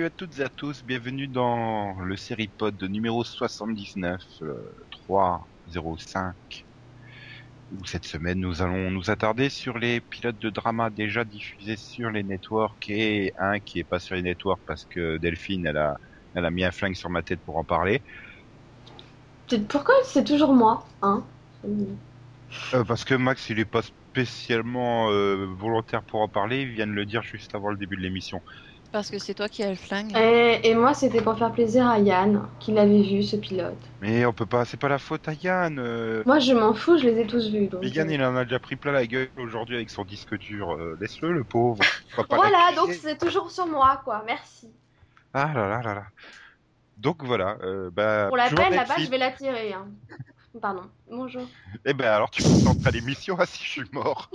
[0.00, 4.54] Salut à toutes et à tous, bienvenue dans le série pod numéro 79, euh,
[4.90, 6.64] 305.
[7.78, 12.08] Où cette semaine nous allons nous attarder sur les pilotes de drama déjà diffusés sur
[12.08, 15.98] les networks et un qui est pas sur les networks parce que Delphine elle a,
[16.34, 18.00] elle a mis un flingue sur ma tête pour en parler.
[19.68, 21.22] Pourquoi c'est toujours moi, hein?
[21.66, 26.86] Euh, parce que Max il est pas spécialement euh, volontaire pour en parler, il vient
[26.86, 28.40] de le dire juste avant le début de l'émission.
[28.92, 30.16] Parce que c'est toi qui as le flingue.
[30.16, 33.78] et, et moi, c'était pour faire plaisir à Yann, qui l'avait vu, ce pilote.
[34.00, 35.78] Mais on peut pas, c'est pas la faute à Yann.
[35.78, 37.68] euh, Moi, je m'en fous, je les ai tous vus.
[37.68, 40.04] Donc, Mais Yann, euh, il en a déjà pris plein la gueule aujourd'hui avec son
[40.04, 40.72] disque dur.
[40.72, 41.78] Euh, Laisse-le, le pauvre.
[42.16, 42.76] Pas Voilà, l'accuser.
[42.76, 44.24] donc c'est toujours sur moi, quoi.
[44.26, 44.68] Merci.
[45.34, 46.04] Ah là là là là.
[46.98, 47.58] Donc voilà.
[47.62, 48.96] Euh, bah, Pour la toujours peine, la Delphine.
[48.96, 49.72] balle, je vais la tirer.
[49.72, 49.86] Hein.
[50.60, 50.82] Pardon.
[51.08, 51.46] Bonjour.
[51.84, 54.28] Eh ben alors tu peux tenter l'émission ah si je suis mort.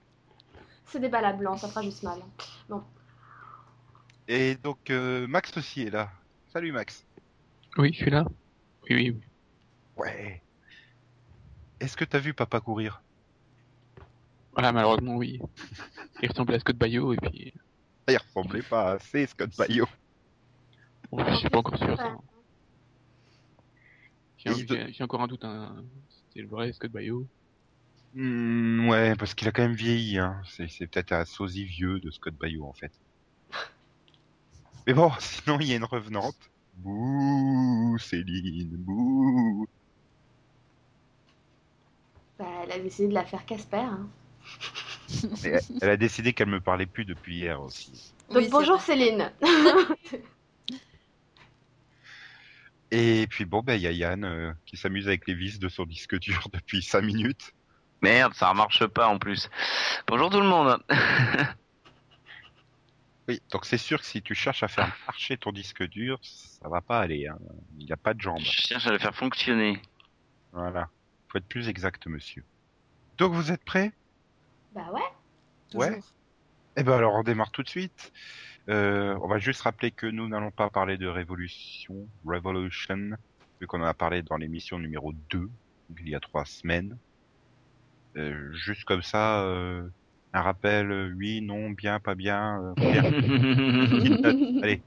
[0.86, 2.18] C'est des balles à blanc, ça fera juste mal.
[4.28, 6.10] Et donc euh, Max aussi est là.
[6.52, 7.06] Salut Max.
[7.78, 8.24] Oui, je suis là.
[8.88, 9.22] Oui, oui, oui.
[9.96, 10.42] Ouais.
[11.80, 13.02] Est-ce que t'as vu Papa courir?
[14.52, 15.40] Voilà, malheureusement, oui.
[16.22, 17.52] Il ressemblait à Scott Bayo et puis.
[18.06, 19.86] Ah, Il ressemblait pas assez Scott Bayo.
[21.10, 21.96] Bon, je suis pas encore sûr.
[21.96, 22.16] Ça.
[24.38, 25.44] J'ai encore un doute.
[25.44, 25.84] Hein.
[26.32, 27.26] C'est le vrai Scott Bayo.
[28.14, 30.18] Hmm, ouais, parce qu'il a quand même vieilli.
[30.18, 30.40] Hein.
[30.46, 32.92] C'est, c'est peut-être un sosie vieux de Scott Bayo en fait.
[34.86, 36.36] Mais bon, sinon il y a une revenante.
[36.74, 39.66] Bouh, Céline, bouh.
[42.38, 43.78] Bah, elle a décidé de la faire Casper.
[43.78, 44.08] hein.
[45.44, 48.12] Elle, elle a décidé qu'elle me parlait plus depuis hier aussi.
[48.28, 48.84] Donc Oui, bonjour vrai.
[48.84, 49.32] Céline.
[52.90, 55.68] Et puis bon, ben il y a Yann euh, qui s'amuse avec les vis de
[55.68, 57.52] son disque dur depuis 5 minutes.
[58.02, 59.48] Merde, ça marche pas en plus.
[60.06, 60.76] Bonjour tout le monde.
[63.28, 66.68] Oui, donc c'est sûr que si tu cherches à faire marcher ton disque dur, ça
[66.68, 67.26] va pas aller.
[67.26, 67.38] Hein.
[67.78, 68.38] Il n'y a pas de jambes.
[68.40, 69.80] Je cherche à le faire fonctionner.
[70.52, 70.88] Voilà.
[71.28, 72.44] Faut être plus exact, monsieur.
[73.18, 73.92] Donc vous êtes prêts
[74.74, 75.00] Bah ouais.
[75.74, 75.88] Ouais.
[75.96, 76.12] Toujours.
[76.76, 78.12] Eh ben alors on démarre tout de suite.
[78.68, 83.16] Euh, on va juste rappeler que nous n'allons pas parler de Révolution, Revolution,
[83.60, 85.48] vu qu'on en a parlé dans l'émission numéro 2,
[85.98, 86.98] il y a trois semaines.
[88.16, 89.88] Euh, juste comme ça, euh,
[90.36, 93.02] un rappel, euh, oui, non, bien, pas bien, euh, bien.
[93.02, 94.62] Petite note.
[94.62, 94.82] Allez.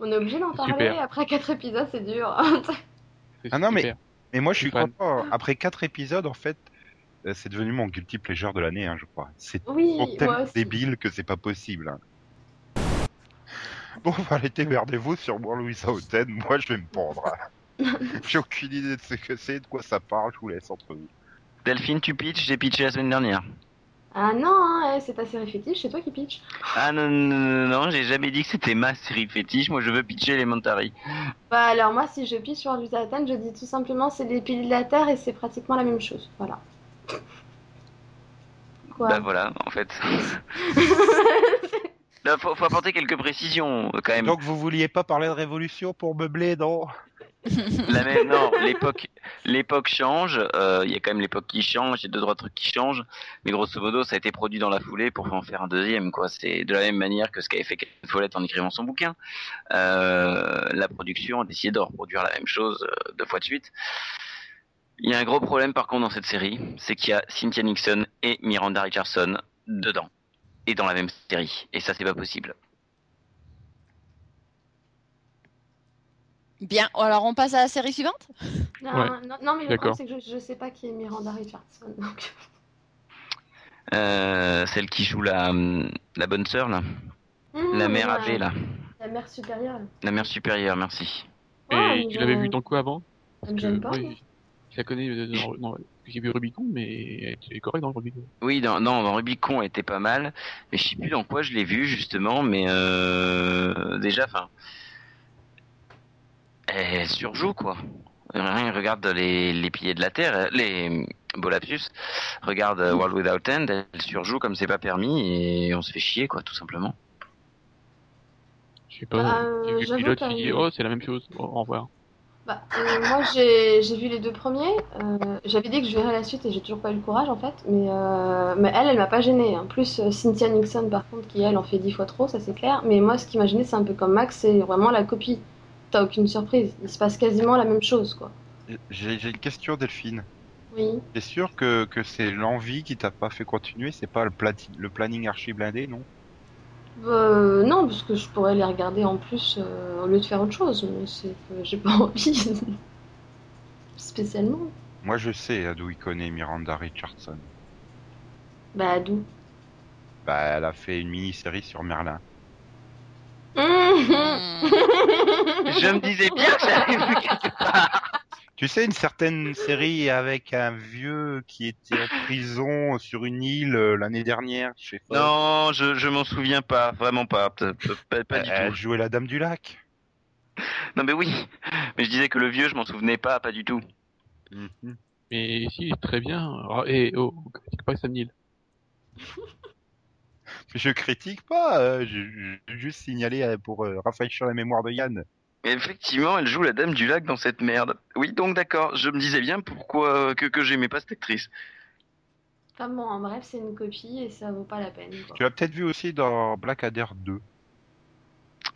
[0.00, 1.00] On est obligé d'en parler Super.
[1.00, 2.28] après quatre épisodes, c'est dur.
[3.50, 3.96] Ah non, mais- super.
[4.34, 6.56] Et moi je suis content, après quatre épisodes, en fait,
[7.26, 9.30] euh, c'est devenu mon guilty pleasure de l'année, hein, je crois.
[9.38, 10.52] C'est oui, moi tellement aussi.
[10.54, 11.88] débile que c'est pas possible.
[11.88, 11.98] hein.
[14.04, 16.26] Bon, allez, démerdez-vous sur moi, Louisa Houghton.
[16.28, 17.24] Moi, je vais me pendre.
[17.80, 17.84] hein.
[18.28, 20.30] J'ai aucune idée de ce que c'est, de quoi ça parle.
[20.34, 21.08] Je vous laisse entre vous.
[21.64, 23.42] Delphine, tu pitches, j'ai pitché la semaine dernière.
[24.14, 26.40] Ah non, hein, eh, c'est ta série fétiche, c'est toi qui pitch.
[26.74, 29.68] Ah non, non, non, non, j'ai jamais dit que c'était ma série fétiche.
[29.68, 30.92] Moi, je veux pitcher Elementary.
[31.50, 34.64] Bah alors moi, si je pitch sur Lusatan, je dis tout simplement c'est des piliers
[34.64, 36.30] de la Terre et c'est pratiquement la même chose.
[36.38, 36.58] Voilà.
[38.96, 39.08] Quoi?
[39.08, 39.88] Bah voilà, en fait.
[42.24, 44.26] Là, faut, faut apporter quelques précisions quand même.
[44.26, 46.86] Donc, vous vouliez pas parler de révolution pour meubler, non
[47.88, 49.06] La même, non, l'époque,
[49.44, 50.40] l'époque change.
[50.56, 52.00] euh, Il y a quand même l'époque qui change.
[52.00, 53.04] Il y a deux trois trucs qui changent.
[53.44, 56.10] Mais grosso modo, ça a été produit dans la foulée pour en faire un deuxième.
[56.10, 56.28] Quoi.
[56.28, 59.14] C'est de la même manière que ce qu'avait fait Ken Follett en écrivant son bouquin.
[59.72, 63.70] Euh, la production a décidé de reproduire la même chose euh, deux fois de suite.
[64.98, 67.22] Il y a un gros problème par contre dans cette série, c'est qu'il y a
[67.28, 70.08] Cynthia Nixon et Miranda Richardson dedans
[70.68, 71.66] et dans la même série.
[71.72, 72.54] Et ça, c'est pas possible.
[76.60, 78.28] Bien, alors on passe à la série suivante?
[78.80, 79.08] Non, Ouais.
[79.26, 81.94] non, non, mais le problème c'est que je, je sais pas qui est Miranda Richardson.
[81.98, 82.32] Donc...
[83.94, 85.50] Euh, celle qui joue la,
[86.16, 86.82] la bonne sœur là,
[87.72, 88.52] la Mmh, mère âgée là,
[89.00, 89.80] La mère supérieure.
[90.02, 91.24] la mère supérieure, merci.
[91.70, 93.02] Ah, Et tu l'avais vu dans quoi avant?
[93.42, 93.90] Pas.
[93.90, 94.16] ouais,
[94.70, 95.76] je la connais euh, dans, dans-
[96.08, 98.22] j'ai vu Rubicon, mais elle est correcte dans Rubicon.
[98.42, 100.32] Oui, dans, non, dans Rubicon elle était pas mal,
[100.70, 104.48] mais je sais plus dans quoi je l'ai vu justement, mais euh, déjà, enfin,
[106.66, 107.76] elle surjoue quoi.
[108.34, 111.06] Rien, regarde les, les piliers de la terre, les
[111.36, 111.80] beau lapsus,
[112.42, 116.00] regarde euh, World Without End, elle surjoue comme c'est pas permis et on se fait
[116.00, 116.94] chier quoi, tout simplement.
[118.88, 121.02] Je sais pas, Bah, j'ai euh, vu le pilote, j'ai dit, oh, c'est la même
[121.02, 121.88] chose, au revoir.
[122.48, 124.74] Bah, euh, moi j'ai vu les deux premiers.
[125.02, 127.28] Euh, J'avais dit que je verrais la suite et j'ai toujours pas eu le courage
[127.28, 127.54] en fait.
[127.68, 129.56] Mais, euh, mais elle, elle m'a pas gênée.
[129.58, 132.54] En plus, Cynthia Nixon par contre, qui elle en fait dix fois trop, ça c'est
[132.54, 132.82] clair.
[132.86, 135.46] Mais moi, ce qui m'a gênée, c'est un peu comme Max, c'est vraiment la copie.
[135.90, 136.74] T'as aucune surprise.
[136.82, 138.32] Il se passe quasiment la même chose quoi.
[138.90, 140.26] J'ai une question, Delphine.
[140.70, 141.00] Oui.
[141.12, 143.92] T'es sûr que, que c'est l'envie qui t'a pas fait continuer?
[143.92, 144.32] C'est pas le,
[144.78, 146.06] le planning archi blindé, non?
[147.04, 150.42] Euh, non, parce que je pourrais les regarder en plus euh, au lieu de faire
[150.42, 152.60] autre chose, mais c'est que j'ai pas envie
[153.96, 154.72] spécialement.
[155.02, 157.38] Moi, je sais hein, d'où il connaît Miranda Richardson.
[158.74, 159.24] Bah d'où?
[160.24, 162.20] Bah, elle a fait une mini-série sur Merlin.
[163.56, 163.60] Hmm.
[165.66, 168.17] Je me disais bien que j'avais vu quelque part.
[168.58, 173.76] Tu sais, une certaine série avec un vieux qui était en prison sur une île
[173.76, 175.14] euh, l'année dernière, je sais pas.
[175.14, 177.72] Non, je, je m'en souviens pas, vraiment pas, pas,
[178.10, 178.76] pas- pas du Elle tout.
[178.76, 179.78] jouait la Dame du Lac.
[180.96, 181.32] Non mais oui,
[181.96, 183.80] mais je disais que le vieux, je m'en souvenais pas, pas du tout.
[184.50, 184.96] Mhm.
[185.30, 186.38] Mais si, très bien.
[186.40, 188.32] Alors, Et oh, critique pas Sam Neill.
[190.74, 194.90] Je critique pas, euh, je, je- juste signaler euh, pour euh, rafraîchir la mémoire de
[194.90, 195.24] Yann.
[195.68, 197.98] Et effectivement, elle joue la dame du lac dans cette merde.
[198.16, 201.50] Oui, donc d'accord, je me disais bien pourquoi que, que j'aimais pas cette actrice.
[202.72, 205.10] Enfin bon, en bref, c'est une copie et ça vaut pas la peine.
[205.26, 205.36] quoi.
[205.36, 207.40] Tu l'as peut-être vu aussi dans Blackadder 2.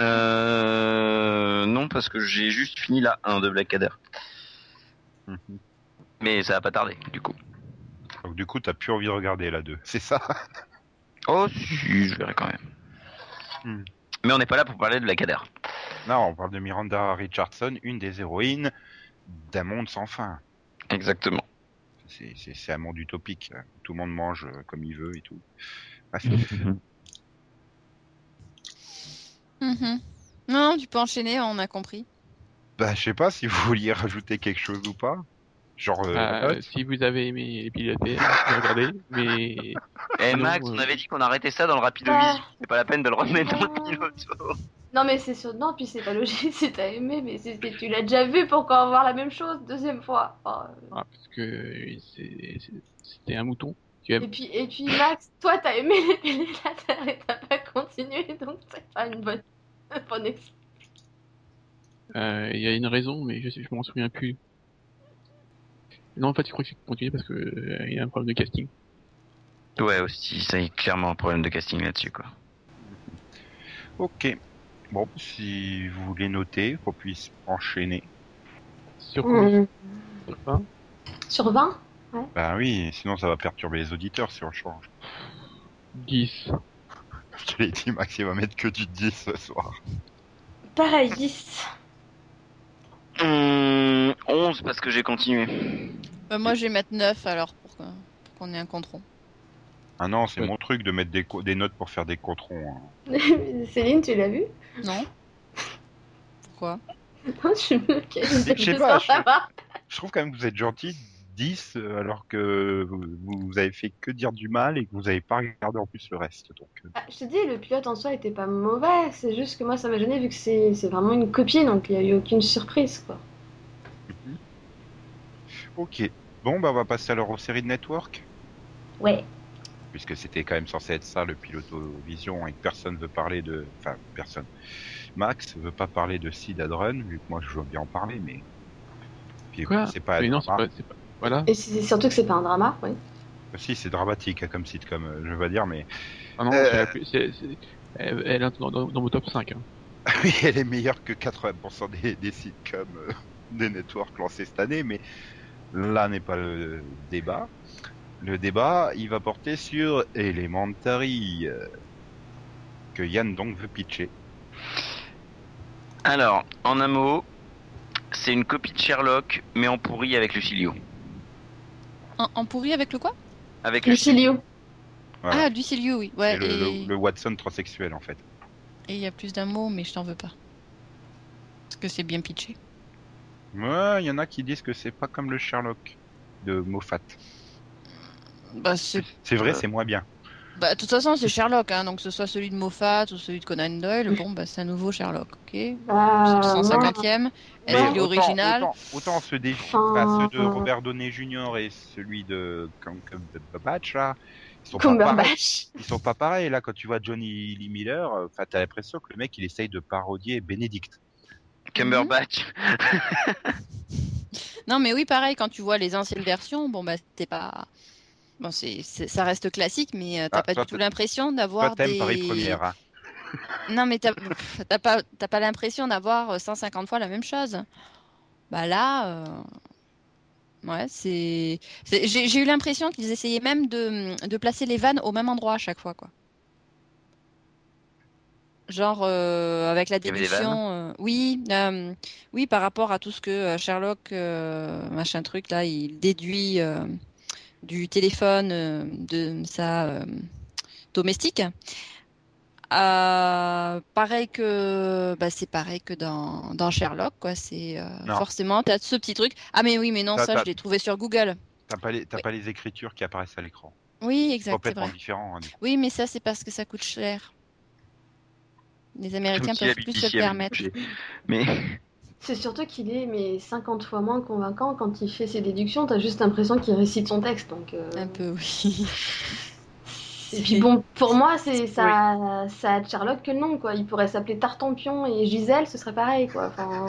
[0.03, 1.65] Euh...
[1.65, 3.88] Non, parce que j'ai juste fini la 1 de Blackadder.
[5.29, 5.38] Mhm.
[6.21, 7.35] Mais ça va pas tarder, du coup.
[8.23, 10.21] Donc du coup, t'as plus envie de regarder la 2, c'est ça?
[11.27, 12.75] Oh si, je verrai quand même.
[13.65, 13.85] Hmm.
[14.25, 15.37] Mais on n'est pas là pour parler de Blackadder.
[16.09, 18.71] Non, on parle de Miranda Richardson, une des héroïnes
[19.53, 20.39] d'un monde sans fin.
[20.91, 21.45] Exactement.
[22.09, 23.51] C'est- C'est c'est un monde utopique.
[23.55, 23.63] hein.
[23.83, 25.41] Tout le monde mange comme il veut et tout.
[29.61, 30.01] Mhm.
[30.49, 32.05] Non, tu peux enchaîner, on a compris.
[32.79, 35.17] Bah, je sais pas si vous vouliez rajouter quelque chose ou pas.
[35.77, 36.63] Genre, euh, Euh, note.
[36.63, 38.17] si vous avez aimé les pilotés,
[38.47, 38.89] regardez.
[39.11, 39.75] Mais Et
[40.19, 42.21] Ah non, Max, euh, on avait dit qu'on arrêtait ça dans le Rapido Ah.
[42.33, 42.45] Vision.
[42.61, 44.55] C'est pas la peine de le remettre dans le piloto.
[44.95, 47.77] Non mais c'est sûr, non, puis c'est pas logique si t'as aimé, mais c'est- c'est-
[47.79, 51.97] tu l'as déjà vu, pourquoi voir la même chose deuxième fois Oh, ah, parce que
[52.15, 53.75] c'est- c'est- c'était un mouton.
[54.05, 54.25] Tu aimes.
[54.25, 58.59] Et puis, et puis Max, toi t'as aimé les pénétrateurs et t'as pas continué, donc
[58.73, 59.43] c'est pas une bonne,
[60.11, 60.53] bonne excuse.
[62.15, 64.37] Euh, Il y a une raison, mais je, sais, je m'en souviens plus.
[66.17, 68.29] Non, en fait, je crois qu'il continuer parce que euh, il y a un problème
[68.29, 68.69] de casting.
[69.79, 72.26] Ouais, aussi, ça y est clairement un problème de casting là-dessus, quoi.
[73.99, 74.37] Ok.
[74.91, 78.03] Bon, si vous voulez noter, qu'on puisse enchaîner.
[78.99, 79.67] Sur combien
[80.26, 80.67] Sur vingt
[81.29, 81.81] Sur 20
[82.35, 84.91] Bah oui, sinon ça va perturber les auditeurs si on change.
[85.94, 86.50] 10.
[87.38, 89.73] Je te l'ai dit, Max, il va mettre que du 10 ce soir.
[90.75, 91.67] Pareil, 10.
[93.19, 93.51] Hum,
[94.52, 95.46] 11 parce que j'ai continué.
[96.28, 97.75] Bah, moi, je vais mettre 9 alors pour
[98.38, 99.02] qu'on ait un compte rond.
[99.99, 100.46] Ah non, c'est Ouais.
[100.46, 102.93] mon truc de mettre des, co- des notes pour faire des controns.
[103.08, 103.12] hein.
[103.72, 104.43] Céline, tu l'as vu?
[104.84, 105.04] Non
[106.44, 106.78] Pourquoi?
[107.26, 107.84] Non, tu me
[108.19, 109.49] Je sais sans pas, je- savoir.
[109.88, 110.94] Je trouve quand même que vous êtes gentil,
[111.37, 115.08] 10, euh, alors que vous, vous avez fait que dire du mal et que vous
[115.08, 116.49] avez pas regardé en plus le reste.
[116.58, 119.58] Donc, euh, Ah, je te dis, le pilote en soi était pas mauvais, c'est juste
[119.58, 121.99] que moi ça m'a gêné vu que c'est c'est vraiment une copie, donc il y
[121.99, 123.18] a eu aucune surprise quoi.
[125.76, 126.02] Ok.
[126.43, 128.26] Bon, bah on va passer alors aux séries de Network,
[128.99, 129.26] Ouais.
[129.91, 133.43] puisque c'était quand même censé être ça le piloto vision et que personne veut parler
[133.43, 133.73] de...
[133.79, 134.47] Enfin, personne.
[135.17, 137.87] Max veut pas parler de Seed and Run, vu que moi je veux bien en
[137.87, 138.45] parler, mais...
[139.50, 140.21] Puis, Quoi c'est pas...
[140.21, 140.57] Mais non, c'est drama.
[140.57, 140.69] pas.
[141.21, 141.49] Voilà.
[141.49, 142.97] Et c'est surtout que c'est pas un drama, ouais.
[143.57, 145.87] Si, c'est dramatique hein, comme sitcom, euh, je veux dire, mais...
[146.37, 147.59] Ah non, Euh, c'est c'est-
[147.95, 149.52] elle, elle est dans, dans, dans mon top 5.
[149.52, 149.64] Hein.
[150.25, 153.12] Oui, elle est meilleure que 80% des, des sitcoms euh,
[153.50, 155.00] des networks lancés cette année, mais
[155.73, 157.49] là n'est pas le débat.
[158.19, 161.67] Le débat, il va porter sur Elementary, euh,
[162.95, 164.14] que Yann donc veut pitcher.
[166.05, 167.25] Alors, en un mot,
[168.12, 170.75] c'est une copie de Sherlock, mais en pourri avec Lucilio.
[172.19, 173.12] En, en pourri avec le quoi?
[173.64, 174.35] Avec Lucilio.
[174.35, 174.45] Lucilio.
[175.23, 175.47] Voilà.
[175.47, 176.12] Ah, Lucilio, oui.
[176.17, 178.19] Ouais, C'est le, et le- le Watson transsexuel en fait.
[178.87, 180.37] et il y a plus d'un mot, mais je t'en veux pas.
[181.69, 182.57] Parce que c'est bien pitché.
[183.52, 185.99] Ouais, il y en a qui disent que c'est pas comme le Sherlock
[186.42, 187.00] de Moffat.
[188.54, 189.02] Bah, c'est...
[189.23, 189.54] C'est vrai, Euh.
[189.54, 190.04] c'est moins bien.
[190.54, 193.16] Bah, de toute façon, c'est Sherlock, hein, donc que ce soit celui de Moffat ou
[193.16, 195.50] celui de Conan Doyle, bon, bah, c'est un nouveau Sherlock, ok?
[196.25, 197.30] C'est le moi, 150e.
[197.66, 198.62] Est-ce Ouais, qu'il est autant, original?
[198.62, 201.56] Autant, autant ceux, des, Enfin, ceux de euh, Robert Downey Jr.
[201.59, 204.14] et celui de Cumberbatch là,
[204.64, 204.97] ils sont pas pareils.
[204.99, 205.66] Cumberbatch.
[205.78, 209.12] Ils sont pas pareils là quand tu vois Johnny Lee Miller, euh, t'as l'impression que
[209.12, 211.00] le mec il essaye de parodier Benedict.
[211.75, 212.45] Cumberbatch.
[214.66, 217.66] Non, mais oui, pareil, quand tu vois les anciennes versions, bon, bah, c'est pas.
[218.40, 221.33] Bon, c'est, c'est- ça reste classique, mais euh, t'as Ah, pas toi, du tout l'impression
[221.33, 221.99] d'avoir des.
[221.99, 222.75] Paris Première, hein
[223.71, 227.62] Non, mais t'as pas, t'as pas l'impression d'avoir euh, 150 fois la même chose.
[228.50, 229.26] Bah là, euh,
[230.64, 231.59] ouais, c'est.
[231.85, 235.28] c'est- J'ai j'ai eu l'impression qu'ils essayaient même de, de placer les vannes au même
[235.28, 236.11] endroit à chaque fois, quoi.
[238.73, 241.93] Genre euh, avec la déduction, euh, oui, euh,
[242.33, 246.59] oui, par rapport à tout ce que Sherlock, machin truc là, il déduit
[247.62, 250.00] du téléphone de sa
[250.95, 251.43] domestique.
[252.71, 257.35] Pareil que, bah, c'est pareil que dans, dans Sherlock, quoi.
[257.35, 259.35] C'est forcément, t'as ce petit truc.
[259.52, 261.37] Ah mais oui, mais non, ça je l'ai trouvé sur Google.
[261.69, 263.73] T'as pas les, t'as pas les écritures qui apparaissent à l'écran.
[264.00, 265.37] Oui, exact, c'est Complètement différent.
[265.37, 265.41] hein.
[265.61, 267.33] Oui, mais ça c'est parce que ça coûte cher.
[268.99, 270.58] Les Américains peuvent plus se permettre.
[271.28, 271.44] Mais
[272.22, 275.87] C'est surtout qu'il est mais 50 fois moins convaincant quand il fait ses déductions.
[275.87, 277.50] T'as juste l'impression qu'il récite son texte.
[277.50, 278.87] Donc, euh, Un peu, oui.
[280.32, 283.75] Et puis bon, pour moi, c'est ça, ça a de Sherlock que le nom, quoi.
[283.75, 286.46] Il pourrait s'appeler Tartampion et Gisèle, ce serait pareil, quoi.
[286.46, 286.87] Enfin,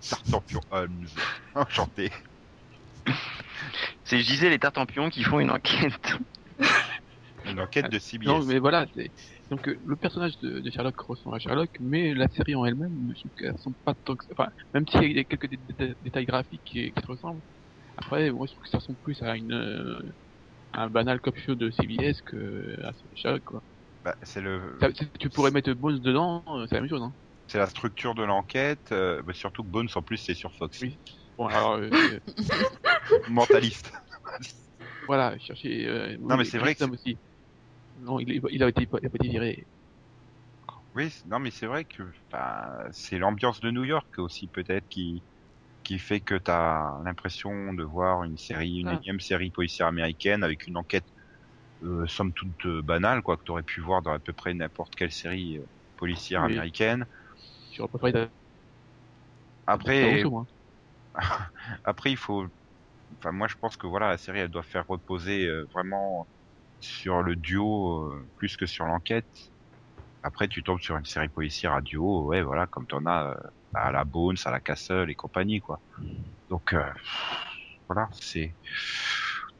[0.08, 1.08] Tartampion Holmes.
[1.56, 2.12] Enchanté.
[4.04, 6.16] c'est Gisèle et Tartampion qui font une enquête.
[7.44, 8.26] Une enquête de CBS.
[8.26, 8.86] Non, mais voilà.
[9.50, 12.92] Donc euh, le personnage de, de Sherlock ressemble à Sherlock, mais la série en elle-même,
[13.14, 14.32] je trouve qu'elle ressemble pas tant que ça.
[14.38, 17.42] Enfin, même s'il y a quelques dé- dé- détails graphiques qui, qui se ressemblent.
[17.98, 20.00] Après, moi, je trouve que ça ressemble plus à une euh,
[20.72, 23.62] un banal cop show de CBS que à Sherlock, quoi.
[24.04, 27.14] Bah, c'est le, Ça- tu pourrais mettre Bones dedans, euh, c'est la même chose, hein.
[27.46, 28.90] c'est la structure de l'enquête.
[28.92, 30.80] euh, bah, surtout que Bones en plus c'est sur Fox.
[30.80, 30.98] Oui.
[31.36, 32.20] Bon, alors, euh, euh,
[33.28, 33.92] Mentaliste.
[35.06, 35.86] voilà, chercher.
[35.86, 37.18] Euh, Non, mais c'est vrai que aussi.
[38.02, 39.66] Non, il, il a été, il a pas été viré.
[40.94, 45.24] Oui, non, mais c'est vrai que bah, c'est l'ambiance de New York aussi peut-être qui
[45.84, 48.92] qui fait que t'as l'impression de voir une série, une Ah.
[48.92, 51.06] énième série policière américaine avec une enquête
[51.82, 54.94] euh, somme toute euh, banale, quoi, que t'aurais pu voir dans à peu près n'importe
[54.96, 55.66] quelle série euh,
[55.96, 56.44] policière Oui.
[56.44, 57.06] américaine.
[60.00, 60.46] D'avoir Après, moi.
[61.84, 62.46] après il faut,
[63.18, 66.28] enfin moi je pense que voilà la série elle doit faire reposer vraiment
[66.82, 69.50] sur le duo euh, plus que sur l'enquête.
[70.22, 73.48] Après tu tombes sur une série policière à duo, ouais voilà comme t'en as euh,
[73.74, 75.80] à la Bones, à la Castle et compagnie quoi.
[76.50, 76.84] Donc euh,
[77.88, 78.52] voilà c'est,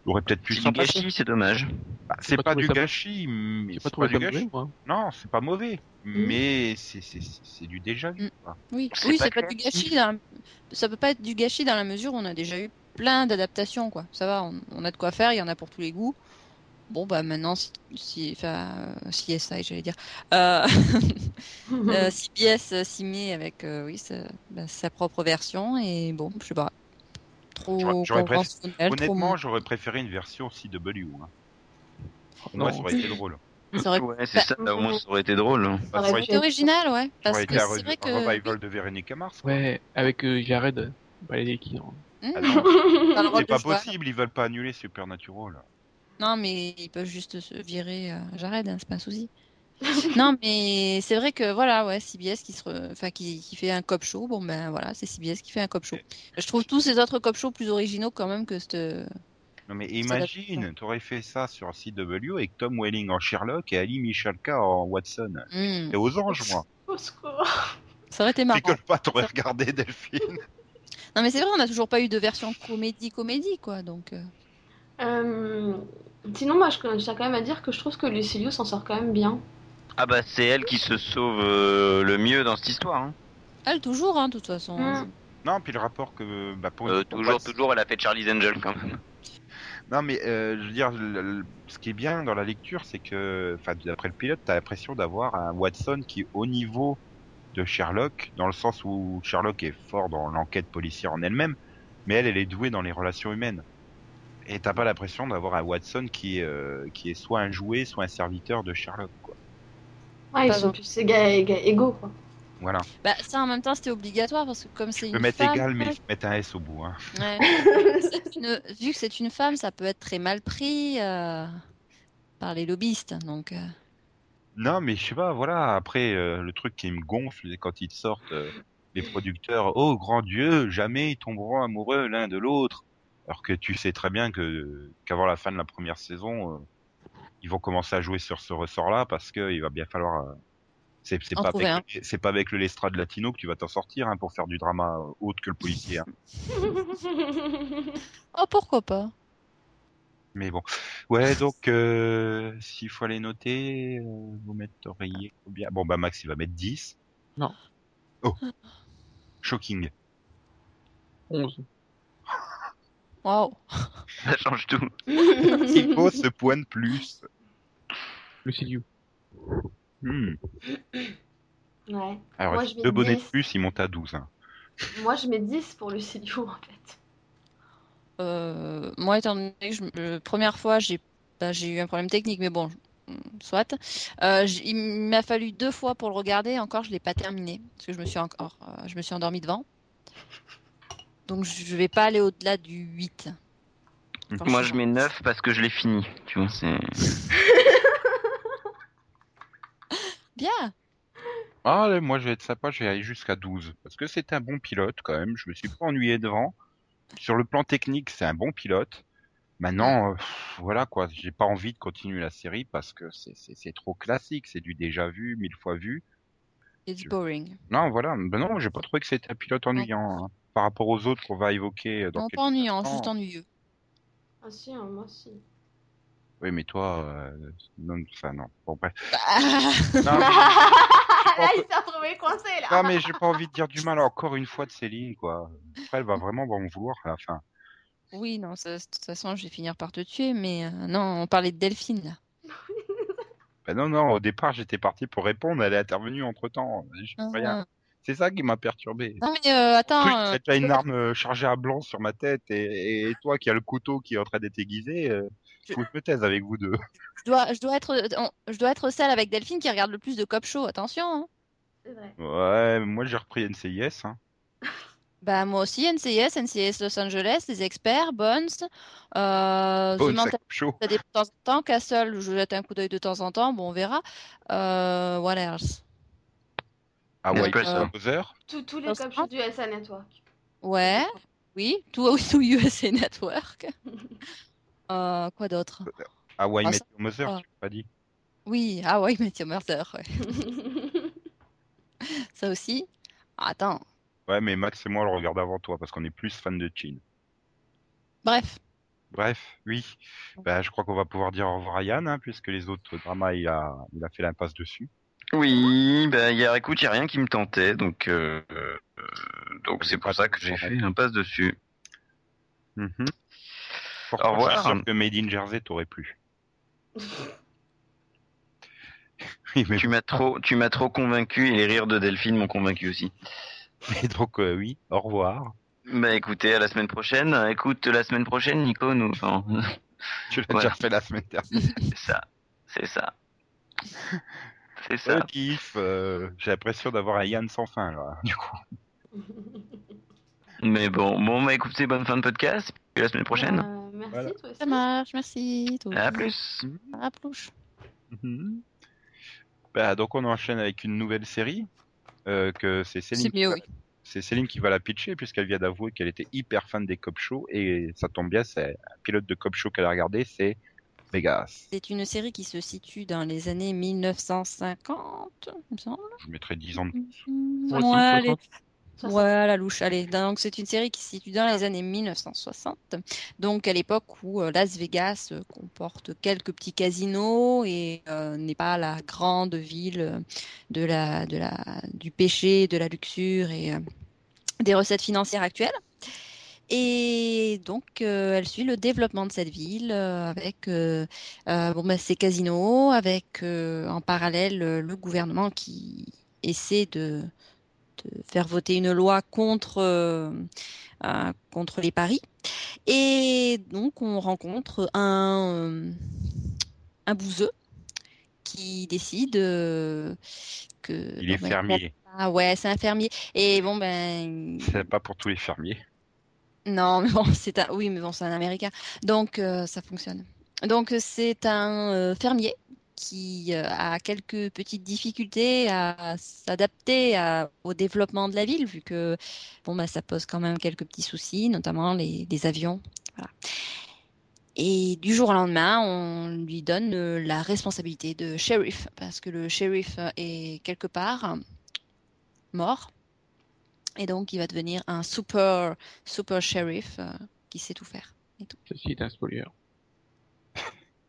[0.04, 1.66] on aurait peut-être pu C'est s'en du gâchis, c'est dommage.
[2.08, 4.48] Bah, c'est pas pas, du gâchis, mais c'est pas trouvé du gâchis.
[4.52, 4.70] mauvais.
[4.86, 8.24] Non, c'est pas mauvais, mais c'est c'est c'est c'est du déjà vu.
[8.24, 8.30] Mm.
[8.42, 8.56] quoi.
[8.72, 9.94] Oui, C'est oui, pas c'est pas du gâchis.
[9.94, 10.18] Dans...
[10.72, 13.26] Ça peut pas être du gâchis dans la mesure où on a déjà eu plein
[13.26, 14.04] d'adaptations, quoi.
[14.12, 15.92] Ça va, on, on a de quoi faire, il y en a pour tous les
[15.92, 16.14] goûts.
[16.92, 19.94] Bon, bah maintenant, si, si, enfin, euh, CSI, j'allais dire.
[20.34, 20.66] Euh,
[21.72, 26.30] euh, CBS euh, s'y met avec, euh, oui, sa, bah, sa propre version et bon,
[26.40, 26.70] je sais pas.
[27.54, 28.04] Trop
[28.80, 31.22] Honnêtement, j'aurais préféré une version CW.
[31.22, 31.28] Hein.
[32.52, 32.70] Non.
[32.70, 33.36] Ça aurait été drôle.
[33.82, 35.64] Ça aurait Ouais, c'est Bah, ça, au moins ça aurait été drôle.
[35.64, 35.78] hein.
[35.94, 37.04] Ça Ça aurait été original, ouais.
[37.06, 39.40] Ça Parce aurait que été un, c'est un revival de Véronica Mars.
[39.40, 39.50] quoi.
[39.50, 40.92] Ouais, avec euh, Jared hein.
[42.22, 45.54] Ah c'est pas possible, ils veulent pas annuler Supernatural.
[46.22, 49.28] Non, mais ils peuvent juste se virer euh, Jared, hein, c'est pas un souci.
[50.16, 53.70] non, mais c'est vrai que voilà, ouais, CBS qui se, re- enfin qui, qui fait
[53.72, 55.96] un cop show, bon ben voilà, c'est CBS qui fait un cop show.
[56.38, 58.76] Je trouve tous ces autres cop shows plus originaux quand même que cette.
[59.68, 64.00] Non mais imagine, t'aurais fait ça sur CW avec Tom Welling en Sherlock et Ali
[64.00, 65.32] Michalka en Watson.
[65.52, 66.64] Hmm, Et aux anges, moi.
[66.86, 67.44] Au secours.
[68.10, 68.60] ça aurait été marrant.
[68.64, 70.20] Rigole pas, t'aurais regardé Delphine.
[71.16, 74.12] Non, mais c'est vrai, on n'a toujours pas eu de version comédie-comédie, quoi, donc.
[74.12, 74.22] euh,
[75.00, 75.74] Euh,
[76.34, 78.84] Sinon, moi, je, tiens quand même à dire que je trouve que Lucilio s'en sort
[78.84, 79.40] quand même bien.
[79.96, 83.02] Ah bah c'est elle qui se sauve euh, le mieux dans cette histoire.
[83.02, 83.14] Hein.
[83.64, 84.78] Elle, toujours, hein, de toute façon.
[84.78, 85.12] Mm.
[85.44, 86.54] Non, puis le rapport que...
[86.56, 88.98] Bah, pour, Euh, toujours, toujours, elle a fait Charlie's Angel quand même.
[89.88, 92.84] Non mais euh, je veux dire, le- le- ce qui est bien dans la lecture,
[92.84, 96.98] c'est que, enfin, d'après le pilote, t'as l'impression d'avoir un Watson qui est au niveau
[97.54, 101.56] de Sherlock, dans le sens où Sherlock est fort dans l'enquête policière en elle-même,
[102.06, 103.62] mais elle, elle est douée dans les relations humaines.
[104.46, 107.84] Et t'as pas l'impression d'avoir un Watson qui est, euh, qui est soit un jouet,
[107.84, 109.36] soit un serviteur de Sherlock, quoi.
[110.32, 112.12] Ouais, ils sont plus éga- éga- égaux, quoi.
[112.60, 112.86] Voilà.
[113.04, 115.56] Bah, ça, en même temps, c'était obligatoire parce que comme c'est une mettre femme.
[115.56, 116.94] égal, mais mettre un S au bout, hein.
[117.18, 117.40] ouais,
[118.36, 121.46] une- vu que c'est une femme, ça peut être très mal pris euh,
[122.38, 123.52] par les lobbyistes, donc.
[123.52, 123.66] euh,
[124.56, 127.80] Non, mais je sais pas, voilà, après, euh, le truc qui me gonfle, c'est quand
[127.80, 128.50] ils sortent, euh,
[128.94, 132.84] les producteurs, oh grand Dieu, jamais ils tomberont amoureux l'un de l'autre.
[133.26, 136.58] Alors que tu sais très bien que qu'avant la fin de la première saison, euh,
[137.42, 140.26] ils vont commencer à jouer sur ce ressort-là parce que il va bien falloir.
[140.26, 140.34] euh,
[141.04, 144.16] c'est pas avec, c'est pas avec le Lestrade latino que tu vas t'en sortir hein,
[144.16, 145.98] pour faire du drama euh, autre que le policier.
[145.98, 146.04] hein.
[148.38, 149.10] Oh, pourquoi pas?
[150.34, 150.62] Mais bon,
[151.10, 155.68] ouais, donc euh, s'il faut aller noter, euh, vous metteriez combien?
[155.70, 156.96] Bon bah Max il va mettre 10.
[157.36, 157.52] Non.
[158.22, 158.34] Oh,
[159.42, 159.90] shocking.
[161.28, 161.60] 11.
[163.24, 163.52] Waouh!
[164.24, 164.88] Ça change tout.
[165.06, 167.20] Il faut ce point de plus.
[168.44, 168.82] Luciliu.
[170.02, 170.34] Hmm.
[171.88, 172.18] Ouais.
[172.38, 173.30] Alors, Moi, je mets deux bonnets de 10.
[173.30, 174.14] plus, ils montent à 12.
[174.14, 174.28] hein.
[175.02, 176.98] Moi, je mets 10 pour Lucidio, en fait.
[178.20, 181.00] Euh, moi, étant donné que je, euh, première fois, j'ai
[181.40, 182.68] bah, j'ai eu un problème technique, mais bon,
[183.08, 183.74] mm, soit.
[184.22, 186.58] Euh, j- il m'a fallu deux fois pour le regarder.
[186.58, 189.14] Encore, je l'ai pas terminé parce que je me suis encore, euh, je me suis
[189.14, 189.64] endormie devant.
[191.32, 193.30] Donc, je vais pas aller au-delà du 8.
[194.32, 196.06] Enfin, Moi, je mets 9 parce que je l'ai fini.
[196.26, 196.78] Tu vois, c'est.
[200.36, 200.74] Bien.
[201.64, 203.72] Ah, là, moi, je vais être sympa, je vais aller jusqu'à 12.
[203.82, 205.34] Parce que c'est un bon pilote, quand même.
[205.38, 206.54] Je me suis pas ennuyé devant.
[207.18, 209.02] Sur le plan technique, c'est un bon pilote.
[209.58, 210.16] Maintenant, euh,
[210.58, 211.08] voilà, quoi.
[211.12, 214.48] J'ai pas envie de continuer la série parce que c'est- trop classique.
[214.48, 216.02] C'est du déjà vu, mille fois vu.
[216.86, 217.56] It's Je- boring.
[217.70, 218.16] Non, voilà.
[218.18, 220.24] Ben non, j'ai pas trouvé que c'était un pilote ennuyant.
[220.24, 220.28] hein.
[220.54, 222.92] Par rapport aux autres qu'on va évoquer euh, dans Non, pas ennuyant, instants.
[222.92, 223.44] juste ennuyeux.
[224.44, 225.30] Ah si, hein, moi aussi.
[226.40, 227.36] Oui, mais toi, euh,
[227.78, 228.46] non, ça, non.
[228.66, 228.92] Bon, bref.
[229.12, 230.20] Bah, Non, mais,
[231.38, 232.66] là, il s'est retrouvé coincé, là.
[232.82, 235.50] non, mais j'ai pas envie de dire du mal encore une fois de Céline, quoi.
[235.84, 237.40] Après, elle va vraiment m'en vouloir à la fin.
[238.12, 241.22] oui, non, ça- de toute façon, je vais finir par te tuer, mais euh, non,
[241.22, 242.16] on parlait de Delphine là.
[243.64, 246.84] Ben non, non, au départ, j'étais parti pour répondre, elle est intervenue entre temps.
[247.32, 247.60] Rien.
[247.60, 247.66] Ah.
[248.04, 249.16] C'est ça qui m'a perturbé.
[249.22, 252.42] Non, mais euh, attends, euh, t'as une arme euh, chargée à blanc sur ma tête
[252.50, 255.28] et, et toi qui as le couteau qui est en train d'être aiguisé, euh,
[255.68, 256.72] Je- faut que je me taise avec vous deux.
[257.24, 259.98] je dois, je dois être, on- je dois être celle avec Delphine qui regarde le
[259.98, 260.64] plus de cop show.
[260.66, 261.04] Attention.
[261.04, 261.26] hein.
[261.84, 262.14] C'est vrai.
[262.18, 264.02] Ouais, moi j'ai repris NCIS.
[264.04, 264.16] Hein.
[265.22, 268.48] Bah moi aussi, NCIS, NCIS Los Angeles, les experts, Bones,
[269.16, 270.74] euh, Bon, The ça Mental coupe chaud.
[270.80, 273.68] de temps en temps, Castle, je jette un coup d'œil de temps en temps, bon
[273.68, 274.02] on verra.
[274.50, 275.84] Euh, what else?
[277.24, 277.86] Ah ouais, Espresso.
[277.94, 278.34] Mother.
[278.48, 280.06] Tous tous les shows du SA Network.
[280.62, 281.04] Ouais,
[281.56, 283.66] oui, tout, tout USA Network.
[284.90, 285.82] Euh, quoi d'autre?
[286.36, 287.36] Hawaii Ah, Met ça- Your Mother, ah.
[287.40, 287.86] tu l'as pas dit.
[288.44, 290.02] Oui, ah ouais, Met Your Murder, ouais.
[292.34, 292.86] Ça aussi?
[293.38, 293.80] Attends,
[294.28, 296.58] Ouais, mais Max et moi on le regarde avant toi parce qu'on est plus fan
[296.58, 296.96] de Chin.
[298.24, 298.58] bref.
[299.12, 299.84] Bref, oui.
[300.38, 302.96] Bah, je crois qu'on va pouvoir dire au revoir à Yann, hein, puisque les autres
[302.98, 304.88] dramas, il a, il a fait l'impasse dessus.
[305.34, 308.76] Oui, bah hier, écoute, y a rien qui me tentait, donc euh, euh,
[309.64, 311.56] donc c'est pour ça que j'ai fait un passe dessus.
[312.76, 312.90] Mhm.
[312.98, 313.04] Au
[314.10, 314.76] Pourtant, je suis revoir.
[314.76, 316.18] sûr que Made in Jersey t'aurait plu.
[319.78, 323.12] Tu m'as trop, tu m'as trop convaincu et les rires de Delphine m'ont convaincu aussi.
[324.02, 325.52] mais donc, euh, oui, au revoir.
[325.92, 327.34] Bah écoutez, à la semaine prochaine.
[327.50, 329.44] Écoute, la semaine prochaine, Nico, nous, enfin,
[330.30, 330.62] Tu l'as Ouais.
[330.62, 331.44] déjà fait la semaine dernière.
[331.52, 332.20] c'est ça,
[332.66, 333.14] c'est ça,
[334.88, 335.16] c'est ça.
[335.16, 338.56] Le kiff, euh, j'ai l'impression d'avoir un Yann sans fin, là, du coup.
[340.62, 342.72] Mais bon, bon, bah écoutez, bonne fin de podcast.
[342.94, 343.58] Et à la semaine prochaine.
[343.58, 344.30] Euh, merci, Voilà.
[344.30, 344.58] toi aussi.
[344.58, 345.78] Ça marche, merci.
[345.82, 346.12] toi À aussi.
[346.12, 346.64] plus.
[347.00, 347.50] À plus.
[348.22, 348.60] Mhm.
[349.74, 351.66] Bah, donc on enchaîne avec une nouvelle série,
[352.28, 353.62] euh, que c'est Céline, C'est qui oui.
[354.04, 357.46] Céline qui va la pitcher puisqu'elle vient d'avouer qu'elle était hyper fan des cop shows
[357.50, 360.58] et ça tombe bien, c'est un pilote de cop show qu'elle a regardé, c'est
[361.12, 361.66] Vegas.
[361.70, 366.02] C'est une série qui se situe dans les années 1950, il me semble.
[366.18, 366.92] Je mettrais 10 ans de...
[366.92, 368.26] Ouais, Moi aussi, allez.
[368.28, 368.40] 60.
[368.98, 369.16] Soixante.
[369.16, 369.82] Ouais, la louche.
[369.82, 372.96] Allez, donc c'est une série qui se situe dans les années 1960,
[373.38, 378.54] donc à l'époque où euh, Las Vegas euh, comporte quelques petits casinos et euh, n'est
[378.54, 380.22] pas la grande ville
[380.70, 383.80] de la, de la, du péché, de la luxure et euh,
[384.60, 385.72] des recettes financières actuelles.
[386.70, 391.06] Et donc, euh, elle suit le développement de cette ville euh, avec euh,
[391.46, 396.06] bon, bah, ses casinos, avec en parallèle le gouvernement qui
[396.42, 397.22] essaie de,
[398.04, 400.32] de faire voter une loi contre,
[401.50, 402.20] contre les paris.
[402.86, 405.90] Et donc, on rencontre un,
[407.06, 407.52] un bouseux
[408.44, 410.16] qui décide que.
[411.20, 413.10] Il est fermier, Ah ouais, c'est un fermier.
[413.34, 414.58] Et bon, ben.
[414.72, 415.78] c'est pas pour tous les fermiers.
[416.66, 418.70] Non, mais bon, c'est un, oui, mais bon, c'est un Américain,
[419.02, 420.24] donc euh, ça fonctionne.
[420.62, 422.54] Donc euh, c'est un euh, fermier
[422.94, 427.18] qui a quelques petites difficultés à s'adapter
[427.64, 429.16] au développement de la ville, vu que
[429.64, 432.80] bon, bah, ça pose quand même quelques petits soucis, notamment les, avions.
[434.54, 439.48] Et du jour au lendemain, on lui donne la responsabilité de shérif, parce que le
[439.48, 441.38] shérif est quelque part
[442.52, 442.92] mort.
[443.98, 447.12] Et donc, il va devenir un super, super shérif euh,
[447.50, 448.14] qui sait tout faire.
[448.68, 449.44] Ceci est un spoiler.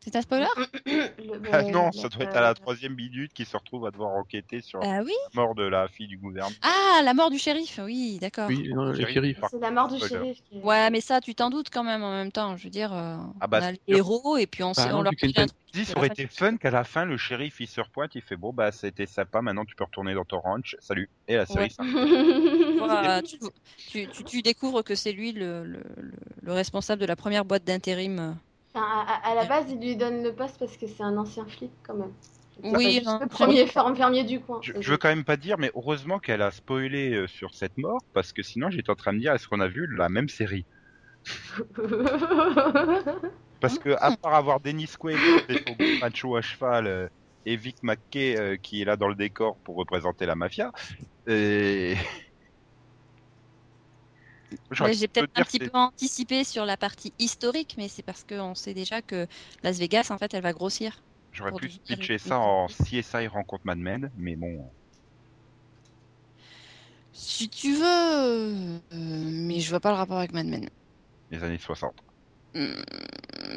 [0.04, 0.48] C'est un spoiler
[0.86, 3.86] Le- Ah le- non, ça doit être euh, à la troisième minute qu'il se retrouve
[3.86, 6.54] à devoir enquêter sur la Ah oui mort de la fille du gouvernement.
[6.62, 8.50] Ah, la mort du shérif, oui, d'accord.
[8.50, 9.14] Oui, non, le Shérif.
[9.14, 9.38] shérif.
[9.50, 10.14] C'est la mort du Spoiler.
[10.16, 10.38] shérif.
[10.50, 12.58] Qui est- Ouais, mais ça, tu t'en doutes quand même en même temps.
[12.58, 14.86] Je veux dire, euh, Ah bah, on a c'est les héros et puis on, sait,
[14.86, 15.58] Bah non, on leur file un truc.
[15.74, 18.36] Dis, ça aurait été fun qu'à la fin, le shérif il se repointe, il fait
[18.36, 21.10] bon bah c'était sympa, maintenant tu peux retourner dans ton ranch, salut.
[21.28, 22.78] Et la série Ouais.
[22.78, 23.40] Voilà, tu,
[23.90, 26.12] tu, tu- tu découvres que c'est lui le, le, le-
[26.44, 28.38] le responsable de la première boîte d'intérim.
[28.74, 31.72] Enfin, à, la base, il lui donne le poste parce que c'est un ancien flic
[31.86, 32.14] quand même.
[32.64, 33.20] Oui, non.
[33.20, 34.60] le premier fermier du coin.
[34.62, 37.78] Je, je veux quand même pas dire, mais heureusement qu'elle a spoilé euh, sur cette
[37.78, 40.10] mort, parce que sinon j'étais en train de me dire est-ce qu'on a vu la
[40.10, 40.66] même série?
[43.62, 45.18] Parce que à part avoir Dennis Quaid
[46.02, 47.08] macho à cheval euh,
[47.46, 50.74] et Vic McKay euh, qui est là dans le décor pour représenter la mafia,
[51.28, 51.96] et...
[54.92, 58.74] J'ai peut-être un petit peu anticipé sur la partie historique, mais c'est parce qu'on sait
[58.74, 59.28] déjà que
[59.64, 61.02] Las Vegas, en fait, elle va grossir.
[61.32, 64.70] J'aurais pu pitcher ça en CSI rencontre Mad Men, mais bon.
[67.12, 70.68] Si tu veux, euh, mais je vois pas le rapport avec Mad Men.
[71.32, 71.94] les années 60.
[72.56, 72.74] Hum,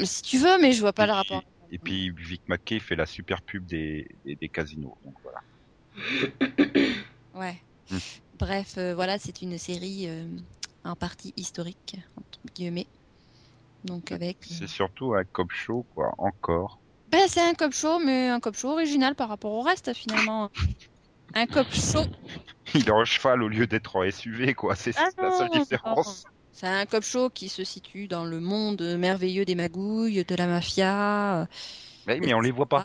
[0.04, 1.42] Si tu veux, mais je vois pas Et le puis- rapport.
[1.72, 4.96] Et puis Vic McKay fait la super pub des, des, des casinos.
[5.04, 5.40] Donc voilà.
[7.34, 7.60] Ouais.
[7.90, 7.98] Hmm.
[8.38, 10.26] Bref, euh, voilà, c'est une série euh,
[10.86, 12.88] en partie historique, entre guillemets.
[13.84, 14.38] Donc avec.
[14.50, 16.80] euh, C'est surtout un cop show, quoi, encore.
[17.08, 20.50] Ben, c'est un cop show, mais un cop show original par rapport au reste, finalement.
[21.34, 22.04] un cop show.
[22.74, 24.74] Il est en cheval au lieu d'être en SUV, quoi.
[24.74, 26.24] C'est Ah la seule différence.
[26.52, 30.46] C'est un cop show qui se situe dans le monde merveilleux des magouilles, de la
[30.46, 31.42] mafia.
[31.42, 31.46] euh,
[32.06, 32.84] Mais, mais on les voit pas.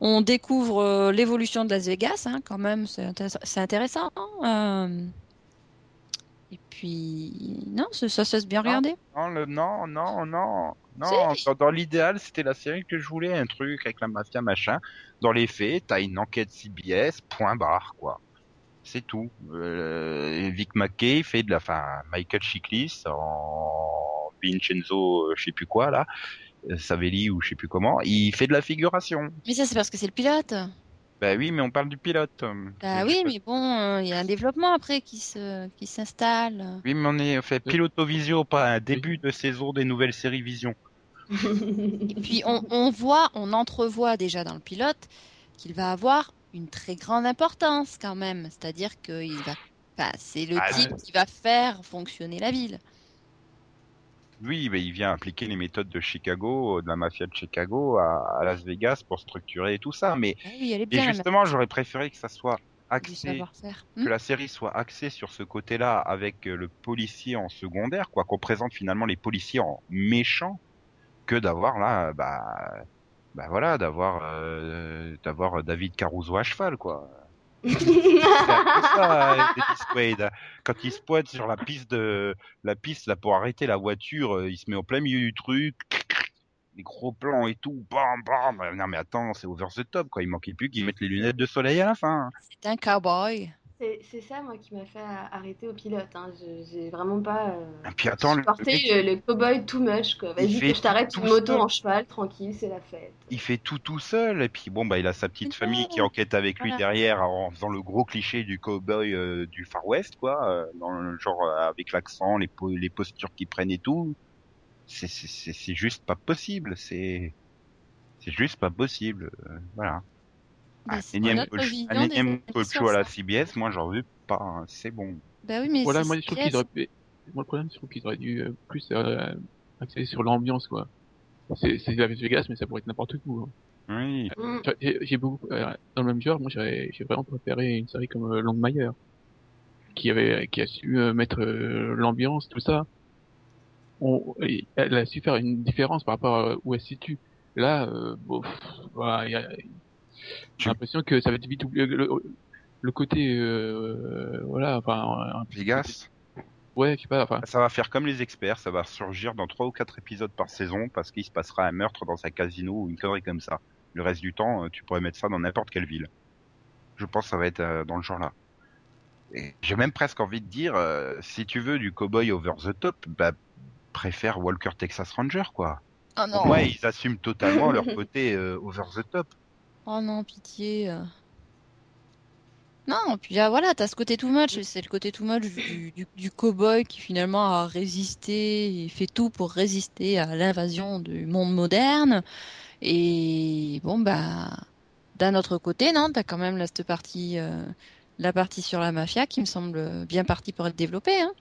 [0.00, 3.04] On découvre euh, l'évolution de Las Vegas, hein, quand même, c'est
[3.58, 4.10] intéressant.
[4.16, 5.06] hein, euh.
[6.54, 8.94] Et puis, non, ça, ça se bien regarder.
[9.16, 10.74] Non, le, non, non, non.
[10.94, 14.78] Dans, dans l'idéal, c'était la série que je voulais, un truc avec la mafia, machin.
[15.20, 18.20] Dans les faits, t'as une enquête CBS, point barre, quoi.
[18.84, 19.32] C'est tout.
[19.52, 25.66] Euh, Vic McKay fait de la, enfin, Michael Chiklis en Vincenzo, euh, je sais plus
[25.66, 26.06] quoi, là,
[26.70, 29.32] euh, Savelli ou je sais plus comment, il fait de la figuration.
[29.44, 30.54] Mais ça, c'est parce que c'est le pilote.
[31.20, 32.44] Bah oui, mais on parle du pilote.
[32.80, 36.84] Bah oui, mais bon, euh, il y a un développement après qui se, qui s'installe.
[36.84, 40.74] Oui, mais on est fait piloto-visio, pas un début de saison des nouvelles séries Vision.
[42.08, 45.06] Et puis on, on voit, on entrevoit déjà dans le pilote
[45.56, 48.44] qu'il va avoir une très grande importance quand même.
[48.50, 49.54] C'est-à-dire qu'il va,
[49.98, 52.78] enfin, c'est le Ah, type qui va faire fonctionner la ville.
[54.40, 58.40] Oui, mais il vient appliquer les méthodes de Chicago, de la mafia de Chicago à,
[58.40, 60.16] à Las Vegas pour structurer tout ça.
[60.16, 63.48] Mais Ah oui, elle est et bien la justement, j'aurais préféré que ça soit axé,
[64.00, 68.24] que la série soit axée sur ce côté-là avec euh, le policier en secondaire, quoi,
[68.24, 70.60] qu'on présente finalement les policiers en méchants,
[71.26, 72.40] que d'avoir là, bah,
[73.34, 77.10] bah voilà, d'avoir, euh, d'avoir David Caruso à cheval, quoi.
[77.66, 80.30] Ça, Dennis Quaid.
[80.64, 84.36] Quand il se pointe sur la piste de la piste là pour arrêter la voiture,
[84.36, 85.74] euh, il se met au plein milieu du truc,
[86.76, 88.76] les gros plans et tout, bam bam.
[88.76, 90.22] Non mais attends, c'est over the top quoi.
[90.22, 92.30] Il manquait plus qu'ils mettent les lunettes de soleil à la fin.
[92.50, 93.52] C'est un cowboy.
[94.10, 94.98] C'est ça, moi, qui m'a fait
[95.32, 96.08] arrêter au pilote.
[96.14, 96.30] Hein.
[96.72, 100.16] J'ai vraiment pas euh, Et puis attends, le, mec, le, le cowboy too much.
[100.22, 101.60] Vas-y, que je t'arrête une moto seul.
[101.60, 103.12] en cheval, tranquille, c'est la fête.
[103.30, 106.00] il fait tout tout seul et puis bon bah il a sa petite famille qui
[106.00, 106.76] enquête avec lui Voilà.
[106.78, 110.90] derrière en faisant le gros cliché du cowboy euh, du Far West quoi, euh, dans
[110.90, 114.14] le genre euh, avec l'accent, les po- les postures qu'ils prennent et tout.
[114.86, 116.76] C'est juste pas possible.
[116.76, 117.32] C'est
[118.20, 119.30] c'est juste pas possible.
[119.50, 120.02] euh, voilà.
[120.86, 123.12] Bah, Un énième vision un énième show à la 60.
[123.14, 124.38] CBS, moi j'en veux pas.
[124.40, 125.20] hein, C'est bon.
[125.42, 126.64] Bah oui, mais Voilà, moi, je trouve qu'ils auraient
[127.34, 129.34] Moi, le problème, je trouve qu'ils auraient dû euh, plus euh,
[129.80, 130.88] axer sur l'ambiance, quoi.
[131.56, 133.40] C'est c'est Las Vegas, mais ça pourrait être n'importe où.
[133.42, 133.50] hein.
[133.88, 134.30] Oui.
[134.36, 138.08] Vois, J'ai j'ai beaucoup, euh, dans le même genre, moi, j'ai vraiment préféré une série
[138.08, 138.92] comme euh, Longmire,
[139.96, 142.86] qui avait, qui a su euh, mettre euh, l'ambiance, tout ça.
[144.00, 144.34] On,
[144.76, 147.20] elle a su faire une différence par rapport à où elle se situe.
[147.56, 148.50] Là, euh, bon, pff,
[148.92, 149.48] voilà, il y a-
[150.58, 151.86] j'ai l'impression que ça va être vite oublié.
[151.86, 152.08] Le,
[152.82, 154.94] le côté, euh, voilà, enfin,
[155.34, 156.10] un- Vegas.
[156.76, 159.46] ouais, je sais pas, enfin, Ça va faire comme les experts, ça va surgir dans
[159.46, 162.72] trois ou quatre épisodes par saison parce qu'il se passera un meurtre dans un casino
[162.82, 163.60] ou une connerie comme ça.
[163.92, 166.08] Le reste du temps, euh, tu pourrais mettre ça dans n'importe quelle ville.
[166.96, 168.34] Je pense que ça va être euh, dans le genre là.
[169.62, 172.96] J'ai même presque envie de dire, euh, si tu veux du cowboy over the top,
[173.06, 173.32] bah
[173.92, 175.82] préfère Walker Texas Ranger quoi.
[176.16, 176.38] Oh non.
[176.40, 179.28] Pour moi, ils assument totalement leur côté euh, over the top.
[179.86, 180.90] Oh non, pitié.
[180.90, 181.04] euh.
[182.86, 185.42] Non, puis là, voilà, t'as ce côté too much, c'est le côté too much
[186.16, 192.22] du, cow-boy qui finalement a résisté fait tout pour résister à l'invasion du monde moderne.
[192.82, 194.50] Et bon, bah,
[195.16, 197.64] d'un autre côté, non, t'as quand même là, cette partie, euh,
[198.18, 201.20] la partie sur la mafia qui me semble bien partie pour être développée.
[201.22, 201.32] Hein.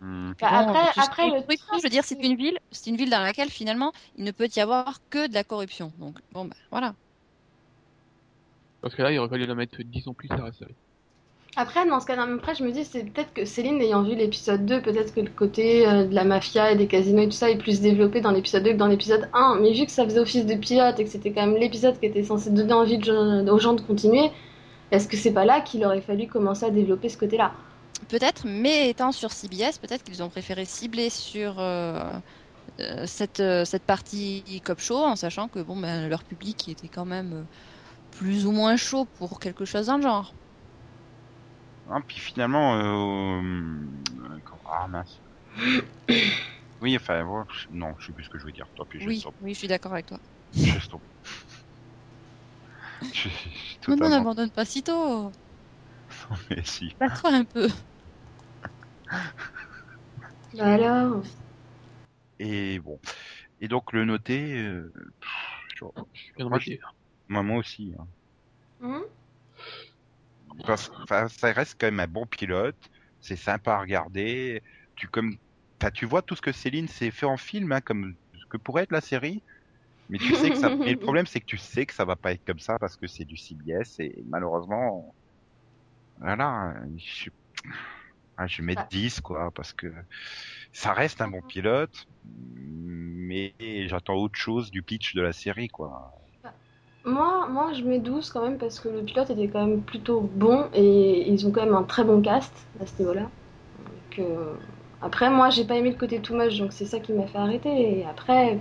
[0.00, 0.32] Hmm.
[0.40, 3.20] Bah, après, après le truc, je veux dire, c'est une ville, c'est une ville dans
[3.20, 5.92] laquelle finalement il ne peut y avoir que de la corruption.
[5.98, 6.94] Donc bon, bah voilà.
[8.80, 10.74] Parce que là, il aurait fallu la mettre 10 ans plus tard, la série.
[11.58, 14.66] Après, dans ce cas, après, je me dis, c'est peut-être que Céline, ayant vu l'épisode
[14.66, 17.50] 2, peut-être que le côté euh, de la mafia et des casinos et tout ça
[17.50, 19.58] est plus développé dans l'épisode 2 que dans l'épisode 1.
[19.62, 22.06] Mais vu que ça faisait office de pilote et que c'était quand même l'épisode qui
[22.06, 24.30] était censé donner envie de- aux gens de continuer,
[24.90, 27.52] est-ce que c'est pas là qu'il aurait fallu commencer à développer ce côté-là?
[28.08, 32.12] Peut-être, mais étant sur CBS, peut-être qu'ils ont préféré cibler sur euh,
[32.80, 36.88] euh, cette, euh, cette partie cop show, en sachant que bon, ben, leur public était
[36.90, 37.48] quand même
[38.10, 40.34] plus ou moins chaud pour quelque chose dans le genre.
[41.88, 45.22] Ah, puis finalement, euh, euh, ah mince.
[46.80, 48.66] Oui, enfin, ouais, je- non, je sais plus ce que je veux dire.
[48.76, 49.34] Tant pis, je Oui, stop.
[49.40, 50.20] oui, je suis d'accord avec toi.
[50.52, 51.02] Je stop.
[53.12, 54.10] Je suis Mais non, totalement.
[54.10, 55.32] n'abandonne pas si tôt.
[56.50, 56.94] Mais si.
[56.98, 57.68] Bats-toi un peu.
[60.54, 61.22] Bah alors?
[62.38, 63.00] Et bon.
[63.60, 65.90] Et donc le noter, euh, pff,
[66.38, 66.58] Moi,
[67.28, 67.94] moi, moi aussi.
[67.98, 68.08] hein.
[70.66, 72.76] Parce- enfin, ça reste quand même un bon pilote.
[73.20, 74.62] C'est sympa à regarder.
[74.96, 75.36] Tu comme,
[75.80, 78.56] enfin, tu vois tout ce que Céline s'est fait en film, hein, comme ce que
[78.58, 79.44] pourrait être la série.
[80.10, 80.70] Mais tu sais que ça.
[80.84, 82.96] Mais le problème, c'est que tu sais que ça va pas être comme ça parce
[82.98, 85.15] que c'est du CBS et malheureusement,
[86.20, 86.74] voilà.
[86.96, 87.30] Je,
[88.36, 88.88] ah, je vais mettre Ah.
[88.90, 89.86] 10 quoi parce que
[90.72, 93.54] ça reste un bon pilote, mais
[93.88, 96.12] j'attends autre chose du pitch de la série quoi.
[97.04, 100.20] Moi, moi, je mets 12 quand même parce que le pilote était quand même plutôt
[100.20, 103.30] bon et ils ont quand même un très bon cast à ce niveau-là.
[104.18, 104.54] Euh,
[105.02, 107.38] Après, moi, j'ai pas aimé le côté too much, donc c'est ça qui m'a fait
[107.38, 107.98] arrêter.
[108.00, 108.60] Et après,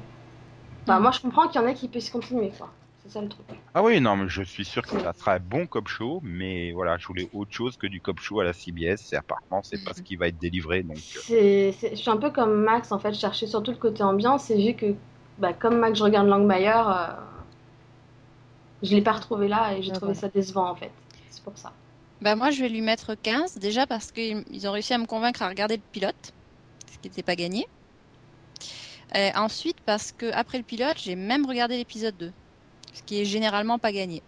[0.87, 2.73] bah, moi, je comprends qu'il y en a qui puissent continuer, quoi.
[3.05, 3.45] C'est ça le truc.
[3.75, 6.71] Ah oui, non, mais je suis sûr que ça sera un bon cop show, mais
[6.71, 9.83] voilà, je voulais autre chose que du cop show à la CBS, et apparemment, c'est
[9.83, 11.03] pas ce qui va être délivré, donc...
[11.15, 13.77] euh, C'est, c'est- je suis un peu comme Max, en fait, je cherchais surtout le
[13.77, 14.93] côté ambiance et vu que,
[15.37, 17.07] bah, comme Max, je regarde Langmayer, euh,
[18.81, 20.91] je l'ai pas retrouvé là et j'ai Ah, trouvé ça décevant, en fait.
[21.29, 21.73] C'est pour ça.
[22.19, 25.05] Bah moi je vais lui mettre 15 déjà parce qu'ils ils ont réussi à me
[25.05, 26.31] convaincre à regarder le pilote,
[26.91, 27.65] ce qui n'était pas gagné.
[29.15, 32.33] Et ensuite parce que après le pilote j'ai même regardé l'épisode 2,
[32.95, 34.23] ce qui est généralement pas gagné.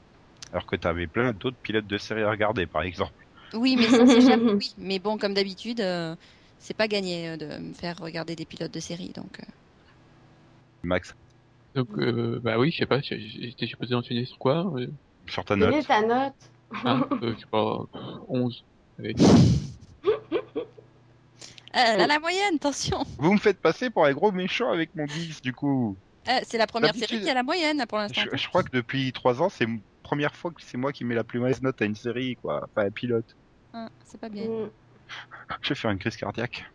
[0.51, 3.27] Alors que t'avais plein d'autres pilotes de série à regarder, par exemple.
[3.53, 4.73] Oui mais ça c'est jamais oui.
[4.77, 6.15] Mais bon comme d'habitude euh,
[6.60, 9.39] c'est pas gagné euh, de me faire regarder des pilotes de série donc.
[9.39, 9.43] euh.
[10.84, 11.15] Max,
[11.75, 14.71] Donc, euh, bah oui, je sais pas, j'étais supposé enchaîner sur quoi
[15.27, 15.75] sur ta Quelle note.
[15.75, 16.34] est ta note
[16.86, 17.86] hein, euh, Je sais pas,
[18.27, 18.65] 11.
[18.99, 19.17] Avec...
[21.75, 23.03] Euh, là, la moyenne attention.
[23.17, 25.97] Vous me faites passer pour un gros méchant avec mon 10, du coup.
[26.30, 28.22] Euh, c'est la première série qui a la moyenne pour l'instant.
[28.32, 31.04] Je, je crois que depuis 3 ans, c'est la première fois que c'est moi qui
[31.06, 32.63] mets la plus mauvaise note à une série, quoi.
[32.63, 33.36] Enfin, un pilote.
[33.74, 34.46] Hein, c'est pas bien.
[34.46, 34.70] Mm.
[35.62, 36.66] Je vais faire une crise cardiaque.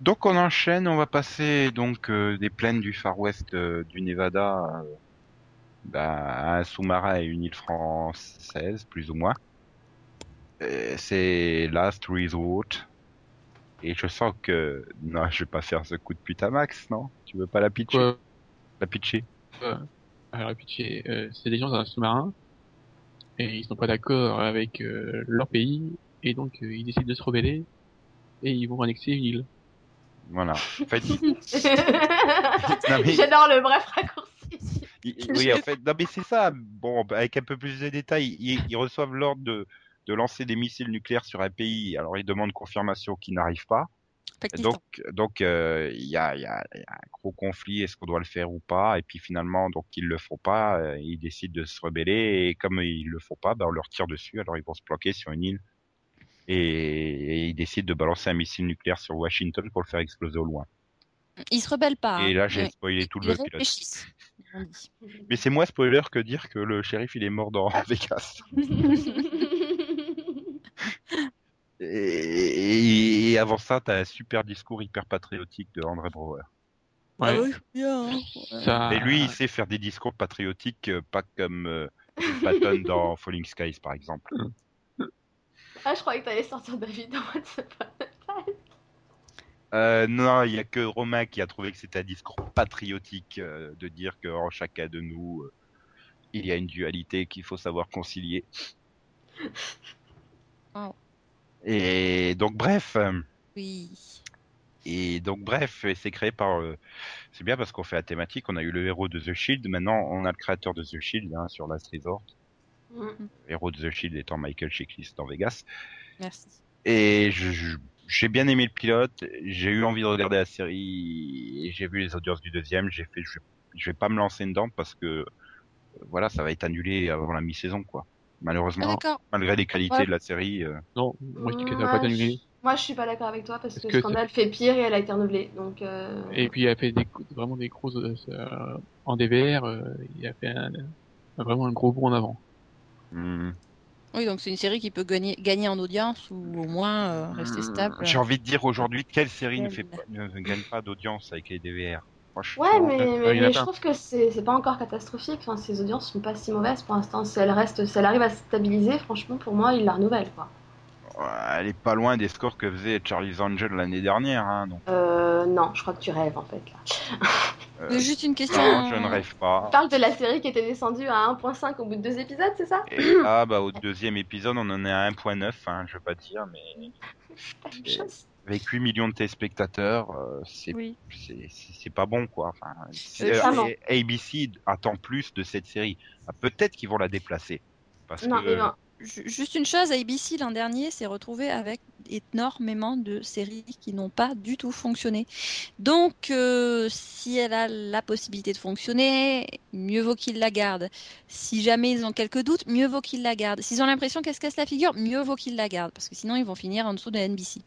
[0.00, 4.00] donc on enchaîne, on va passer donc euh, des plaines du Far West euh, du
[4.00, 4.82] Nevada euh,
[5.84, 9.34] bah, à un sous-marin et une île française, plus ou moins.
[10.60, 12.86] C'est Last Resort.
[13.82, 14.84] Et je sens que...
[15.02, 17.10] Non, je vais pas faire ce coup de pute à Max, non?
[17.24, 17.98] Tu veux pas la pitcher?
[17.98, 18.18] Quoi?
[18.80, 19.24] La pitcher?
[20.32, 22.34] Alors, puis, euh, c'est des gens dans un sous-marin,
[23.38, 27.14] et ils sont pas d'accord avec euh, leur pays, et donc euh, ils décident de
[27.14, 27.64] se rebeller,
[28.42, 29.46] et ils vont annexer une île.
[30.28, 30.52] Voilà.
[30.52, 34.80] En fait, mais- J'adore le bref raccourci.
[35.04, 36.50] Il- oui, en fait, non, mais c'est ça.
[36.54, 39.66] Bon, bah, avec un peu plus de détails, ils, ils reçoivent l'ordre de,
[40.06, 41.96] de lancer des missiles nucléaires sur un pays.
[41.96, 43.86] Alors, ils demandent confirmation qu'ils n'arrivent pas.
[44.40, 44.70] Pakistan.
[44.70, 47.82] Donc, donc, euh, il y, a, il y, a, il y a un gros conflit.
[47.82, 48.98] Est-ce qu'on doit le faire ou pas?
[48.98, 50.78] Et puis finalement, donc, ils le font pas.
[50.78, 52.48] euh, ils décident de se rebeller.
[52.48, 54.38] Et comme ils le font pas, bah, on leur tire dessus.
[54.40, 55.60] Alors, ils vont se planquer sur une île.
[56.48, 60.38] Et, et ils décident de balancer un missile nucléaire sur Washington pour le faire exploser
[60.38, 60.66] au loin.
[61.50, 62.22] Ils se rebellent pas.
[62.22, 62.34] Et hein.
[62.34, 62.70] là, j'ai Ouais.
[62.70, 64.06] spoilé tout Ils le pilote.
[65.28, 68.40] Mais c'est moins spoiler que dire que le shérif il est mort dans Vegas.
[71.80, 76.42] Et, avant ça, t'as un super discours hyper patriotique de André Brouwer.
[77.20, 77.40] Ah Ouais.
[77.40, 78.08] oui, bien.
[78.08, 78.20] hein.
[78.64, 78.90] Ça...
[78.92, 81.88] Et lui, il sait faire des discours patriotiques, euh, pas comme euh,
[82.42, 84.34] Patton dans Falling Skies, par exemple.
[85.84, 87.72] Ah, je croyais que t'allais sortir David dans WhatsApp.
[89.74, 93.38] Euh, non, il y a que Romain qui a trouvé que c'était un discours patriotique
[93.38, 95.52] euh, de dire que en chacun de nous, euh,
[96.32, 98.44] il y a une dualité qu'il faut savoir concilier.
[100.74, 100.94] Wow.
[101.66, 102.94] Et donc, bref.
[102.96, 103.12] euh,
[103.56, 103.90] Oui.
[104.84, 106.60] et donc bref, c'est créé par.
[106.60, 106.76] euh,
[107.32, 108.48] c'est bien parce qu'on fait la thématique.
[108.48, 109.66] On a eu le héros de The Shield.
[109.68, 112.22] Maintenant, on a le créateur de The Shield hein, sur Last Resort.
[112.94, 113.26] Mm.
[113.48, 115.64] Héros de The Shield étant Michael Chiklis dans Vegas.
[116.20, 116.46] Merci.
[116.84, 117.30] Et
[118.06, 119.24] j'ai bien aimé le pilote.
[119.44, 121.66] J'ai eu envie de regarder la série.
[121.66, 122.88] Et j'ai vu les audiences du deuxième.
[122.90, 123.22] J'ai fait.
[123.24, 123.40] Je,
[123.74, 125.24] je vais pas me lancer dedans parce que euh,
[126.08, 128.06] voilà, ça va être annulé avant la mi-saison, quoi.
[128.40, 128.96] Malheureusement,
[129.32, 130.06] malgré les qualités Ouais.
[130.06, 130.62] de la série.
[130.62, 132.38] euh, Non, moi je dis qu'elle Ouais, va pas annulée.
[132.62, 134.94] Moi, je suis pas d'accord avec toi parce que, que Scandale fait pire et elle
[134.94, 135.52] a été renouvelée.
[135.56, 136.22] Donc, euh...
[136.32, 139.82] Et puis il a fait des, vraiment des grosses euh, en DVR, euh,
[140.14, 140.70] il a fait un,
[141.36, 142.40] vraiment un gros bond en avant.
[143.12, 143.50] hmm.
[144.14, 147.32] Oui, donc c'est une série qui peut gagner, gagner en audience ou au moins euh,
[147.32, 147.94] rester stable.
[148.02, 151.50] J'ai envie de dire aujourd'hui, quelle série ne, fait pas, ne gagne pas d'audience avec
[151.50, 152.00] les DVR
[152.58, 155.40] Ouais, mais, mais je trouve que c'est pas encore catastrophique.
[155.40, 157.24] Enfin, ses audiences sont pas si mauvaises pour l'instant.
[157.24, 160.30] Si elle reste, si elle arrive à se stabiliser, franchement, pour moi, il la renouvelle,
[160.34, 160.48] quoi.
[161.58, 164.44] Elle est pas loin des scores que faisait Charlie's Angel l'année dernière.
[164.44, 167.18] Hein, donc, Euh, non, je crois que tu rêves en fait là.
[167.80, 168.60] euh, Juste une question.
[168.62, 169.68] non, je ne rêve Tu pas.
[169.72, 172.66] parles de la série qui était descendue à 1.5 au bout de deux épisodes, c'est
[172.66, 172.84] ça?
[172.90, 176.14] Et là, bah, au deuxième épisode, on en est à 1.9, hein, je veux pas
[176.14, 176.90] dire, mais
[177.62, 178.26] Pas une chose.
[178.46, 180.96] Avec 8 millions de téléspectateurs, euh, c'est Oui.
[181.10, 182.48] c'est pas bon, quoi.
[182.50, 182.74] Enfin,
[183.22, 185.98] Euh, et ABC attend plus de cette série.
[186.28, 187.60] Ah, Peut-être qu'ils vont la déplacer.
[188.06, 188.72] Parce Non, que, mais non.
[188.98, 194.08] Ju- Juste une chose, ABC l'an dernier s'est retrouvé avec énormément de séries qui n'ont
[194.08, 195.26] pas du tout fonctionné.
[195.78, 200.88] Donc, euh, si elle a la possibilité de fonctionner, mieux vaut qu'ils la gardent.
[201.28, 203.60] Si jamais ils ont quelques doutes, mieux vaut qu'ils la gardent.
[203.60, 206.14] S'ils ont l'impression qu'elle se casse la figure, mieux vaut qu'ils la gardent, parce que
[206.14, 207.60] sinon ils vont finir en dessous de NBC.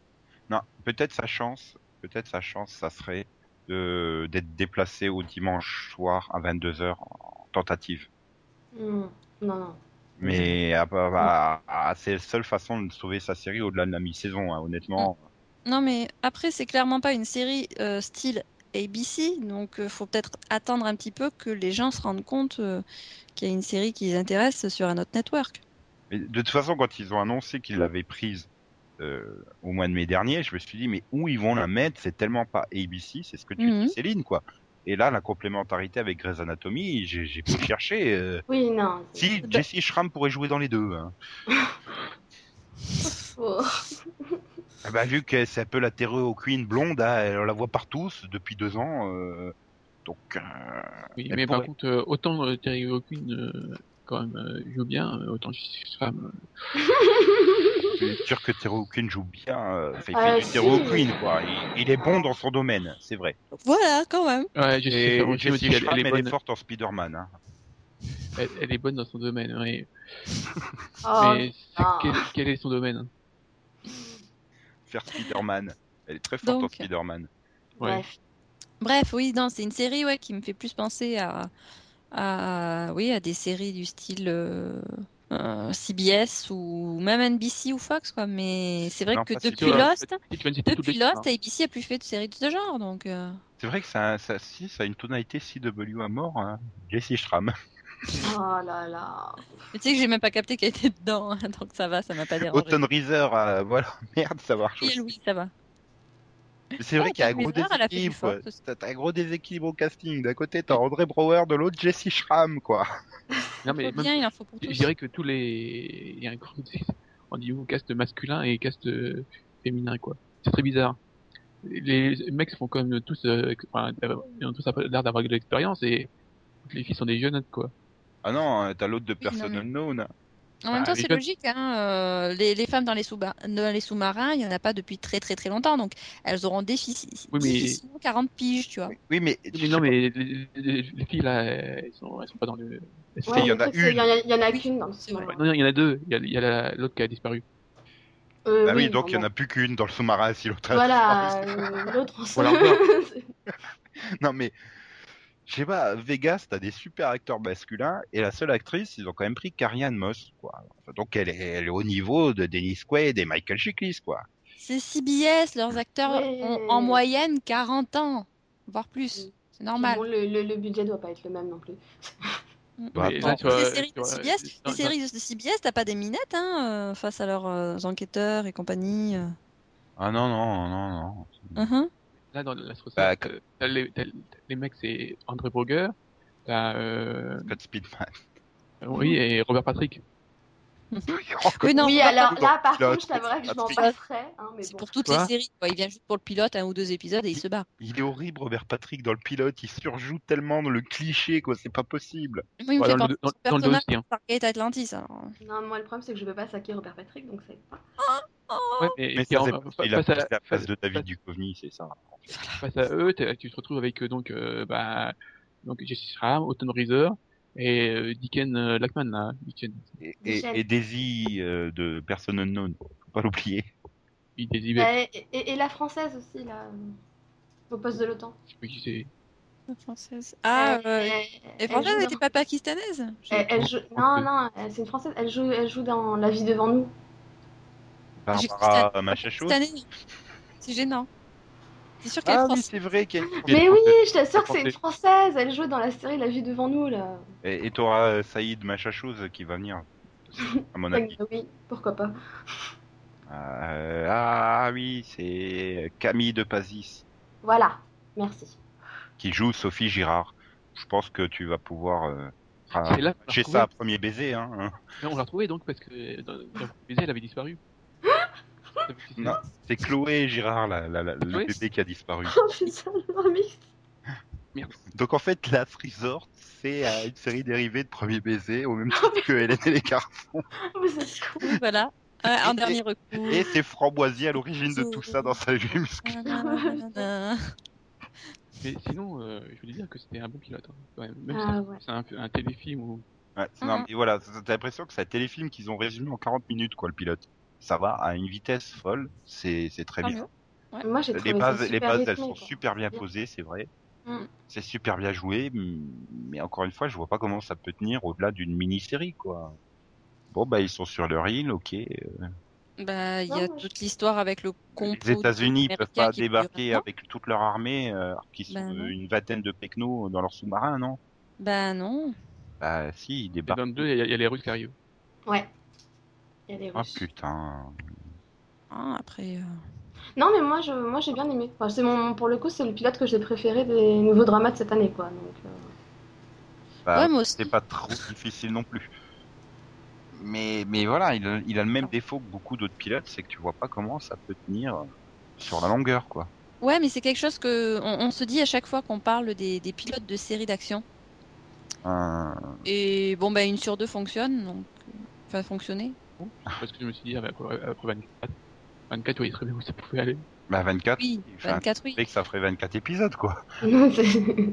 [0.50, 3.26] Non, peut-être sa chance, peut-être sa chance, ça serait
[3.68, 8.06] de d'être déplacé au dimanche soir à 22h en tentative.
[8.72, 9.06] Hmm,
[9.40, 9.74] Non, non.
[10.16, 14.00] Mais à- à- à- c'est la seule façon de sauver sa série au-delà de la
[14.00, 15.18] mi-saison, hein, honnêtement.
[15.66, 18.42] Non, mais après, c'est clairement pas une série euh, style
[18.74, 22.60] ABC, donc euh, faut peut-être attendre un petit peu que les gens se rendent compte
[22.60, 22.82] euh,
[23.34, 25.62] qu'il y a une série qui les intéresse sur un autre network.
[26.10, 28.49] Mais de toute façon, quand ils ont annoncé qu'ils l'avaient prise
[29.00, 31.66] euh, au mois de mai dernier, je me suis dit, mais où ils vont la
[31.66, 32.00] mettre?
[32.00, 33.86] C'est tellement pas ABC, c'est ce que tu Mhm.
[33.86, 34.42] dis, Céline, quoi.
[34.86, 38.14] Et là, la complémentarité avec Grey's Anatomy, j'ai pu chercher.
[38.14, 39.06] euh, Oui, non.
[39.12, 40.92] Si, Jesse Schramm pourrait jouer dans les deux.
[40.92, 41.12] Hein.
[43.42, 43.62] Oh.
[44.84, 47.68] Ah bah, vu que c'est un peu la Terreur Queen blonde, hein, on la voit
[47.68, 49.14] partout depuis deux ans.
[49.14, 49.50] euh,
[50.06, 50.40] donc, euh,
[51.16, 51.58] Oui, mais pourrait.
[51.58, 55.88] par contre, euh, autant euh, Terry O'Quinn euh, quand même euh, joue bien, autant Jessica
[55.96, 56.32] Schramm,
[58.00, 59.58] je suis sûr que Terror Queen joue bien.
[59.74, 60.84] euh, il Ah, fait du si.
[60.90, 61.40] Queen, quoi.
[61.76, 63.36] Il, il est bon dans son domaine, c'est vrai.
[63.64, 64.44] Voilà, quand même.
[64.56, 66.30] Ouais, Jessica Et Schramm, je me Jessie dis qu'elle- Schramm, elle, est elle est bonne.
[66.30, 67.14] forte en Spider-Man.
[67.14, 67.28] Hein.
[68.38, 69.52] Elle, elle est bonne dans son domaine.
[71.04, 71.98] Oh, mais c'est- ah.
[72.02, 73.06] quel, quel est son domaine
[74.86, 75.72] Faire Spider-Man.
[76.06, 76.68] Elle est très forte en.
[76.68, 77.28] Spider-Man.
[77.78, 77.90] Ouais.
[77.96, 78.18] Bref.
[78.80, 81.48] Bref, oui, non, c'est une série ouais, qui me fait plus penser à,
[82.10, 84.80] à, oui, à des séries du style euh,
[85.32, 88.26] euh, CBS ou même NBC ou Fox, quoi.
[88.26, 89.70] Mais c'est vrai Non, que depuis.
[89.70, 93.06] Lost, toutes depuis Lost, ABC a plus fait de séries de ce genre, donc.
[93.06, 96.38] euh, C'est vrai que ça, ça, si, ça a une tonalité CW à mort.
[96.38, 96.58] Hein.
[96.88, 97.52] Jesse Schramm.
[98.24, 99.32] Oh là là.
[99.72, 102.02] Mais tu sais que j'ai même pas capté qu'elle était dedans, hein, donc ça va,
[102.02, 102.56] ça m'a pas dérangé.
[102.56, 105.00] Autumn Reeser, euh, voilà, merde, ça marche Oui, aussi.
[105.00, 105.48] oui, ça va.
[106.78, 108.38] C'est vrai qu'il y a un gros déséquilibre.
[108.64, 110.22] T'as un gros déséquilibre au casting.
[110.22, 112.86] D'un côté, t'as André Brouwer, de l'autre, Jesse Schramm, quoi.
[113.66, 116.14] Non, mais Faut même- bien, il en faut pour je dirais que tous les.
[116.16, 116.54] Il y a un gros.
[117.30, 119.24] On dit au cast masculin et cast euh,
[119.62, 120.16] féminin, quoi.
[120.42, 120.96] C'est très bizarre.
[121.64, 123.22] Les mecs font quand même tous.
[123.26, 123.92] euh, enfin,
[124.40, 126.08] ils ont tous l'air d'avoir de l'expérience et
[126.62, 127.70] toutes les filles sont des jeunes, quoi.
[128.24, 130.06] Ah non, t'as l'autre de Person mais- Unknown.
[130.64, 131.40] En même Bah, temps, les c'est logique.
[131.44, 134.58] Hein, euh, les, les femmes dans les, sous-ba- dans les sous-marins, il n'y en a
[134.58, 135.78] pas depuis très très très longtemps.
[135.78, 135.92] Donc,
[136.24, 136.96] elles auront défi-
[137.32, 138.90] Oui, mais- difficilement 40 piges, tu vois.
[139.10, 140.10] Oui, mais, Mais non, mais les,
[140.54, 142.80] les- les filles là, elles sont, elles sont pas dans le.
[143.26, 144.00] Ouais, il y en a une.
[144.00, 145.22] en Il y en a qu'une dans le c'est vrai.
[145.24, 145.44] sous-marin.
[145.44, 146.00] Non, il y en a deux.
[146.06, 147.42] Il y a, l'autre qui a disparu.
[148.48, 150.70] Euh, bah oui, donc il y en a plus qu'une dans le sous-marin si l'autre
[150.70, 151.62] a Voilà, disparu.
[151.62, 152.78] euh, l'autre Voilà, encore.
[154.22, 154.52] Non mais,
[155.50, 159.12] je sais pas, Vegas, t'as des super acteurs masculins et la seule actrice, ils ont
[159.12, 160.52] quand même pris Carrie Ann Moss, quoi.
[160.78, 164.20] Enfin, donc elle est, elle est au niveau de Dennis Quaid et Michael Chiklis, quoi.
[164.56, 166.40] C'est CBS, leurs acteurs Ouais.
[166.44, 168.26] ont en moyenne 40 ans,
[168.68, 169.24] voire plus.
[169.24, 169.32] Oui.
[169.52, 169.96] C'est normal.
[169.96, 171.74] Bon, le, le, le budget doit pas être le même non plus.
[172.94, 175.18] Bah, Mais attends, là, tu vois, les séries tu de CBS, dans- les séries de
[175.18, 179.16] CBS, t'as pas des minettes hein, euh, face à leurs euh, enquêteurs et compagnie.
[179.16, 179.26] euh.
[179.98, 181.26] Ah non, non, non,
[181.56, 181.62] non.
[181.62, 181.88] Mhm.
[182.32, 184.04] Là, dans la Bah, euh, t'as les, t'as-
[184.48, 185.88] les mecs, c'est André Broger,
[186.46, 188.06] t'as, euh, Scott Speedman.
[188.86, 190.00] oui, et Robert Patrick.
[191.62, 194.34] Oui, non, oui, alors là, par contre, je t'avouerais que je m'en passerais.
[194.38, 194.78] Hein, mais C'est bon.
[194.78, 195.50] pour toutes Quoi les séries.
[195.60, 195.68] Quoi.
[195.68, 197.64] Il vient juste pour le pilote, un ou deux épisodes et il se barre.
[197.78, 199.62] Il est horrible, Robert Patrick, dans le pilote.
[199.62, 201.54] Il surjoue tellement dans le cliché, quoi.
[201.54, 202.42] C'est pas possible.
[202.64, 203.94] Moi, il me Ouais, fait dans, le, dans, dans le dossier.
[203.94, 204.02] Hein.
[204.42, 204.92] Atlantis.
[204.92, 205.26] alors.
[205.46, 207.60] Non, moi, le problème, c'est que je veux pas saquer Robert Patrick, donc ça aide
[208.80, 211.88] Ouais, mais, Mais ça, en- qu'il a la place face- de David Duchovny, c'est ça.
[212.28, 215.12] face à eux, tu te retrouves avec euh, donc euh, bah,
[215.64, 217.08] donc Jesse Schramm, Autumn Reeser
[217.56, 219.72] et euh, Dicken euh, Lackman là, Dicken.
[220.00, 220.56] Et, et, Michel.
[220.56, 223.64] et Daisy euh, de Person Unknown, faut pas l'oublier.
[224.36, 224.88] Il désibère.
[224.88, 226.66] Et, et- et la française aussi, là,
[227.70, 228.34] au poste de l'OTAN.
[228.46, 229.06] Je sais pas qui c'est.
[229.68, 230.34] La française.
[230.42, 231.08] Ah, Elle- euh,
[231.58, 234.86] elle- française, joue elle dans- était pas pakistanaise elle- elle joue- Non, non, c'est une
[234.86, 235.12] française.
[235.16, 236.88] Elle joue, elle joue dans La vie devant nous.
[238.28, 239.46] J'ai Barbara Machachos.
[239.48, 239.82] Pakistanais.
[240.60, 241.06] C'est gênant.
[242.00, 242.68] C'est sûr qu'elle est Ah oui, française.
[242.70, 243.06] c'est vrai
[243.48, 245.34] Mais oui, je t'assure que c'est une française.
[245.36, 247.18] Elle joue dans la série La vie devant nous, là.
[247.44, 249.82] Et et t'auras euh, Saïd Machachos qui va venir,
[250.74, 251.16] à mon avis.
[251.30, 252.10] Oui, pourquoi pas.
[253.32, 257.04] Euh, ah oui, c'est Camille de Pazis
[257.42, 257.78] Voilà,
[258.16, 258.58] merci.
[259.18, 260.34] qui joue Sophie Girard.
[260.74, 262.28] Je pense que tu vas pouvoir euh,
[262.72, 262.96] ah,
[263.28, 263.44] chez retrouvé.
[263.44, 264.34] ça à premier baiser.
[264.34, 264.72] Hein.
[265.02, 267.58] Mais on l'a retrouvée donc parce que dans, dans le baiser, elle avait disparu.
[269.16, 269.34] Non,
[269.66, 272.26] c'est Chloé Girard, la, la- la- le bébé qui a disparu.
[272.36, 273.58] Oh putain, le remix.
[274.96, 276.28] Donc en fait, Last Resort,
[276.60, 279.80] c'est euh, une série dérivée de Premier Baiser, au même titre que Hélène et les
[279.80, 280.08] garçons.
[280.34, 280.42] Oh.
[281.60, 281.90] Voilà.
[282.24, 283.26] Un, un Et- dernier recours.
[283.32, 286.16] Et c'est Framboisier à l'origine de tout ça dans sa vie musclée.
[286.22, 287.36] Nanana.
[288.64, 290.66] Mais sinon, euh, je voulais dire que c'était un bon pilote.
[290.68, 291.14] Hein, quand même.
[291.34, 291.76] Ah, ouais.
[291.80, 293.00] c'est un, un téléfilm ou
[293.36, 293.84] Ouais, c'est- non, Mhm.
[293.88, 296.74] mais voilà, t'as t'as l'impression que c'est un téléfilm qu'ils ont résumé en 40 minutes,
[296.74, 297.26] quoi, le pilote.
[297.60, 300.28] Ça va à une vitesse folle, c'est c'est très bien.
[300.72, 302.48] Moi, Les bases, les bases, rythmé, elles sont quoi.
[302.48, 303.68] super bien posées, c'est vrai.
[304.06, 304.26] Mm.
[304.48, 308.04] C'est super bien joué, mais encore une fois, je vois pas comment ça peut tenir
[308.04, 309.56] au-delà d'une mini-série, quoi.
[310.30, 311.74] Bon, bah, ils sont sur leur île, ok.
[311.74, 311.86] euh,
[312.78, 315.04] Bah, il y a toute l'histoire avec le complot.
[315.04, 318.70] Les États-Unis peuvent pas qui débarquer avec toute leur armée, euh, alors qu'ils sont Bah,
[318.72, 320.98] une vingtaine de pecnos dans leur sous-marin, non?
[321.38, 322.14] Bah non.
[322.58, 323.60] Bah, si, ils débarquent.
[323.60, 324.72] dans 2, il y, a- il y a les Russes qui arrivent.
[325.26, 325.48] Ouais.
[326.50, 326.94] Il y a des Ah Russes.
[326.94, 327.76] putain.
[328.70, 329.36] Ah, après.
[329.36, 329.40] euh,
[330.16, 331.50] Non, mais moi, je, moi, j'ai bien aimé.
[331.54, 334.52] Enfin, c'est mon, pour le coup, c'est le pilote que j'ai préféré des nouveaux dramas
[334.52, 335.06] de cette année, quoi.
[335.06, 335.48] Donc, euh,
[336.84, 337.36] Bah, Ouais, moi aussi.
[337.36, 338.88] c'est pas trop difficile non plus.
[340.12, 343.22] Mais, mais voilà, il a, il a le même défaut que beaucoup d'autres pilotes, c'est
[343.22, 344.76] que tu vois pas comment ça peut tenir
[345.36, 346.30] sur la longueur, quoi.
[346.62, 349.34] Ouais, mais c'est quelque chose que on, on se dit à chaque fois qu'on parle
[349.34, 350.84] des, des pilotes de séries d'action.
[351.86, 354.92] Euh, Et bon, bah une sur deux fonctionne, donc euh,
[355.28, 355.96] enfin fonctionner.
[356.44, 358.32] Parce que je me suis dit, ah, bah, après, après 24,
[358.90, 360.18] 24, oui, très bien où ça pouvait aller.
[360.48, 361.94] bah 24, Oui, enfin, 24 oui.
[361.96, 363.44] que ça ferait 24 épisodes, quoi.
[363.62, 363.90] non,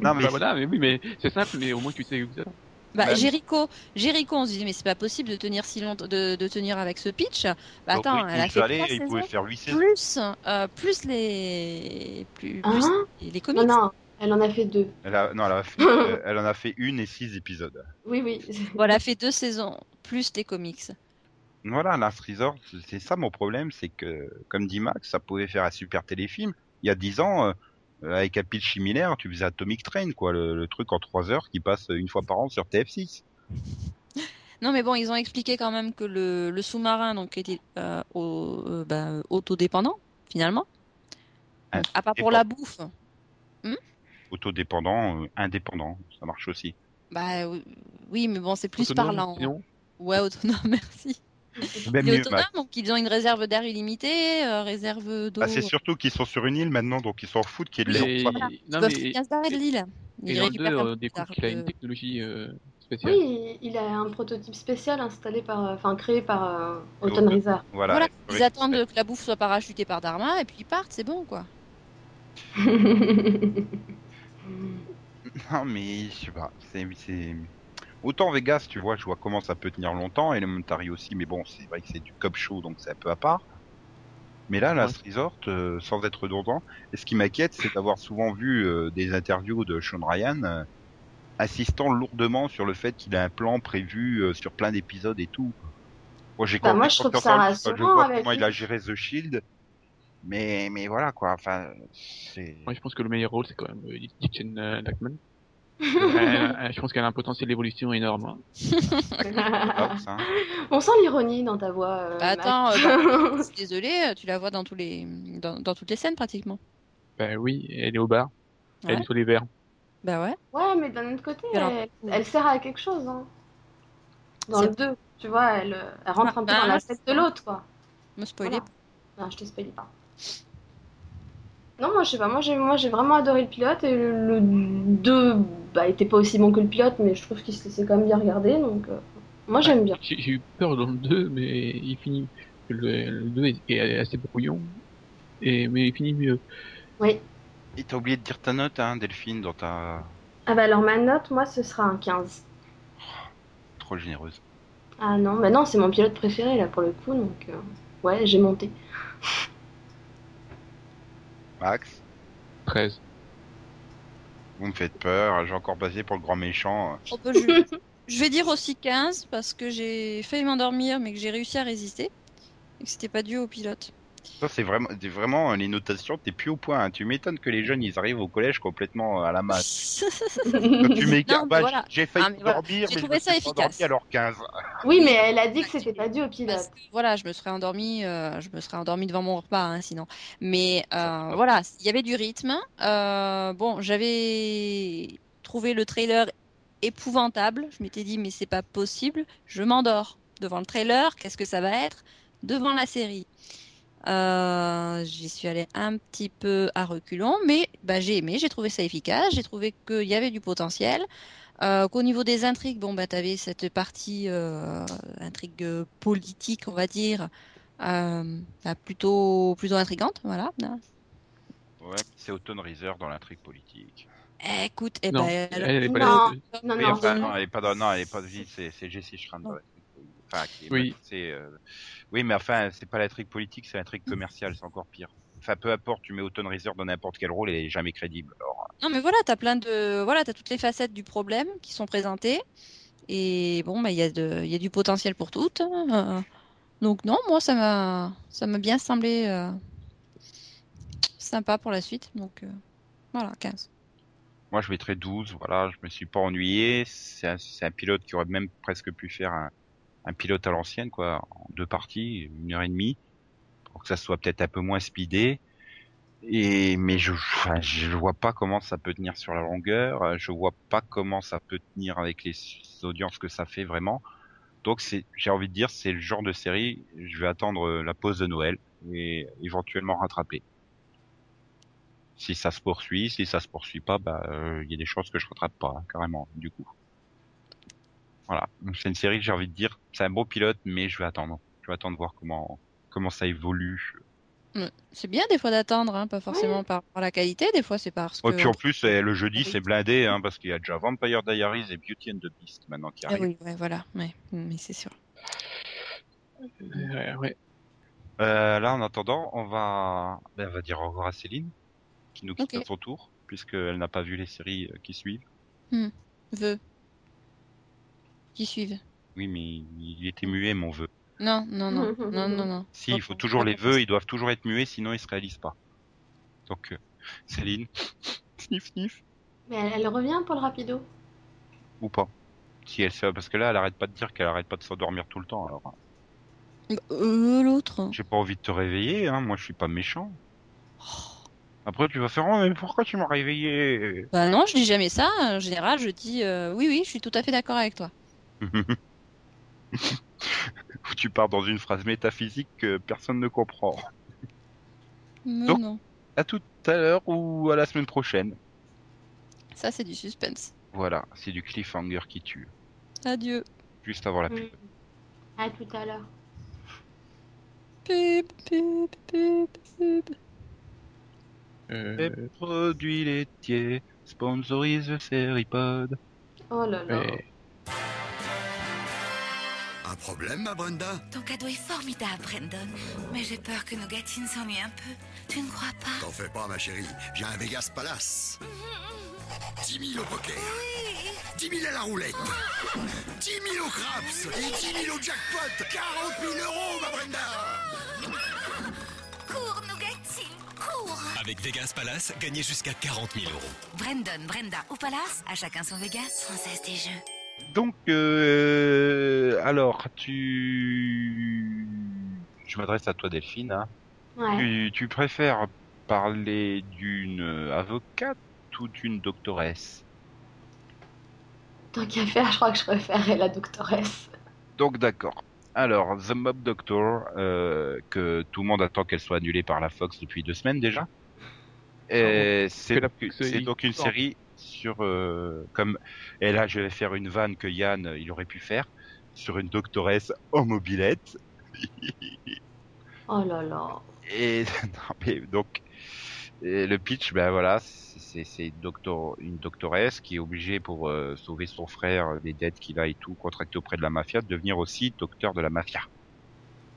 [0.02, 2.32] Non, mais Bah voilà, mais oui, mais c'est simple, mais au moins tu sais où
[2.32, 2.52] ça va.
[2.94, 6.08] Bah, Bah, Jericho, Jericho, on se disait mais c'est pas possible de tenir si longtemps,
[6.08, 7.44] de, de tenir avec ce pitch.
[7.86, 9.78] Bah donc, attends, elle a fait fallait, trois il saisons, pouvait faire 8 saisons.
[9.78, 13.68] plus euh, plus les plus, plus Hein les non, comics.
[13.68, 14.88] non, elle en a fait deux.
[15.04, 17.84] Elle, a, non, elle, a fait, euh, elle en a fait une et 6 épisodes.
[18.06, 18.40] Oui, oui.
[18.74, 20.92] Bon, elle a fait deux saisons plus les comics.
[21.64, 22.56] Voilà, Last Resort,
[22.88, 26.54] c'est ça mon problème, c'est que, comme dit Max, ça pouvait faire un super téléfilm.
[26.82, 27.48] Il y a 10 ans,
[28.04, 31.30] euh, avec un pitch similaire, tu faisais Atomic Train, quoi, le, le truc en 3
[31.32, 33.24] heures qui passe une fois par an sur TF6.
[34.62, 38.02] Non mais bon, ils ont expliqué quand même que le, le sous-marin donc était euh,
[38.16, 39.96] au- euh, bah, autodépendant
[40.32, 40.66] finalement.
[41.74, 42.80] Donc, à part pour la bouffe.
[44.32, 46.76] Autodépendant, euh, indépendant, ça marche aussi.
[47.12, 47.48] Bah
[48.10, 49.36] oui, mais bon, c'est plus Autonome, parlant.
[49.36, 49.62] Sinon,
[50.00, 51.22] Ouais, autonome, merci.
[51.94, 52.52] Même mieux, Max.
[52.54, 55.42] donc ils ont une réserve d'air illimitée, euh, réserve d'eau.
[55.42, 57.98] Bah, c'est surtout qu'ils sont sur une île maintenant, donc ils s'en foutent qu'il y
[57.98, 58.24] ait de.
[58.24, 58.48] Voilà.
[58.52, 59.86] Ils doivent bien se barrer de l'île.
[60.26, 62.22] Et Ils dans le 2, récupèrent un on peu découvre tard qu'il a une technologie
[62.22, 62.48] euh,
[62.80, 63.14] spéciale.
[63.14, 67.58] Oui, il a un prototype spécial installé par, euh, enfin créé par euh, Autumn Reeser.
[67.74, 68.08] Voilà.
[68.32, 71.26] Ils attendent que la bouffe soit parachutée par Dharma et puis ils partent, c'est bon
[71.26, 71.46] quoi.
[75.52, 76.52] Non, mais je sais pas.
[76.72, 77.36] C'est...
[78.02, 81.26] Autant Vegas, tu vois, je vois comment ça peut tenir longtemps, et Elementary aussi, mais
[81.28, 83.46] bon, c'est vrai que c'est du cop show, donc c'est un peu à part.
[84.50, 88.34] Mais là, Last Resort, euh, sans être redondant, et ce qui m'inquiète, c'est d'avoir souvent
[88.34, 90.64] vu euh, des interviews de Sean Ryan euh,
[91.40, 95.28] insistant lourdement sur le fait qu'il a un plan prévu euh, sur plein d'épisodes et
[95.28, 95.54] tout.
[96.38, 98.38] Moi, j'ai Bah, moi, je trouve ça rassurant Je vois avec comment lui.
[98.38, 99.42] il a géré The Shield,
[100.24, 101.34] mais mais voilà quoi.
[101.34, 102.58] Enfin, c'est.
[102.66, 105.18] Moi, je pense que le meilleur rôle, c'est quand même euh, Dicken
[105.82, 105.86] euh.
[105.86, 108.26] Euh, euh, je pense qu'elle a un potentiel d'évolution énorme.
[108.26, 108.38] hein.
[110.72, 111.98] On sent l'ironie dans ta voix.
[112.00, 115.06] euh, Bah, attends, euh, bah, je suis désolée, tu la vois dans tous les
[115.40, 116.60] dans, dans toutes les scènes pratiquement.
[117.18, 118.30] Ben oui, elle est au bar.
[118.88, 119.44] Elle est sur les verres.
[120.04, 120.36] Bah ouais.
[120.54, 123.08] ouais, mais d'un autre côté, Alors, elle, elle sert à quelque chose.
[123.08, 123.24] Hein.
[124.48, 124.96] Dans C'est- le 2.
[125.20, 127.44] Tu vois, elle, euh, elle rentre un peu Ah, dans la ah, tête de l'autre,
[127.44, 127.64] quoi.
[128.18, 128.58] Me spoiler.
[128.60, 128.66] Voilà.
[129.18, 129.88] Non, je te spoilie pas.
[131.80, 134.40] Non, moi je sais pas, moi j'ai moi j'ai vraiment adoré le pilote et le,
[134.40, 135.36] le 2
[135.74, 137.98] bah, était pas aussi bon que le pilote, mais je trouve qu'il se laissait quand
[137.98, 139.00] même bien regarder donc euh,
[139.48, 139.96] moi j'aime bien.
[140.02, 142.30] J'ai j'ai eu peur dans le 2, mais il finit.
[142.70, 144.62] Le, le 2 est, est assez brouillon.
[145.42, 146.42] Et, mais il finit mieux.
[147.00, 147.20] Oui.
[147.78, 150.04] Et t'as oublié de dire ta note, hein, Delphine, dans ta...
[150.48, 152.44] Ah bah alors ma note, moi ce sera un 15.
[153.80, 154.44] Trop généreuse.
[155.00, 157.62] Ah non, bah non, c'est mon pilote préféré là pour le coup, donc euh,
[158.04, 158.72] ouais, j'ai monté.
[161.60, 162.02] Max,
[162.66, 163.02] 13.
[164.60, 167.00] vous me faites peur, j'ai encore passé pour le grand méchant.
[167.12, 167.66] On peut juger.
[168.08, 171.64] Je vais dire aussi 15 parce que j'ai failli m'endormir mais que j'ai réussi à
[171.64, 172.10] résister
[172.80, 173.92] et que c'était pas dû au pilote.
[174.40, 176.84] Ça, c'est vraiment, c'est vraiment les notations, t'es plus au point.
[176.84, 176.92] hein.
[176.92, 179.84] Tu m'étonnes que les jeunes, ils arrivent au collège complètement à la masse.
[180.82, 181.86] Quand tu m'écartes, bah, voilà.
[181.88, 182.62] j'ai failli Ah, mais voilà.
[182.62, 183.82] dormir, J'ai mais je trouvé me ça suis pas endormi efficace.
[183.84, 184.38] alors 15.
[184.84, 186.56] oui, mais elle a dit que c'était pas dû au pilote.
[186.56, 189.64] Parce que, voilà, je me serais endormie, euh, je me serais endormie devant mon repas,
[189.66, 190.08] hein, sinon.
[190.40, 192.56] Mais euh, voilà, il y avait du rythme.
[192.82, 196.28] Euh, bon, j'avais trouvé le trailer
[196.82, 197.68] épouvantable.
[197.72, 199.26] Je m'étais dit, mais c'est pas possible.
[199.46, 201.16] Je m'endors devant le trailer.
[201.18, 202.04] Qu'est-ce que ça va être?
[202.44, 203.28] Devant la série
[204.08, 208.38] euh, J'y suis allée un petit peu à reculons, mais bah, j'ai aimé.
[208.40, 209.34] J'ai trouvé ça efficace.
[209.34, 211.02] J'ai trouvé qu'il y avait du potentiel.
[211.64, 214.86] Euh, qu'au niveau des intrigues, bon, bah, tu avais cette partie euh,
[215.20, 215.66] intrigue
[216.00, 217.30] politique, on va dire,
[217.82, 220.22] euh, bah, plutôt, plutôt intrigante.
[220.24, 220.52] Voilà.
[221.82, 224.08] Ouais, c'est Autumn Reeser dans l'intrigue politique.
[224.40, 226.06] Eh, Écoute, eh non, ben, elle, alors- elle est pas Non.
[226.06, 227.16] là.
[227.16, 228.22] Non, elle est pas dans, non, elle est pas,
[228.56, 229.77] c'est, c'est Jessie politique.
[230.32, 230.94] Enfin, qui est- Oui.
[231.14, 231.50] euh,
[232.12, 235.08] oui, mais enfin, c'est pas l'intrigue politique, c'est l'intrigue commerciale, c'est encore pire.
[235.38, 238.34] Enfin, peu importe, tu mets Autumn Reeser dans n'importe quel rôle, elle est jamais crédible.
[238.42, 241.74] Alors, Non, mais voilà, t'as plein de, voilà, t'as toutes les facettes du problème qui
[241.74, 242.42] sont présentées.
[243.08, 245.62] Et bon, bah, il y a de, il y a du potentiel pour toutes.
[245.62, 246.22] euh.
[246.82, 249.50] donc non, moi, ça m'a, ça m'a bien semblé euh,
[251.18, 252.10] sympa pour la suite.
[252.16, 252.52] Donc euh,
[253.14, 253.70] voilà, 15.
[254.52, 256.84] Moi, je mettrais 12, voilà, je me suis pas ennuyé.
[256.88, 259.50] C'est un, c'est un pilote qui aurait même presque pu faire un,
[260.08, 262.98] un pilote à l'ancienne, quoi, en deux parties, une heure et demie,
[263.66, 265.40] pour que ça soit peut-être un peu moins speedé.
[266.24, 270.32] Et, mais je, enfin, je vois pas comment ça peut tenir sur la longueur, je
[270.32, 272.34] vois pas comment ça peut tenir avec les
[272.84, 274.02] audiences que ça fait vraiment.
[274.64, 277.84] Donc c'est, j'ai envie de dire, c'est le genre de série, je vais attendre euh,
[277.84, 278.58] la pause de Noël
[278.92, 280.42] et éventuellement rattraper.
[282.18, 284.86] Si ça se poursuit, si ça se poursuit pas, bah euh, il y a des
[284.86, 286.68] chances que je rattrape pas hein, carrément du coup.
[288.28, 291.00] Voilà, c'est une série que j'ai envie de dire, c'est un beau pilote, mais je
[291.00, 291.40] vais attendre.
[291.64, 293.96] Je vais attendre voir comment comment ça évolue.
[294.56, 294.72] Ouais.
[294.92, 297.92] C'est bien des fois d'attendre, hein, pas forcément par, par la qualité, des fois c'est
[297.92, 298.30] parce que.
[298.30, 299.44] Et puis en plus, eh, le jeudi Oui.
[299.52, 302.68] c'est blindé, hein, parce qu'il y a déjà Vampire Diaries et Beauty and the Beast
[302.70, 303.24] maintenant qui Ah arrivent.
[303.24, 304.92] oui, ouais, voilà, ouais, mais c'est sûr.
[306.62, 307.36] Euh, ouais.
[308.22, 311.50] Euh, là, en attendant, on va, ben, on va dire au revoir à Céline,
[312.14, 315.26] qui nous quitte à son tour, puisqu'elle n'a pas vu les séries euh, qui suivent.
[316.32, 316.60] Vœux.
[318.34, 318.80] Qui suivent.
[319.18, 320.88] Oui, mais il était muet, mon vœu.
[321.20, 322.66] Non, non, non, non, non, non.
[322.72, 325.40] Si, il faut toujours les vœux, ils doivent toujours être muets, sinon ils se réalisent
[325.40, 325.58] pas.
[326.48, 326.78] Donc, euh,
[327.28, 327.68] Céline,
[328.40, 329.04] sniff, sniff,
[329.50, 330.82] Mais elle, elle revient pour le rapido?
[331.82, 332.08] ou pas.
[332.66, 334.64] Si elle se, parce que là, elle arrête pas de dire qu'elle arrête pas de
[334.64, 335.64] s'endormir tout le temps, alors.
[336.92, 337.90] Euh, L'autre.
[337.92, 340.12] J'ai pas envie de te réveiller, hein, moi je suis pas méchant.
[341.66, 344.06] Après, tu vas faire, oh, mais pourquoi tu m'as réveillé?
[344.12, 345.10] Bah non, je dis jamais ça.
[345.22, 347.92] En général, je dis euh, oui, oui, je suis tout à fait d'accord avec toi.
[349.74, 353.76] Ou tu pars dans une phrase métaphysique que personne ne comprend.
[355.26, 355.80] Mais Donc- non,
[356.16, 358.36] À tout à l'heure ou à la semaine prochaine.
[359.56, 360.54] ça c'est du suspense.
[360.74, 362.48] Voilà, c'est du cliffhanger qui tue.
[363.06, 363.44] Adieu.
[363.84, 364.40] Juste avant la pub.
[364.46, 364.48] Mm.
[365.40, 366.06] À tout à l'heure.
[367.84, 370.16] Pip, pip, pip, pip.
[371.70, 375.98] Euh, Les produits laitiers sponsorisent le Seripod.
[376.50, 377.00] Oh là là.
[377.00, 377.26] ouais.
[379.90, 381.00] Un problème, ma Brenda?
[381.12, 382.68] Ton cadeau est formidable, Brandon.
[383.14, 384.92] Mais j'ai peur que nos gâtines s'ennuient un peu.
[385.30, 386.06] Tu ne crois pas?
[386.06, 386.86] T'en fais pas, ma chérie.
[387.14, 388.40] J'ai un Vegas Palace.
[389.66, 390.36] 10 000 au poker.
[391.38, 392.16] 10 000 à la roulette.
[393.22, 394.26] 10 000 au craps.
[394.38, 395.66] Et 10 000 au jackpot.
[395.72, 395.84] 40
[396.22, 397.20] 000 euros, ma Brenda
[399.28, 403.42] Cours, nos gâtines, cours Avec Vegas Palace, gagnez jusqu'à 40 000 euros.
[403.78, 406.26] Brandon, Brenda ou Palace, à chacun son Vegas.
[406.28, 407.17] Française des jeux.
[407.40, 411.68] Donc, euh, alors, tu...
[412.46, 413.52] Je m'adresse à toi, Delphine.
[413.52, 413.66] Hein.
[414.16, 414.38] Ouais.
[414.38, 415.48] Tu, tu préfères
[415.88, 417.22] parler d'une
[417.52, 418.18] avocate
[418.60, 419.86] ou d'une doctoresse?
[421.72, 424.10] Tant qu'à faire, je crois que je préférerais la doctoresse.
[424.58, 425.24] Donc d'accord.
[425.54, 429.70] Alors, The Mob Doctor, euh, que tout le monde attend qu'elle soit annulée par la
[429.70, 430.88] Fox depuis deux semaines déjà.
[431.90, 434.18] Et c'est que- donc une série
[434.58, 435.78] sur euh, comme
[436.22, 438.66] et là je vais faire une vanne que Yann euh, il aurait pu faire
[439.14, 441.18] sur une doctoresse en mobilette.
[443.08, 443.84] Oh là là.
[444.12, 445.48] et non, mais donc
[446.42, 451.16] et le pitch ben voilà c'est une doctor une doctoresse qui est obligée pour euh,
[451.18, 454.28] sauver son frère des dettes qu'il a et tout contracté auprès de la mafia de
[454.28, 455.82] devenir aussi docteur de la mafia.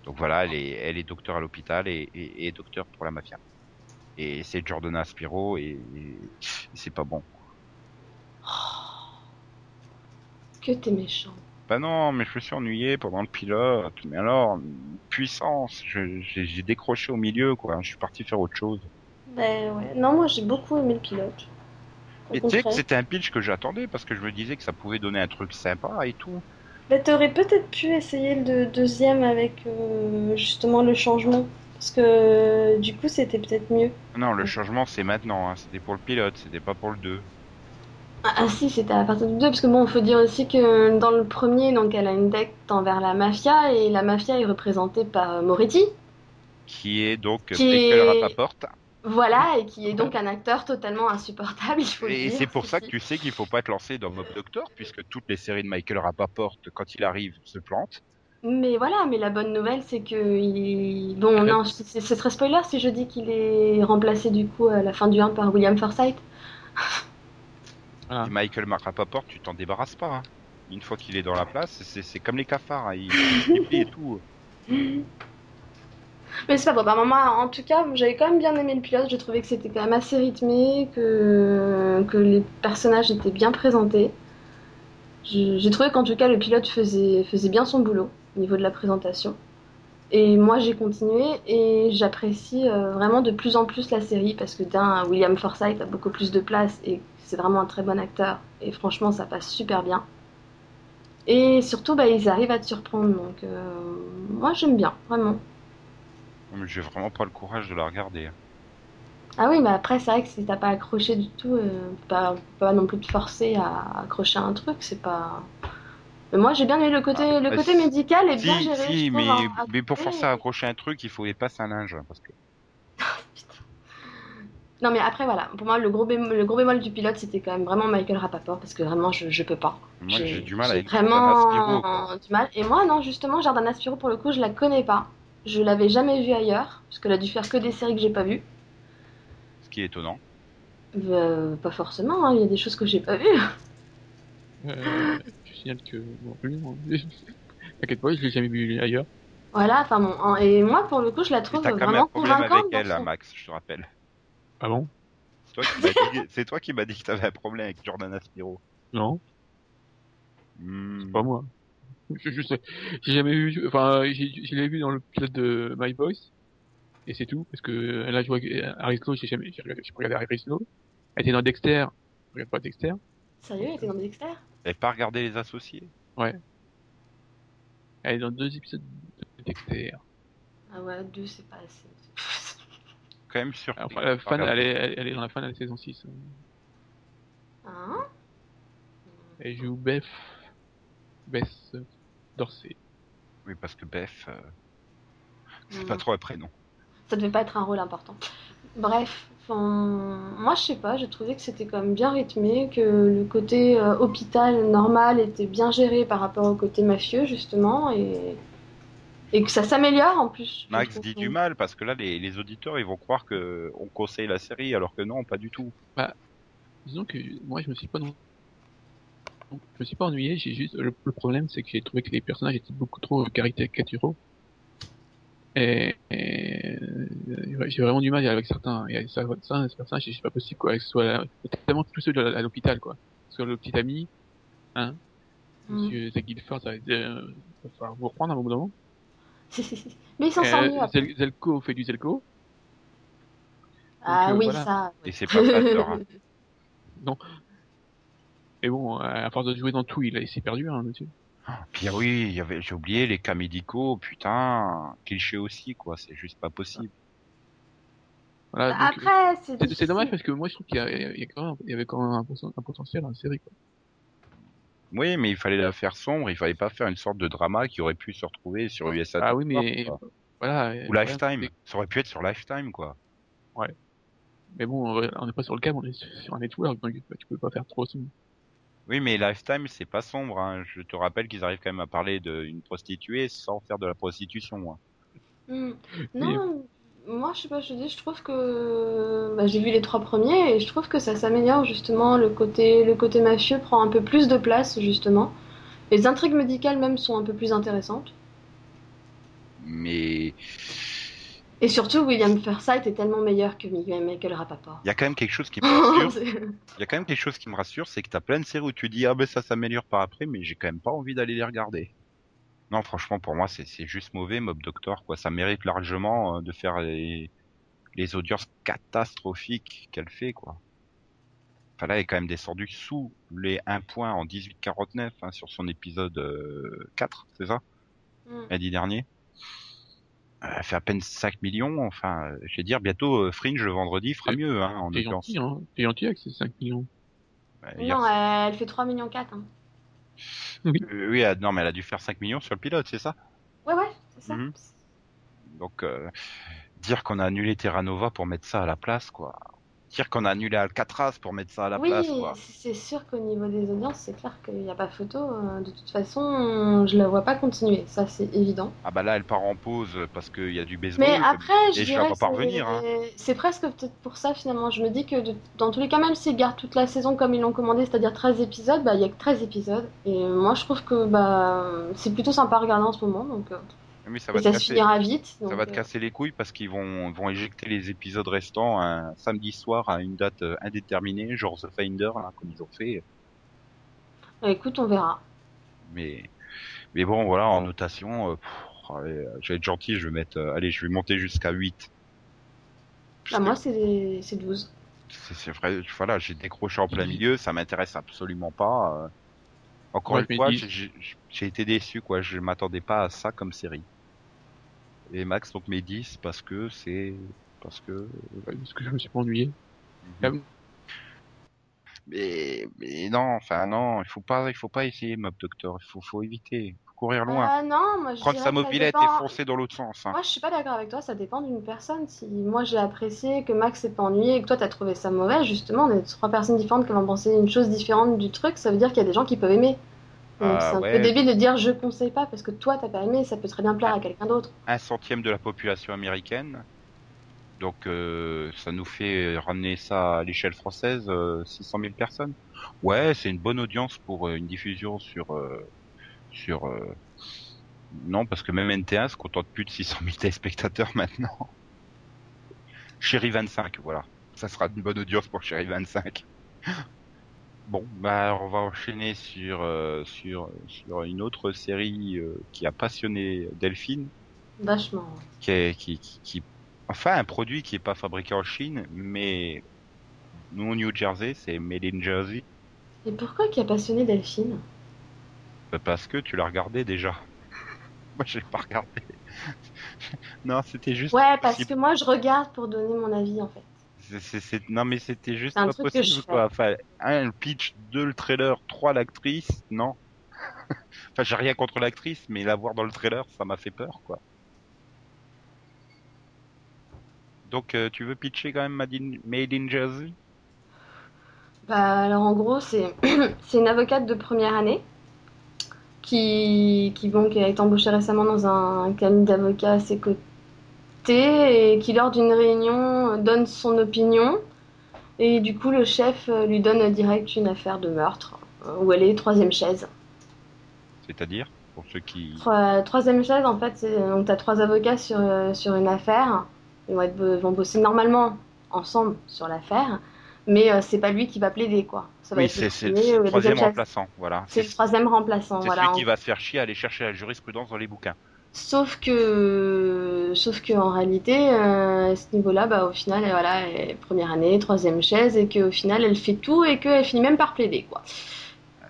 [0.05, 3.11] Donc voilà elle est elle est docteur à l'hôpital et, et, et docteur pour la
[3.11, 3.39] mafia.
[4.17, 6.31] Et c'est Jordana Spiro et, et
[6.75, 7.25] c'est pas bon
[10.63, 11.35] Que t'es méchant.
[11.69, 13.95] Bah non, mais je me suis ennuyé pendant le pilote.
[14.05, 14.59] Mais alors,
[15.09, 17.79] puissance, je- j'ai décroché au milieu, quoi.
[17.83, 18.81] Je suis parti faire autre chose.
[19.35, 19.95] Ben ouais.
[19.95, 21.47] Non, moi j'ai beaucoup aimé le pilote.
[22.31, 24.57] Au Et tu sais que c'était un pitch que j'attendais parce que je me disais
[24.57, 26.43] que ça pouvait donner un truc sympa et tout.
[26.91, 31.47] Ben, t'aurais peut-être pu essayer le deuxième avec euh, justement le changement.
[31.75, 33.91] Parce que du coup c'était peut-être mieux.
[34.15, 35.49] Non, le changement c'est maintenant.
[35.51, 35.57] Hein.
[35.57, 37.25] C'était pour le pilote, c'était pas pour le 2.
[38.23, 40.99] Ah, ah, si, c'était à partir du 2, parce que bon, faut dire aussi que
[40.99, 44.45] dans le premier, donc elle a une dette envers la mafia, et la mafia est
[44.45, 45.85] représentée par euh, Moretti,
[46.67, 48.55] Qui est donc Qui Michael est- Rapaport.
[49.05, 52.81] voilà, et qui est donc un acteur totalement insupportable, il faut Et c'est pour ça
[52.81, 55.63] que tu sais qu'il faut pas te lancer dans Mob Doctor, puisque toutes les séries
[55.63, 58.01] de Michael Rapaport, quand il arrive, se plantent.
[58.43, 61.15] Mais voilà, mais la bonne nouvelle, c'est que il...
[61.19, 64.93] Bon, non, ce serait spoiler si je dis qu'il est remplacé du coup à la
[64.93, 66.17] fin du 1 par William Forsythe.
[68.11, 68.27] Voilà.
[68.27, 70.09] Et Michael Rapaport, tu t'en débarrasses pas.
[70.17, 70.27] hein.
[70.69, 72.95] Une fois qu'il est dans la place, c'est comme les cafards, hein.
[72.97, 74.23] il, il plie et tout.
[76.49, 76.85] Mais c'est pas bon.
[76.85, 79.09] Bah, moi, en tout cas, j'avais quand même bien aimé le pilote.
[79.11, 84.19] J'ai trouvé que c'était quand même assez rythmé, que, que les personnages étaient bien présentés.
[85.23, 88.57] J'ai j'ai trouvé qu'en tout cas, le pilote faisait, faisait bien son boulot au niveau
[88.57, 89.39] de la présentation.
[90.11, 94.55] Et moi, j'ai continué et j'apprécie euh, vraiment de plus en plus la série parce
[94.57, 97.99] que d'un, William Forsythe a beaucoup plus de place et c'est vraiment un très bon
[97.99, 98.41] acteur.
[98.61, 100.05] Et franchement, ça passe super bien.
[101.27, 103.15] Et surtout, bah, ils arrivent à te surprendre.
[103.15, 103.73] Donc, euh,
[104.29, 105.39] moi, j'aime bien, vraiment.
[106.51, 108.31] Mais J'ai vraiment pas le courage de la regarder.
[109.39, 112.37] Ah oui, mais après, c'est vrai que si t'as pas accroché du tout, euh, pas,
[112.59, 115.43] pas non plus te forcer à accrocher à un truc, c'est pas.
[116.33, 118.61] Mais moi, j'ai bien aimé le côté, Ah, le bah, côté si- médical est bien
[118.61, 118.97] Si, géré.
[118.97, 121.69] si, mais, hein, mais pour forcer à accrocher un truc, il faut les passer un
[121.69, 121.97] linge.
[122.09, 122.33] Parce que...
[124.83, 125.51] Non, mais après, voilà.
[125.57, 128.17] Pour moi, le gros, bémol, le gros bémol du pilote, c'était quand même vraiment Michael
[128.17, 129.79] Rapaport, parce que vraiment, je, je peux pas.
[130.01, 132.49] Moi, j'ai du mal avec vraiment du mal.
[132.55, 135.07] Et moi, non, justement, Jordana Spiro, pour le coup, je la connais pas.
[135.47, 138.11] Je l'avais jamais vue ailleurs, parce qu'elle a dû faire que des séries que j'ai
[138.11, 138.43] pas vues.
[139.61, 140.21] Ce qui est étonnant.
[140.97, 143.27] Euh, pas forcément, hein, il y a des choses que j'ai pas vues.
[144.67, 145.97] Euh, je signale que.
[147.81, 149.07] T'inquiète pas, je l'ai jamais vu ailleurs.
[149.53, 150.37] Voilà, enfin bon.
[150.37, 152.67] Et moi, pour le coup, je la trouve t'as quand même vraiment un problème avec
[152.67, 152.73] convaincante.
[152.73, 153.89] dans elle, son- Max, je te rappelle.
[154.61, 154.89] Ah bon?
[155.47, 158.61] C'est toi qui m'as dit, que t'avais un problème avec Jordana Spiro.
[158.93, 159.21] Non,
[160.59, 161.07] Hmm.
[161.07, 161.45] c'est pas moi.
[162.17, 162.61] Je, je sais,
[163.05, 163.67] j'ai jamais vu.
[163.69, 166.33] Enfin, j'ai- je l'ai vu dans le pilote de My Voice.
[167.07, 169.83] Et c'est tout, parce que elle a joué avec Harry Slow, j'ai jamais, j'ai regardé,
[169.97, 170.61] regardé Harry Slow.
[171.17, 171.87] Elle était dans Dexter,
[172.31, 172.93] je regarde pas Dexter.
[173.43, 174.33] Sérieux, elle était dans Dexter?
[174.65, 175.91] Et pas regarder les associés?
[178.03, 178.83] Elle est dans deux épisodes
[179.39, 179.93] de Dexter.
[180.73, 181.89] Ah ouais, deux, c'est pas assez.
[183.33, 183.95] Quand même surpris.
[183.95, 184.13] La
[184.53, 186.05] elle est, elle, elle est dans la fin de la saison 6.
[187.67, 187.99] Hein
[189.39, 190.05] Elle joue Beth,
[191.27, 191.49] Beth
[192.37, 192.77] Dorsey.
[193.47, 194.41] Oui, parce que Beth, euh,
[195.71, 195.87] c'est Hmm.
[195.87, 196.49] pas trop un prénom.
[197.09, 198.15] Ça devait pas être un rôle important.
[198.77, 202.81] Bref, enfin, moi je sais pas, j'ai trouvé que c'était quand même bien rythmé, que
[202.81, 208.37] le côté euh, hôpital normal était bien géré par rapport au côté mafieux justement, et,
[209.33, 210.67] et que ça s'améliore en plus.
[210.71, 213.89] Max dit du mal parce que là, les, les auditeurs, ils vont croire que on
[213.89, 215.73] conseille la série alors que non, pas du tout.
[216.87, 218.15] Disons que moi, je me suis pas non...
[219.53, 222.11] Je me suis pas ennuyé, j'ai juste, le, le problème, c'est que j'ai trouvé que
[222.11, 224.17] les personnages étaient beaucoup trop caricaturaux.
[225.57, 228.87] Et, et euh, j'ai vraiment du mal avec certains.
[228.89, 230.75] Et ça, ça, ces personnages, c'est pas possible, quoi.
[230.77, 232.97] Que ce soit, la- notamment tous ceux de la- à l'hôpital, quoi.
[233.29, 234.09] Soit le petit ami,
[234.77, 234.97] hein.
[235.69, 235.75] Mm.
[235.77, 238.71] Monsieur Zach Guilford, ça va, euh, va falloir vous reprendre à un moment.
[240.19, 240.87] Mais il s'en sort mieux Euh.
[240.93, 242.23] Zel- Zelko fait du Zelko.
[244.03, 244.65] Ah donc, euh, oui, voilà.
[244.65, 244.93] ça.
[245.05, 245.91] Et c'est pas flatteur.
[245.91, 246.01] hein.
[248.63, 251.07] Et bon, à force de jouer dans tout, il, s'est perdu, hein, monsieur.
[251.73, 255.97] Puis ah oui, il y avait, j'ai oublié les cas médicaux, putain, cliché aussi, quoi.
[255.97, 256.91] C'est juste pas possible.
[258.53, 259.77] Voilà, donc, euh, Après, c'est C'est- difficile.
[259.77, 262.21] C'est dommage parce que moi je trouve qu'il y, y y avait quand même un,
[262.57, 263.39] un potentiel dans la série.
[263.39, 263.53] Quoi.
[264.93, 267.69] Oui, mais il fallait la faire sombre, il fallait pas faire une sorte de drama
[267.69, 269.21] qui aurait pu se retrouver sur USA.
[269.23, 270.01] Ah oui, Network, mais quoi.
[270.41, 270.75] voilà.
[270.89, 271.49] Ou Lifetime.
[271.65, 272.97] Ça aurait pu être sur Lifetime, quoi.
[274.59, 277.27] Mais bon, on n'est pas sur le câble, on est sur un network, donc tu
[277.29, 278.07] peux pas faire trop sombre.
[278.89, 280.39] Oui, mais Lifetime, c'est pas sombre.
[280.41, 280.65] Hein.
[280.65, 283.95] Je te rappelle qu'ils arrivent quand même à parler d'une prostituée sans faire de la
[283.95, 284.73] prostitution.
[284.73, 284.79] hein.
[285.47, 285.73] Hmm.
[286.15, 286.67] Non,
[287.07, 290.01] moi je sais pas, je te dis, je trouve que bah, j'ai vu les trois
[290.01, 292.17] premiers et je trouve que ça s'améliore justement.
[292.17, 295.33] Le côté, le côté mafieux prend un peu plus de place justement.
[295.91, 298.13] Les intrigues médicales même sont un peu plus intéressantes.
[299.59, 300.35] Mais
[301.61, 304.81] Et surtout, William Forsythe est tellement meilleur que Michael Rapaport.
[304.85, 306.13] il y a quand même quelque chose qui me rassure.
[306.13, 306.25] C'est-
[306.77, 308.47] Il y a quand même quelque chose qui me rassure, c'est que t'as plein de
[308.47, 310.93] séries où tu dis ah ben ça s'améliore par après, mais j'ai quand même pas
[310.93, 311.95] envie d'aller les regarder.
[312.71, 315.17] Non, franchement, pour moi, c'est c'est juste mauvais, Mob Doctor, quoi.
[315.17, 317.31] Ça mérite largement euh, de faire les,
[317.97, 320.57] les audiences catastrophiques qu'elle fait, quoi.
[321.77, 325.49] Enfin là, elle est quand même descendue sous les 1 point en 1849 hein, sur
[325.49, 327.61] son épisode euh, 4, c'est ça?
[328.29, 328.43] Hmm.
[328.51, 329.07] Lundi dernier.
[330.45, 333.73] Euh, Elle fait à peine 5 millions, enfin, je vais dire, bientôt euh, Fringe le
[333.73, 335.63] vendredi fera mieux, hein, en T'es gentil, hein.
[335.75, 336.85] T'es gentil avec ces 5 millions.
[337.79, 339.33] Hier Non, elle fait 3 millions 4.
[339.33, 339.45] Hein.
[340.67, 342.99] Euh, oui, elle- non, mais elle a dû faire 5 millions sur le pilote, c'est
[342.99, 343.15] ça?
[343.67, 344.35] Ouais, ouais, c'est ça.
[344.35, 344.53] Mhm.
[345.59, 346.11] Donc, euh,
[346.77, 349.35] dire qu'on a annulé Terra Nova pour mettre ça à la place, quoi.
[349.95, 352.33] Dire qu'on a annulé Alcatraz pour mettre ça à la Oui, place, quoi.
[352.35, 355.19] c'est sûr qu'au niveau des audiences, c'est clair qu'il n'y a pas photo.
[355.19, 358.73] euh, De toute façon, je la vois pas continuer, ça c'est évident.
[358.85, 361.09] Ah bah là, elle part en pause parce qu'il y a du baseball.
[361.09, 362.83] Mais après, je je dirais vois que c'est- hein.
[363.17, 364.71] c'est presque peut-être pour ça finalement.
[364.71, 367.17] Je me dis que de- dans tous les cas, même s'ils gardent toute la saison
[367.17, 369.89] comme ils l'ont commandé, c'est-à-dire 13 épisodes, bah il y a que 13 épisodes.
[370.05, 371.65] Et moi je trouve que bah
[371.97, 373.59] c'est plutôt sympa à regarder en ce moment, donc euh,
[374.07, 375.37] Mais ça va, te ça casser, finira vite.
[375.45, 378.81] ça va te euh, casser les couilles parce qu'ils vont, vont éjecter les épisodes restants
[378.81, 382.71] un samedi soir à une date euh, indéterminée, genre The Finder, là, comme ils ont
[382.77, 383.05] fait.
[384.41, 385.21] bah, écoute, on verra.
[385.91, 386.31] Mais,
[386.95, 388.39] mais bon, voilà, en notation,
[388.91, 391.91] euh, je vais être gentil, je vais mettre, euh, allez, je vais monter jusqu'à 8.
[393.31, 394.71] Bah, moi c'est c'est 12.
[395.09, 399.11] c'est c'est vrai, voilà, j'ai décroché en plein milieu, ça m'intéresse absolument pas.
[399.93, 400.93] Encore Ouais, une fois, j'ai-
[401.47, 402.23] été déçu, quoi.
[402.23, 403.87] Je m'attendais pas à ça comme série.
[405.13, 407.19] Et Max donc met 10 parce que c'est
[407.61, 407.93] parce que
[408.47, 409.53] Ouais, Parce que je me suis pas ennuyé.
[410.21, 410.45] Bon
[412.07, 415.87] mais mais non, enfin non, il faut pas il faut pas essayer Mob Doctor, il
[415.91, 417.49] faut faut éviter, courir loin.
[417.51, 420.03] Ah non, moi je Prendre sa mobilette dépend- et foncer dans l'autre sens.
[420.05, 420.13] Hein.
[420.13, 422.07] Moi, je suis pas d'accord avec toi, ça dépend d'une personne.
[422.09, 425.11] Si moi j'ai apprécié, que Max s'est pas ennuyé et que toi t'as trouvé ça
[425.11, 428.59] mauvais, justement, on est trois personnes différentes qui vont penser une chose différente du truc,
[428.59, 429.77] ça veut dire qu'il y a des gens qui peuvent aimer.
[430.43, 430.93] Ah, c'est un ouais.
[430.93, 433.49] peu débile de dire je conseille pas parce que toi t'as pas aimé, ça peut
[433.49, 434.51] très bien plaire à quelqu'un d'autre.
[434.67, 436.65] un centième de la population américaine.
[437.61, 442.35] Donc euh, ça nous fait ramener ça à l'échelle française, euh, 600 000 personnes.
[442.83, 445.61] Ouais, c'est une bonne audience pour euh, une diffusion sur euh,
[446.31, 446.67] sur.
[446.67, 446.95] euh,
[447.93, 451.29] Non, parce que même NT1 se contente plus de 600 000 téléspectateurs maintenant.
[453.01, 454.05] Chéri 25, voilà.
[454.35, 456.25] Ça sera une bonne audience pour Chéri 25.
[457.67, 462.73] Bon, bah on va enchaîner sur euh, sur sur une autre série euh, qui a
[462.73, 464.11] passionné Delphine
[464.69, 465.19] Vachement.
[465.41, 466.45] qui est qui, qui, qui-
[466.89, 469.65] enfin un produit qui est pas fabriqué en Chine mais
[470.53, 472.47] nous au New Jersey c'est made in Jersey
[473.05, 474.57] Et pourquoi qui a passionné Delphine?
[475.73, 477.11] Bah, parce que tu l'as regardé déjà.
[478.17, 478.89] Moi je l'ai pas regardé.
[480.45, 481.67] Non c'était juste Ouais, parce possible.
[481.67, 483.63] que moi je regarde pour donner mon avis en fait.
[484.69, 486.47] Non mais c'était juste pas possible quoi.
[486.47, 489.95] enfin un le pitch deux le trailer trois l'actrice non.
[491.13, 494.01] Enfin j'ai rien contre l'actrice mais la voir dans le trailer ça m'a fait peur
[494.05, 494.21] quoi.
[497.45, 500.15] Donc euh, tu veux pitcher quand même Made in, Made in Jersey?
[501.67, 502.95] Bah, alors en gros, c'est
[503.43, 504.83] c'est une avocate de première année
[506.03, 510.19] qui, qui, bon, qui a été embauchée récemment dans un cabinet d'avocats à ses côtés
[511.07, 514.39] et qui, lors d'une réunion, donne son opinion.
[515.19, 518.93] Et du coup, le chef euh, lui donne direct une affaire de meurtre euh, où
[518.93, 519.87] elle est troisième chaise.
[521.07, 525.55] c'est-à-dire pour ceux qui Trois- troisième chaise, en fait, donc t'as trois avocats sur, euh,
[525.55, 526.47] sur une affaire.
[526.89, 528.37] Ils vont, être, vont bosser normalement
[528.71, 530.01] ensemble sur l'affaire,
[530.47, 532.09] mais euh, c'est pas lui qui va plaider, quoi.
[532.23, 534.49] Ça va Oui, être c'est c'est le la troisième remplaçant, voilà.
[534.49, 535.85] C'est le troisième remplaçant, c'est voilà.
[535.85, 538.17] celui qui va se faire chier à aller chercher la jurisprudence dans les bouquins.
[538.53, 543.61] Sauf que, sauf que en réalité, euh, à ce niveau-là, bah, au final, elle, voilà,
[543.69, 547.23] elle est première année, troisième chaise, et qu'au final, elle fait tout et qu'elle finit
[547.23, 548.03] même par plaider, quoi.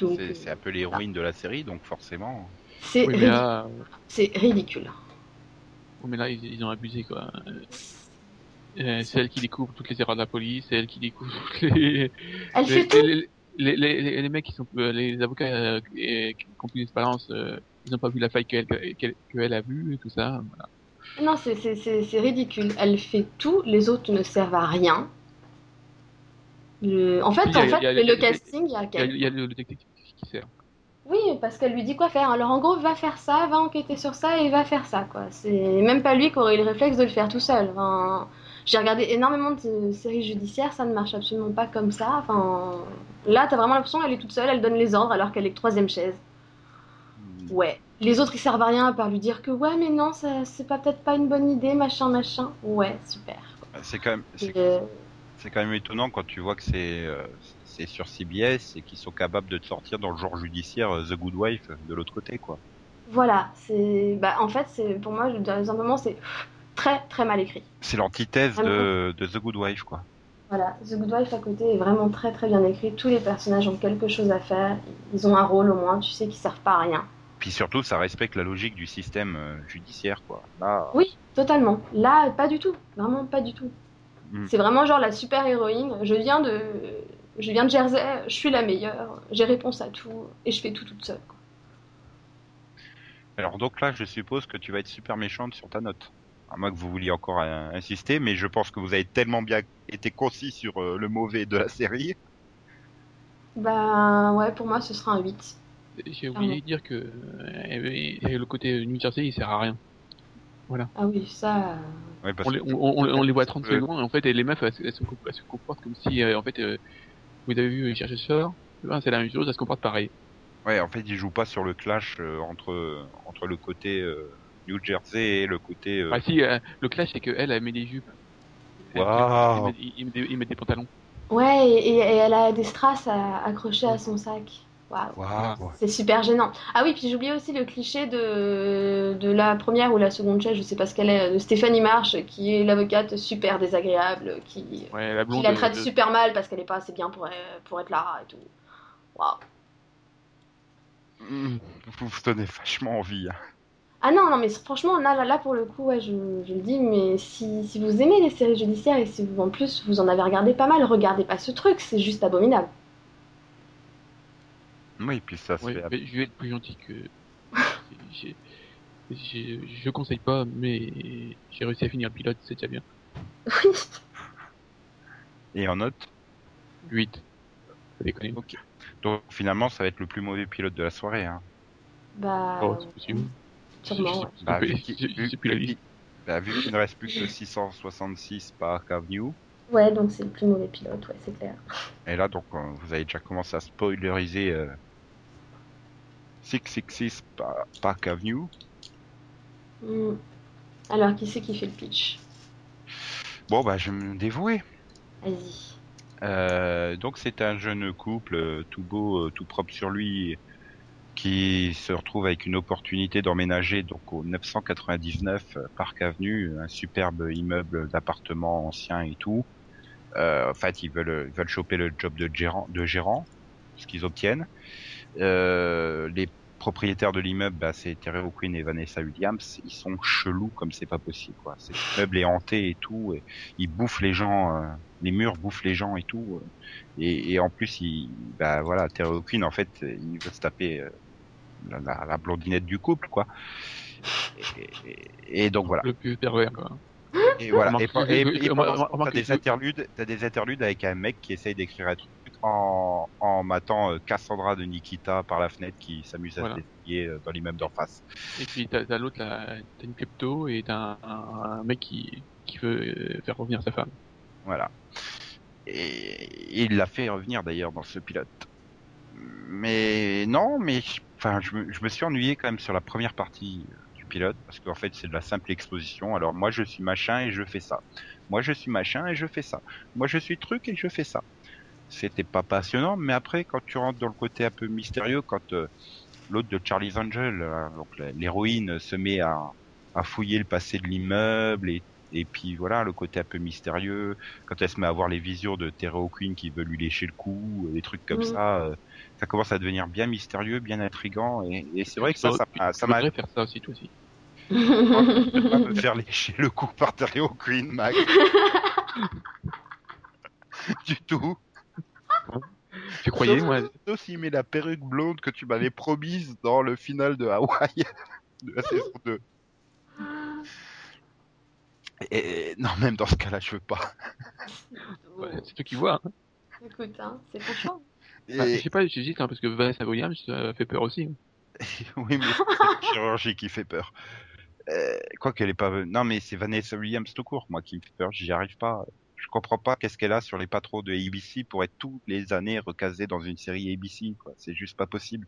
[0.00, 2.52] Donc, C'est c'est un peu l'héroïne de la série, donc forcément.
[2.80, 3.26] c'est Oui, ridicule.
[3.26, 3.68] là,
[4.08, 4.90] C'est ridicule.
[6.00, 7.30] oui, mais là ils, ils ont abusé quoi.
[8.80, 11.32] Euh, c'est elle qui découvre toutes les erreurs de la police, c'est elle qui découvre
[11.32, 12.10] toutes les.
[12.54, 12.96] Elle les- fait tout.
[13.04, 16.80] les- les, les, les les mecs qui sont euh, les avocats euh, qui ont plus
[16.80, 18.66] d'expérience, euh, ils ont pas vu la faille qu'elle
[18.96, 20.40] qu'elle qu'elle a vue et tout ça.
[20.48, 20.68] Voilà.
[21.22, 22.72] Non, c'est- ridicule.
[22.78, 25.08] Elle fait tout, les autres ne servent à rien.
[26.82, 29.20] Le- En fait, en fait, le casting, il y a Il y a, quel- il
[29.22, 30.46] y a le détective qui sert.
[31.06, 32.30] Oui, parce qu'elle lui dit quoi faire.
[32.30, 35.26] Alors en gros, va faire ça, va enquêter sur ça et va faire ça, quoi.
[35.30, 35.50] C'est
[35.82, 37.70] même pas lui qui aurait eu le réflexe de le faire tout seul.
[37.70, 38.28] Enfin,
[38.66, 42.16] j'ai regardé énormément de séries judiciaires, ça ne marche absolument pas comme ça.
[42.18, 42.84] Enfin,
[43.26, 45.50] là, t'as vraiment l'impression qu'elle est toute seule, elle donne les ordres alors qu'elle est
[45.50, 46.14] que troisième chaise.
[47.50, 47.80] Ouais.
[48.00, 50.44] Les autres, ils servent à rien à part lui dire que ouais, mais non, ça,
[50.44, 52.56] c'est pas peut-être pas une bonne idée, machin, machin.
[52.62, 53.60] Ouais, super.
[53.82, 54.80] C'est quand même, c'est, euh,
[55.36, 57.26] c'est quand même étonnant quand tu vois que c'est, euh,
[57.64, 61.04] c'est sur CBS et qu'ils sont capables de te sortir dans le genre judiciaire euh,
[61.04, 62.60] The Good Wife de l'autre côté, quoi.
[63.06, 65.28] voilà, c'est, bah, en fait, c'est pour moi,
[65.64, 66.18] simplement, c'est
[66.80, 67.62] très très mal écrit.
[67.82, 70.02] C'est l'antithèse de, de The Good Wife, quoi.
[70.48, 72.92] Voilà, The Good Wife à côté est vraiment très très bien écrit.
[72.94, 74.76] Tous les personnages ont quelque chose à faire.
[75.12, 76.00] Ils ont un rôle au moins.
[76.00, 77.04] Tu sais qu'ils servent pas à rien.
[77.38, 80.42] Puis surtout, ça respecte la logique du système euh, judiciaire, quoi.
[80.60, 81.80] Là, Oui, totalement.
[81.92, 82.74] Là, pas du tout.
[82.96, 83.70] Vraiment pas du tout.
[84.32, 84.46] Mm.
[84.46, 85.98] C'est vraiment genre la super héroïne.
[86.02, 86.60] Je viens de,
[87.38, 88.02] je viens de Jersey.
[88.26, 89.20] Je suis la meilleure.
[89.30, 91.20] J'ai réponse à tout et je fais tout toute seule.
[91.28, 91.36] quoi.
[93.36, 96.10] alors donc là, je suppose que tu vas être super méchante sur ta note.
[96.50, 99.42] À moins que vous vouliez encore euh, insister, mais je pense que vous avez tellement
[99.42, 102.14] bien été concis sur euh, le mauvais de la série.
[103.56, 105.56] Bah ouais, pour moi ce sera un 8.
[106.06, 109.60] J'ai oublié de dire que euh, et- et le côté New Jersey il sert à
[109.60, 109.78] rien.
[110.94, 111.80] Ah oui, ça.
[112.22, 114.08] Ouais, parce On les, que- on, on- on les voit 30 Euh, secondes et en
[114.08, 116.42] fait et les meufs elles, elles se, comp- elles se comportent comme si euh, en
[116.42, 116.78] fait euh,
[117.46, 120.12] vous avez vu chercher sort, ben, c'est la même chose, elles se comportent pareil.
[120.66, 124.39] Ouais, en fait, ils jouent pas sur le clash euh, entre entre le côté euh,
[124.70, 126.00] New Jersey et le côté.
[126.00, 128.10] euh, Ah si, euh, le clash c'est que elle, elle met des jupes.
[128.94, 129.68] Elle- Waouh.
[129.68, 130.86] Il met, il met des, il met des pantalons.
[131.30, 134.50] Ouais, et, et elle a des strass à accrocher à son sac.
[134.90, 135.12] Waouh.
[135.16, 135.72] Waouh.
[135.76, 136.50] C'est super gênant.
[136.74, 140.42] Ah oui, puis j'ai oublié aussi le cliché de, de la première ou la seconde
[140.42, 144.40] chaise, je sais pas ce qu'elle est, de Stéphanie Marche, qui est l'avocate super désagréable,
[144.44, 147.08] qui, Ouais, la qui la traite de- super mal parce qu'elle est pas assez bien
[147.10, 147.28] pour,
[147.64, 148.38] pour être Lara et tout.
[149.16, 149.38] Waouh.
[151.20, 151.58] Mmh,
[151.98, 153.28] Vous vous donnez vachement envie.
[153.30, 153.36] hein.
[154.02, 156.12] Ah non, non, mais franchement, là, là, là pour le coup, ouais, je,
[156.46, 159.48] je le dis, mais si, si vous aimez les séries judiciaires et si vous, en
[159.50, 162.68] plus vous en avez regardé pas mal, regardez pas ce truc, c'est juste abominable.
[165.00, 165.84] Oui, puis ça se Ouais, fait.
[165.90, 167.08] mais je vais être plus gentil que.
[167.90, 168.38] j'ai-
[169.10, 172.82] j'ai- Je conseille pas, mais j'ai réussi à finir le pilote, c'est déjà bien.
[173.64, 174.00] Oui.
[175.54, 176.08] Et en note.
[176.82, 177.24] 8.
[177.98, 178.32] Faut déconner.
[178.36, 178.56] Ok.
[179.02, 181.26] Donc finalement, ça va être le plus mauvais pilote de la soirée.
[181.26, 181.42] Hein.
[182.14, 183.28] Bah, Oh, c'est possible.
[183.82, 184.30] Sûrement.
[184.42, 185.78] Bah, vu qu'il
[186.26, 189.32] bah, vu qu'il ne reste plus que 666 par Avenue.
[189.72, 191.54] Ouais, donc c'est le plus mauvais pilote, ouais, c'est clair.
[192.06, 194.68] Et là, donc, vous avez déjà commencé à spoileriser euh,
[196.42, 198.48] 666 par Park Avenue.
[199.82, 200.14] Hmm.
[200.90, 202.18] Alors, qui c'est qui fait le pitch?
[203.48, 204.62] Bon, bah, je vais me dévouer.
[205.22, 205.80] Vas-y.
[206.22, 210.36] Euh, donc c'est un jeune couple euh, tout beau, euh, tout propre sur lui,
[211.22, 217.28] qui se retrouve avec une opportunité d'emménager donc au 999 euh, Park Avenue, un superbe
[217.32, 219.46] immeuble d'appartements anciens et tout.
[220.16, 223.28] Euh, en fait, ils veulent, ils veulent choper le job de gérant, de gérant,
[223.76, 224.46] ce qu'ils obtiennent.
[225.18, 229.60] Euh, les propriétaires de l'immeuble, bah, c'est Terry O'Quinn et Vanessa Williams.
[229.64, 231.54] Ils sont chelous comme c'est pas possible, quoi.
[231.58, 233.24] Cet immeuble est hanté et tout, et
[233.58, 234.56] ils bouffent les gens.
[234.56, 234.68] euh,
[235.00, 236.38] les murs bouffent les gens et tout.
[236.44, 236.50] euh,
[236.98, 240.82] Et, et en plus, il, bah voilà, Terry O'Quinn, en fait, il veut se taper
[241.68, 243.26] la, blondinette du couple, quoi.
[244.56, 245.82] Et, et- et donc voilà.
[245.84, 246.78] Le plus pervers, quoi.
[247.40, 247.72] Et voilà.
[247.80, 252.10] Et, t'as des interludes, t'as des interludes avec un mec qui essaye d'écrire un truc
[252.42, 256.56] en, en matant euh, Cassandra de Nikita par la fenêtre qui s'amuse à Voilà.
[256.56, 258.02] se défier euh, dans l'immeuble d'en face.
[258.40, 262.22] Et puis t'as t'as l'autre, t'as une klepto et t'as un, un, un mec qui,
[262.46, 263.90] qui veut euh, faire revenir sa femme.
[264.44, 264.70] Voilà.
[265.66, 268.28] Et il l'a fait revenir d'ailleurs dans ce pilote.
[269.12, 272.80] Mais non, mais je- enfin, je, me- je me suis ennuyé quand même sur la
[272.80, 276.14] première partie euh, du pilote parce qu'en fait c'est de la simple exposition.
[276.16, 277.80] Alors moi je suis machin et je fais ça.
[278.28, 279.60] Moi je suis machin et je fais ça.
[279.94, 281.22] Moi je suis truc et je fais ça.
[281.88, 285.52] C'était pas passionnant, mais après quand tu rentres dans le côté un peu mystérieux, quand
[285.54, 285.68] euh,
[286.28, 289.36] l'autre de Charlie's Angel, euh, donc l'héroïne, se met à,
[289.94, 294.16] à fouiller le passé de l'immeuble et et puis voilà, le côté un peu mystérieux,
[294.46, 297.06] quand elle se met à voir les visions de Terry O'Quinn qui veut lui lécher
[297.06, 298.20] le cou, des trucs comme Mhm.
[298.22, 298.74] ça, euh,
[299.20, 302.72] ça commence à devenir bien mystérieux, bien intrigant, et, et c'est vrai que ça, ça
[302.72, 303.90] ça m'a devrais faire ça aussi, toi aussi.
[304.48, 307.98] pas me faire lécher le cou par Terry O'Quinn, Max.
[310.86, 311.36] du tout.
[313.04, 313.60] Tu croyais, moi?
[313.86, 317.68] Sauf s'il met la perruque blonde que tu m'avais promise dans le final de Hawaï
[318.42, 319.20] de la saison 2.
[322.10, 323.92] Et non, même dans ce cas-là, je veux pas.
[325.18, 326.00] Ouais, C'est toi qui vois.
[326.02, 326.10] Hein.
[326.64, 327.80] Écoute, hein, c'est ton choix.
[328.30, 331.02] Et- je sais pas, j'hésite, hein, parce que Vanessa Williams ça fait peur aussi.
[331.02, 331.14] hein.
[331.96, 333.92] oui, mais c'est la chirurgie qui fait peur.
[334.68, 335.84] Euh, quoi qu'elle est pas.
[335.84, 338.12] Non, mais c'est Vanessa Williams tout court, moi, qui me fait peur.
[338.12, 338.84] J'y arrive pas.
[339.16, 342.32] Je comprends pas qu'est-ce qu'elle a sur les patrons de ABC pour être toutes les
[342.32, 344.14] années recasée dans une série ABC.
[344.18, 344.32] Quoi.
[344.38, 345.26] C'est juste pas possible.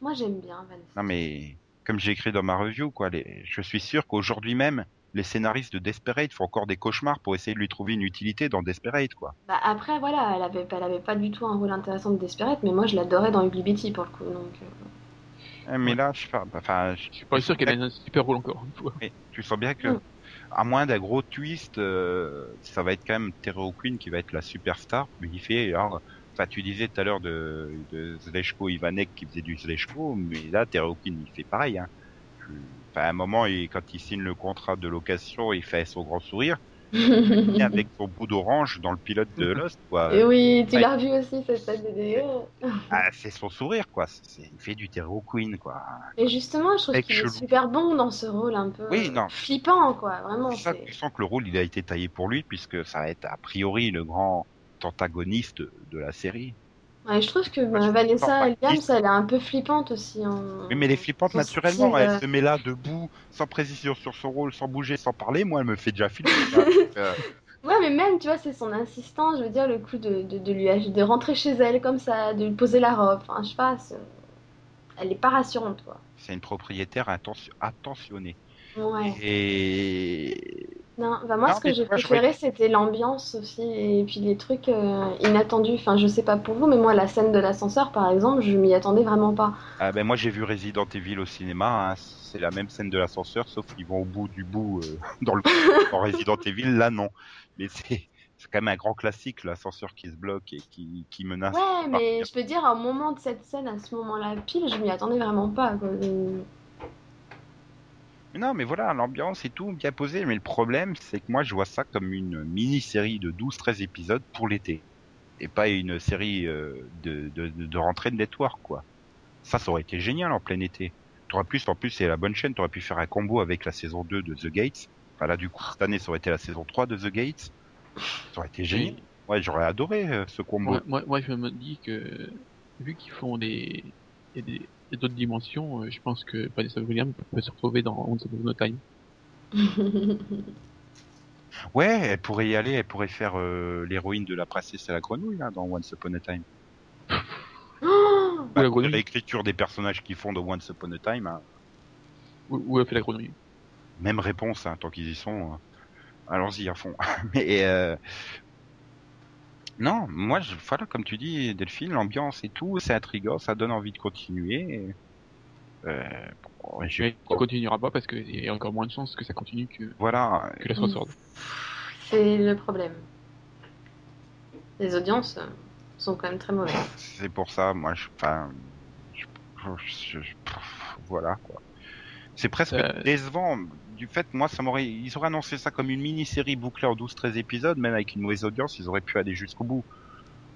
[0.00, 0.88] Moi, j'aime bien Vanessa.
[0.96, 3.42] Non, mais comme j'ai écrit dans ma review, quoi, les...
[3.44, 4.84] je suis sûr qu'aujourd'hui même,
[5.16, 8.48] les scénaristes de Desperate font encore des cauchemars pour essayer de lui trouver une utilité
[8.48, 9.34] dans Desperate, quoi.
[9.48, 12.62] Bah, après, voilà, elle avait, elle avait pas du tout un rôle intéressant de Desperate,
[12.62, 14.24] mais moi, je l'adorais dans Ugly Betty pour le coup.
[14.24, 14.66] Donc, euh,
[15.68, 16.44] Euh, Mais là, je sais pas.
[16.54, 18.92] Enfin, je Je suis pas sûr qu'elle ait un super rôle encore une fois.
[19.00, 20.00] Mais tu sens bien que, Mm.
[20.50, 24.18] à moins d'un gros twist, euh, ça va être quand même Terry Queen qui va
[24.18, 25.08] être la superstar.
[25.20, 26.00] Mais il fait, alors,
[26.36, 30.50] enfin, tu disais tout à l'heure de, de Zlechko Ivanek qui faisait du Zlechko, mais
[30.50, 31.88] là, Terry Queen, il fait pareil, hein.
[32.48, 32.52] Je-
[32.96, 36.02] Enfin, à un moment, il, quand il signe le contrat de location, il fait son
[36.04, 36.58] grand sourire,
[37.60, 40.14] avec son bout d'orange dans le pilote de Lost, quoi.
[40.14, 42.48] Et oui, tu l'as revu aussi, cette tête de déo.
[42.90, 44.06] Ah, c'est son sourire, quoi.
[44.08, 45.82] C'est- il fait du Terry Queen, quoi.
[46.18, 49.30] Et justement, je trouve qu'il est super bon dans ce rôle un peu Oui, non.
[49.30, 50.20] flippant, quoi.
[50.22, 50.84] Vraiment, c'est.
[50.84, 53.24] tu sens que le rôle il a été taillé pour lui puisque ça va être
[53.26, 54.46] a priori le grand
[54.82, 56.56] antagoniste de la série.
[57.08, 58.46] Ouais, je trouve que bah, Vanessa.
[58.46, 60.26] Williams, elle est un peu flippante aussi.
[60.26, 60.66] En...
[60.68, 61.90] Oui, mais elle est flippante son naturellement.
[61.92, 65.12] style, Elle euh, se met là debout, sans précision sur son rôle, sans bouger, sans
[65.12, 65.44] parler.
[65.44, 66.30] Moi, elle me fait déjà flipper.
[66.56, 66.64] hein.
[66.96, 67.12] Euh,
[67.64, 70.38] Ouais, mais même, tu vois, c'est son insistance, je veux dire, le coup de, de,
[70.38, 73.20] de lui de rentrer chez elle comme ça, de lui poser la robe.
[73.22, 73.76] Enfin, je sais pas,
[74.98, 75.98] elle est pas rassurante, quoi.
[76.16, 78.36] c'est une propriétaire attention- attentionnée.
[78.76, 79.14] Ouais.
[79.20, 80.68] Et
[80.98, 84.68] Non, bah moi, Non, ce que j'ai préféré, c'était l'ambiance aussi, et puis les trucs
[84.68, 85.74] euh, inattendus.
[85.74, 88.56] Enfin, je sais pas pour vous, mais moi, la scène de l'ascenseur, par exemple, je
[88.56, 89.52] m'y attendais vraiment pas.
[89.78, 91.90] ah ben moi j'ai vu Resident Evil au cinéma.
[91.92, 91.94] hein.
[91.96, 95.34] C'est la même scène de l'ascenseur, sauf qu'ils vont au bout du bout euh, dans
[95.34, 95.42] le
[95.92, 96.76] dans Resident Evil.
[96.76, 97.08] Là non,
[97.58, 101.24] mais c'est c'est quand même un grand classique l'ascenseur qui se bloque et qui qui
[101.24, 101.54] menace.
[101.54, 102.26] Ouais, mais partir.
[102.26, 105.18] je peux dire, au moment de cette scène, à ce moment-là, pile, je m'y attendais
[105.18, 105.74] vraiment pas.
[105.76, 105.90] Quoi.
[108.38, 110.24] Non, mais voilà, l'ambiance et tout bien posé.
[110.24, 114.22] Mais le problème, c'est que moi, je vois ça comme une mini-série de 12-13 épisodes
[114.32, 114.82] pour l'été.
[115.40, 118.84] Et pas une série euh, de, de, rentrée de network, quoi.
[119.42, 120.92] Ça, ça aurait été génial en plein été.
[121.28, 123.72] T'aurais plus, en plus, c'est la bonne chaîne, t'aurais pu faire un combo avec la
[123.72, 124.88] saison 2 de The Gates.
[125.14, 127.52] Enfin, là, du coup, cette année, ça aurait été la saison 3 de The Gates.
[127.96, 128.96] Ça aurait été génial.
[129.28, 130.70] Ouais, j'aurais adoré euh, ce combo.
[130.70, 132.30] Moi, moi, moi, je me dis que,
[132.80, 133.84] vu qu'ils font des,
[134.34, 137.82] des, il y a d'autres dimensions, euh, je pense que Vanessa Williams peut se retrouver
[137.82, 138.80] dans Once Upon a Time.
[141.74, 145.00] Ouais, elle pourrait y aller, elle pourrait faire euh, l'héroïne de la princesse et la
[145.00, 146.44] grenouille, là, dans Once Upon a Time.
[148.54, 148.62] Bah.
[148.88, 151.40] L'écriture des personnages qui font de Once Upon a Time, hein.
[152.48, 153.32] Où, où elle fait la grenouille.
[154.00, 155.52] même réponse, hein, tant qu'ils y sont.
[155.52, 155.60] hein.
[156.28, 156.94] Allons-y à fond.
[157.34, 157.96] Mais euh,
[159.78, 163.72] non, moi, je, voilà, comme tu dis, Delphine, l'ambiance et tout, c'est intriguant, ça donne
[163.72, 164.88] envie de continuer.
[165.86, 166.02] Euh,
[166.62, 169.24] bon, je- Mais il continuera pas parce qu'il y a encore moins de chances que
[169.24, 171.08] ça continue que, voilà, que la Sword.
[172.08, 172.94] C'est le problème.
[174.78, 175.38] Les audiences
[175.98, 176.74] sont quand même très mauvaises.
[176.96, 178.50] c'est pour ça, moi, je, enfin,
[179.12, 179.24] je,
[179.76, 181.62] je- je- pff, voilà quoi.
[182.36, 183.58] C'est presque Euh, décevant
[183.96, 187.36] du fait, moi, ça m'aurait, ils auraient annoncé ça comme une mini-série bouclée en 12-13
[187.38, 189.86] épisodes, même avec une mauvaise audience, ils auraient pu aller jusqu'au bout.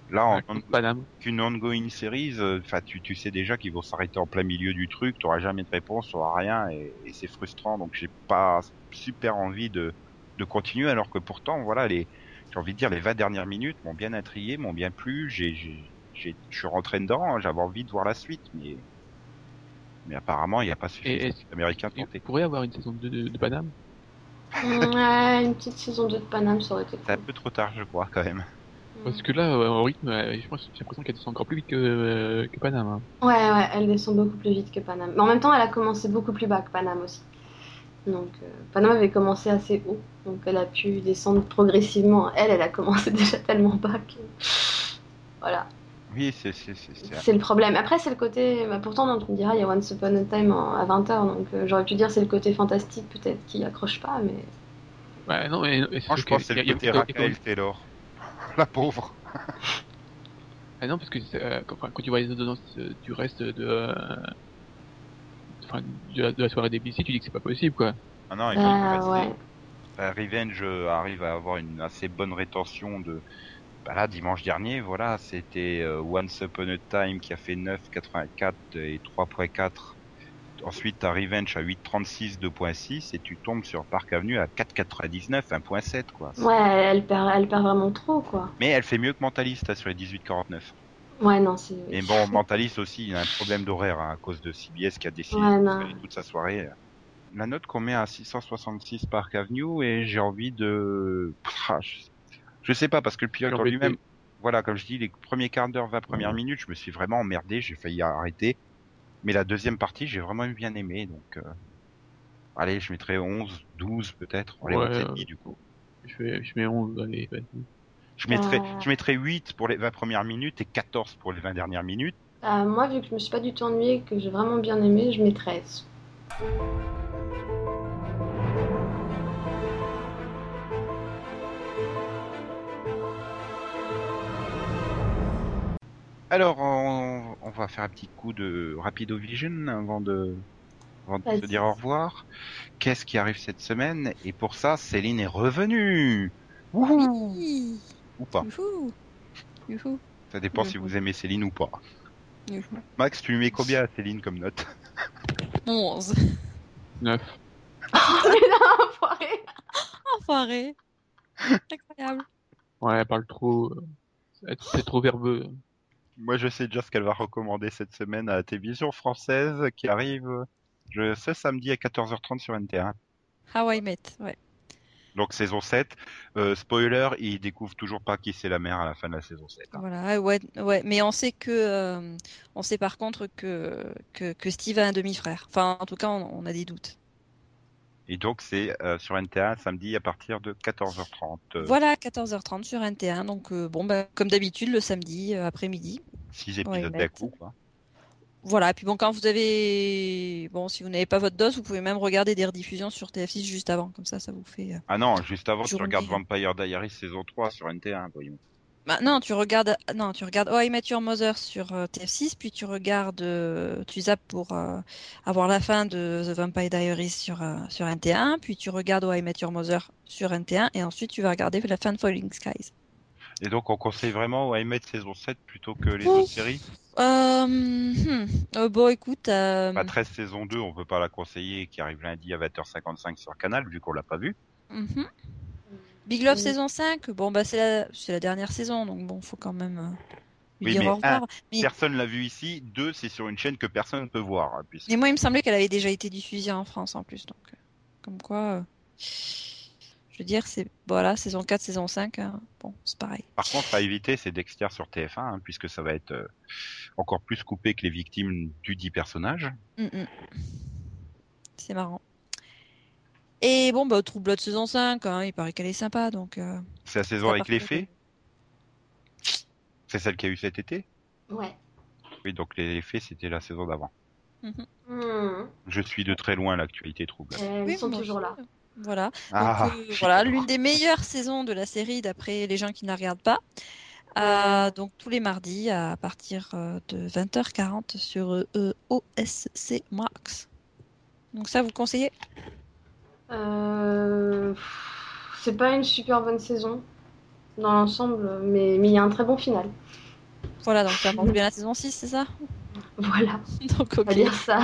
[0.09, 1.07] Là, en, Paname.
[1.21, 4.75] qu'une ongoing series, euh, enfin tu, tu sais déjà qu'ils vont s'arrêter en plein milieu
[4.75, 7.79] du truc, tu jamais de réponse, tu rien et, et c'est frustrant.
[7.79, 8.61] Donc j'ai pas
[8.93, 9.95] super envie de,
[10.39, 12.09] de continuer alors que pourtant voilà les
[12.53, 15.55] j'ai envie de dire les 20 dernières minutes m'ont bien intrigué, m'ont bien plu, j'ai
[15.55, 18.85] j'ai j'ai- je suis rentré dedans, hein, j'avais envie de voir la suite mais
[20.05, 22.21] mais apparemment il n'y a pas Et suffisamment d'américains il tentés.
[22.21, 23.73] pourrait avoir une saison 2 de, de Paname
[24.63, 27.73] Ouais, une petite saison 2 de Paname, ça aurait été C'est un peu trop tard
[27.75, 28.45] je crois quand même.
[29.05, 31.77] Parce que là, euh, au rythme, euh, j'ai l'impression qu'elle descend encore plus vite que,
[31.77, 32.89] euh, que Paname.
[32.89, 33.05] hein.
[33.23, 35.13] Ouais, ouais, elle descend beaucoup plus vite que Paname.
[35.15, 37.21] Mais en même temps, elle a commencé beaucoup plus bas que Paname aussi.
[38.07, 42.33] Donc, euh, Paname avait commencé assez haut, donc elle a pu descendre progressivement.
[42.35, 44.21] Elle, elle a commencé déjà tellement bas que.
[45.41, 45.69] Voilà,
[46.11, 47.77] Oui c'est c'est le problème.
[47.77, 48.67] Après, c'est le côté.
[48.67, 50.85] Bah, pourtant, non, tu me diras, il y a Once Upon a Time en- à
[50.85, 54.45] 20h, donc euh, j'aurais pu dire c'est le côté fantastique peut-être qui accroche pas, mais.
[55.27, 57.91] Ouais, non, mais, Moi je pense que c'est le côté Raquel Taylor.
[58.57, 59.19] La pauvre.
[60.81, 63.95] Ah non, parce que euh, quand, tu vois les audiences euh, du reste de, euh,
[65.65, 67.95] enfin, de, la, de la soirée des BC, tu dis que c'est pas possible, quoi.
[68.29, 69.29] Ah non, il faut Ah, rester.
[69.29, 69.37] ouais.
[69.97, 73.23] Bah, Revenge arrive à avoir une assez bonne rétention de
[73.91, 78.53] Bah là, dimanche dernier, voilà, c'était euh, Once Upon a Time qui a fait 9,84
[78.77, 79.97] et 3,4.
[80.63, 86.05] Ensuite, t'as Revenge à 8,36, 2,6 et tu tombes sur Park Avenue à 4,99, 1,7
[86.13, 86.31] quoi.
[86.39, 88.51] Ouais, elle perd, elle perd vraiment trop, quoi.
[88.61, 90.61] Mais elle fait mieux que Mentalist hein, sur les 18,49.
[91.23, 91.75] Ouais, non, c'est.
[91.91, 95.09] Et bon, Mentalist aussi, il a un problème d'horaire hein, à cause de CBS qui
[95.09, 96.69] a décidé Ouais, de toute sa soirée.
[97.35, 101.35] La note qu'on met à 666 Park Avenue et j'ai envie de...
[101.69, 102.10] Ah, je...
[102.71, 103.97] je sais pas parce que le pilote en lui-même,
[104.43, 107.19] voilà, comme je dis, les premiers quarts d'heure, 20 premières minutes, je me suis vraiment
[107.19, 108.57] emmerdé, j'ai failli arrêter.
[109.25, 111.37] Mais la deuxième partie, j'ai vraiment bien aimé, donc...
[111.37, 111.43] euh,
[112.57, 114.57] Allez, je mettrai 11, 12 peut-être.
[114.65, 115.57] Allez, Ouais, 11 et euh, demi, du coup.
[116.05, 117.43] Je, fais, je mets 11, allez, vas-y.
[118.17, 118.81] Je mettrai, Euh.
[118.81, 122.15] je mettrai 8 pour les 20 premières minutes et 14 pour les 20 dernières minutes.
[122.45, 124.81] Euh, moi, vu que je me suis pas du tout ennuyée, que j'ai vraiment bien
[124.83, 125.87] aimé, je mets 13.
[136.31, 140.37] Alors, on, on va faire un petit coup de Rapido Vision avant de,
[141.07, 142.25] avant de se dire au revoir.
[142.79, 144.13] Qu'est-ce qui arrive cette semaine?
[144.25, 146.31] Et pour ça, Céline est revenue.
[146.73, 147.81] Wouhou Oui.
[148.21, 148.45] Ou pas.
[148.45, 148.93] Youhou.
[149.69, 149.99] Youhou.
[150.31, 151.71] Ça dépend si vous aimez Céline ou pas.
[152.49, 152.63] Youhou.
[152.97, 154.65] Max, tu lui mets combien à Céline comme note?
[155.67, 156.15] 11.
[157.03, 157.21] 9.
[157.93, 157.99] Mais
[158.49, 159.27] non, enfoiré
[160.21, 160.77] Enfoiré.
[161.73, 162.25] Incroyable.
[162.81, 163.73] Ouais, elle parle trop.
[164.47, 165.49] euh, C'est trop verbeux.
[166.21, 169.89] Moi, je sais déjà ce qu'elle va recommander cette semaine à la télévision française qui
[169.89, 170.29] arrive,
[170.91, 172.93] je sais, samedi à 14h30 sur NT1.
[173.55, 174.37] How I Met, ouais.
[175.17, 175.97] Donc saison 7.
[176.37, 179.23] Euh, spoiler, il découvre toujours pas qui c'est la mère à la fin de la
[179.23, 179.69] saison 7.
[179.73, 179.79] hein.
[179.81, 180.83] Voilà, ouais, ouais.
[180.85, 182.17] Mais on sait que, euh,
[182.55, 185.47] on sait par contre que, que, que Steve a un demi-frère.
[185.49, 187.00] Enfin, en tout cas, on, on a des doutes.
[188.13, 191.39] Et donc c'est euh, sur NT1 samedi à partir de 14h30.
[191.55, 193.25] euh, Voilà, 14h30 sur NT1.
[193.25, 196.03] Donc, euh, bon, bah, comme d'habitude, le samedi euh, après-midi.
[196.33, 197.33] Six épisodes d'un coup.
[197.39, 197.55] Quoi.
[198.43, 201.63] Voilà, et puis bon, quand vous avez, bon, si vous n'avez pas votre dose, vous
[201.63, 204.73] pouvez même regarder des rediffusions sur TF6 juste avant, comme ça, ça vous fait.
[204.89, 205.85] Ah non, juste avant tu Journée.
[205.85, 208.09] regardes Vampire Diaries saison 3 sur NT1.
[208.13, 208.39] Voyons.
[208.91, 212.35] Bah, non, tu regardes, non, tu regardes Oh I Met Your Mother sur euh, TF6,
[212.37, 214.81] puis tu regardes, euh, tu zappes pour euh,
[215.25, 217.39] avoir la fin de The Vampire Diaries sur
[217.69, 221.23] sur NT1, puis tu regardes Oh I Met Your Mother sur NT1, et ensuite tu
[221.23, 222.73] vas regarder la fin de Falling Skies.
[223.41, 226.61] Et donc on conseille vraiment I Met saison 7 plutôt que les autres séries?
[226.97, 228.25] Hmm,
[228.57, 232.35] euh, bon, écoute, Bah 13 saison 2, on peut pas la conseiller qui arrive lundi
[232.35, 234.35] à 20h55 sur Canal vu qu'on l'a pas vu.
[234.69, 235.07] mhm.
[236.11, 236.43] Big Love Oui.
[236.43, 239.79] saison 5, bon bah c'est la c'est la dernière saison, donc bon, faut quand même
[239.79, 239.91] euh,
[240.61, 241.27] lui Oui, dire mais au revoir.
[241.53, 242.61] Mais- Personne l'a vu ici.
[242.63, 244.55] Deux, c'est sur une chaîne que personne ne peut voir.
[244.57, 247.05] hein, puisque- Mais moi, il me semblait qu'elle avait déjà été diffusée en France en
[247.05, 247.57] plus, donc euh,
[248.03, 248.63] comme quoi, euh,
[248.99, 253.25] je veux dire, c'est voilà, saison 4, saison 5, hein, bon, c'est pareil.
[253.37, 256.27] Par contre, à éviter, c'est Dexter sur TF1, hein, puisque ça va être euh,
[256.97, 259.51] encore plus coupé que les victimes du dit personnage.
[259.79, 260.07] Mm, mm.
[261.57, 262.01] C'est marrant.
[263.43, 266.37] Et bon, bah, True Blood saison 5, hein, il paraît qu'elle est sympa, donc.
[266.39, 267.89] euh, C'est la saison avec les fées
[269.89, 270.85] C'est celle qui a eu cet été
[271.31, 271.57] Ouais.
[272.25, 273.91] Oui, donc les fées, c'était la saison d'avant.
[274.89, 275.45] Hmm.
[275.67, 277.37] Je suis de très loin l'actualité trouble.
[277.41, 278.37] Elles Oui, sont moi toujours là.
[278.39, 278.43] euh,
[278.79, 279.11] Voilà.
[279.33, 282.85] Ah, Donc, euh, voilà, l'une des meilleures saisons de la série d'après les gens qui
[282.85, 283.39] ne la regardent pas.
[284.19, 290.49] Euh, donc tous les mardis à partir euh, de 20h40 sur euh, euh, OSC Max.
[291.33, 292.11] Donc ça vous conseillez?
[293.33, 294.55] Euh,
[295.39, 296.83] C'est pas une super bonne saison
[297.59, 299.67] dans l'ensemble, mais mais il y a un très bon final.
[300.65, 302.27] Voilà, donc ça mange bien la saison 6, c'est ça?
[302.99, 303.41] Voilà,
[303.79, 304.07] Donc on ok.
[304.07, 304.61] va dire ça.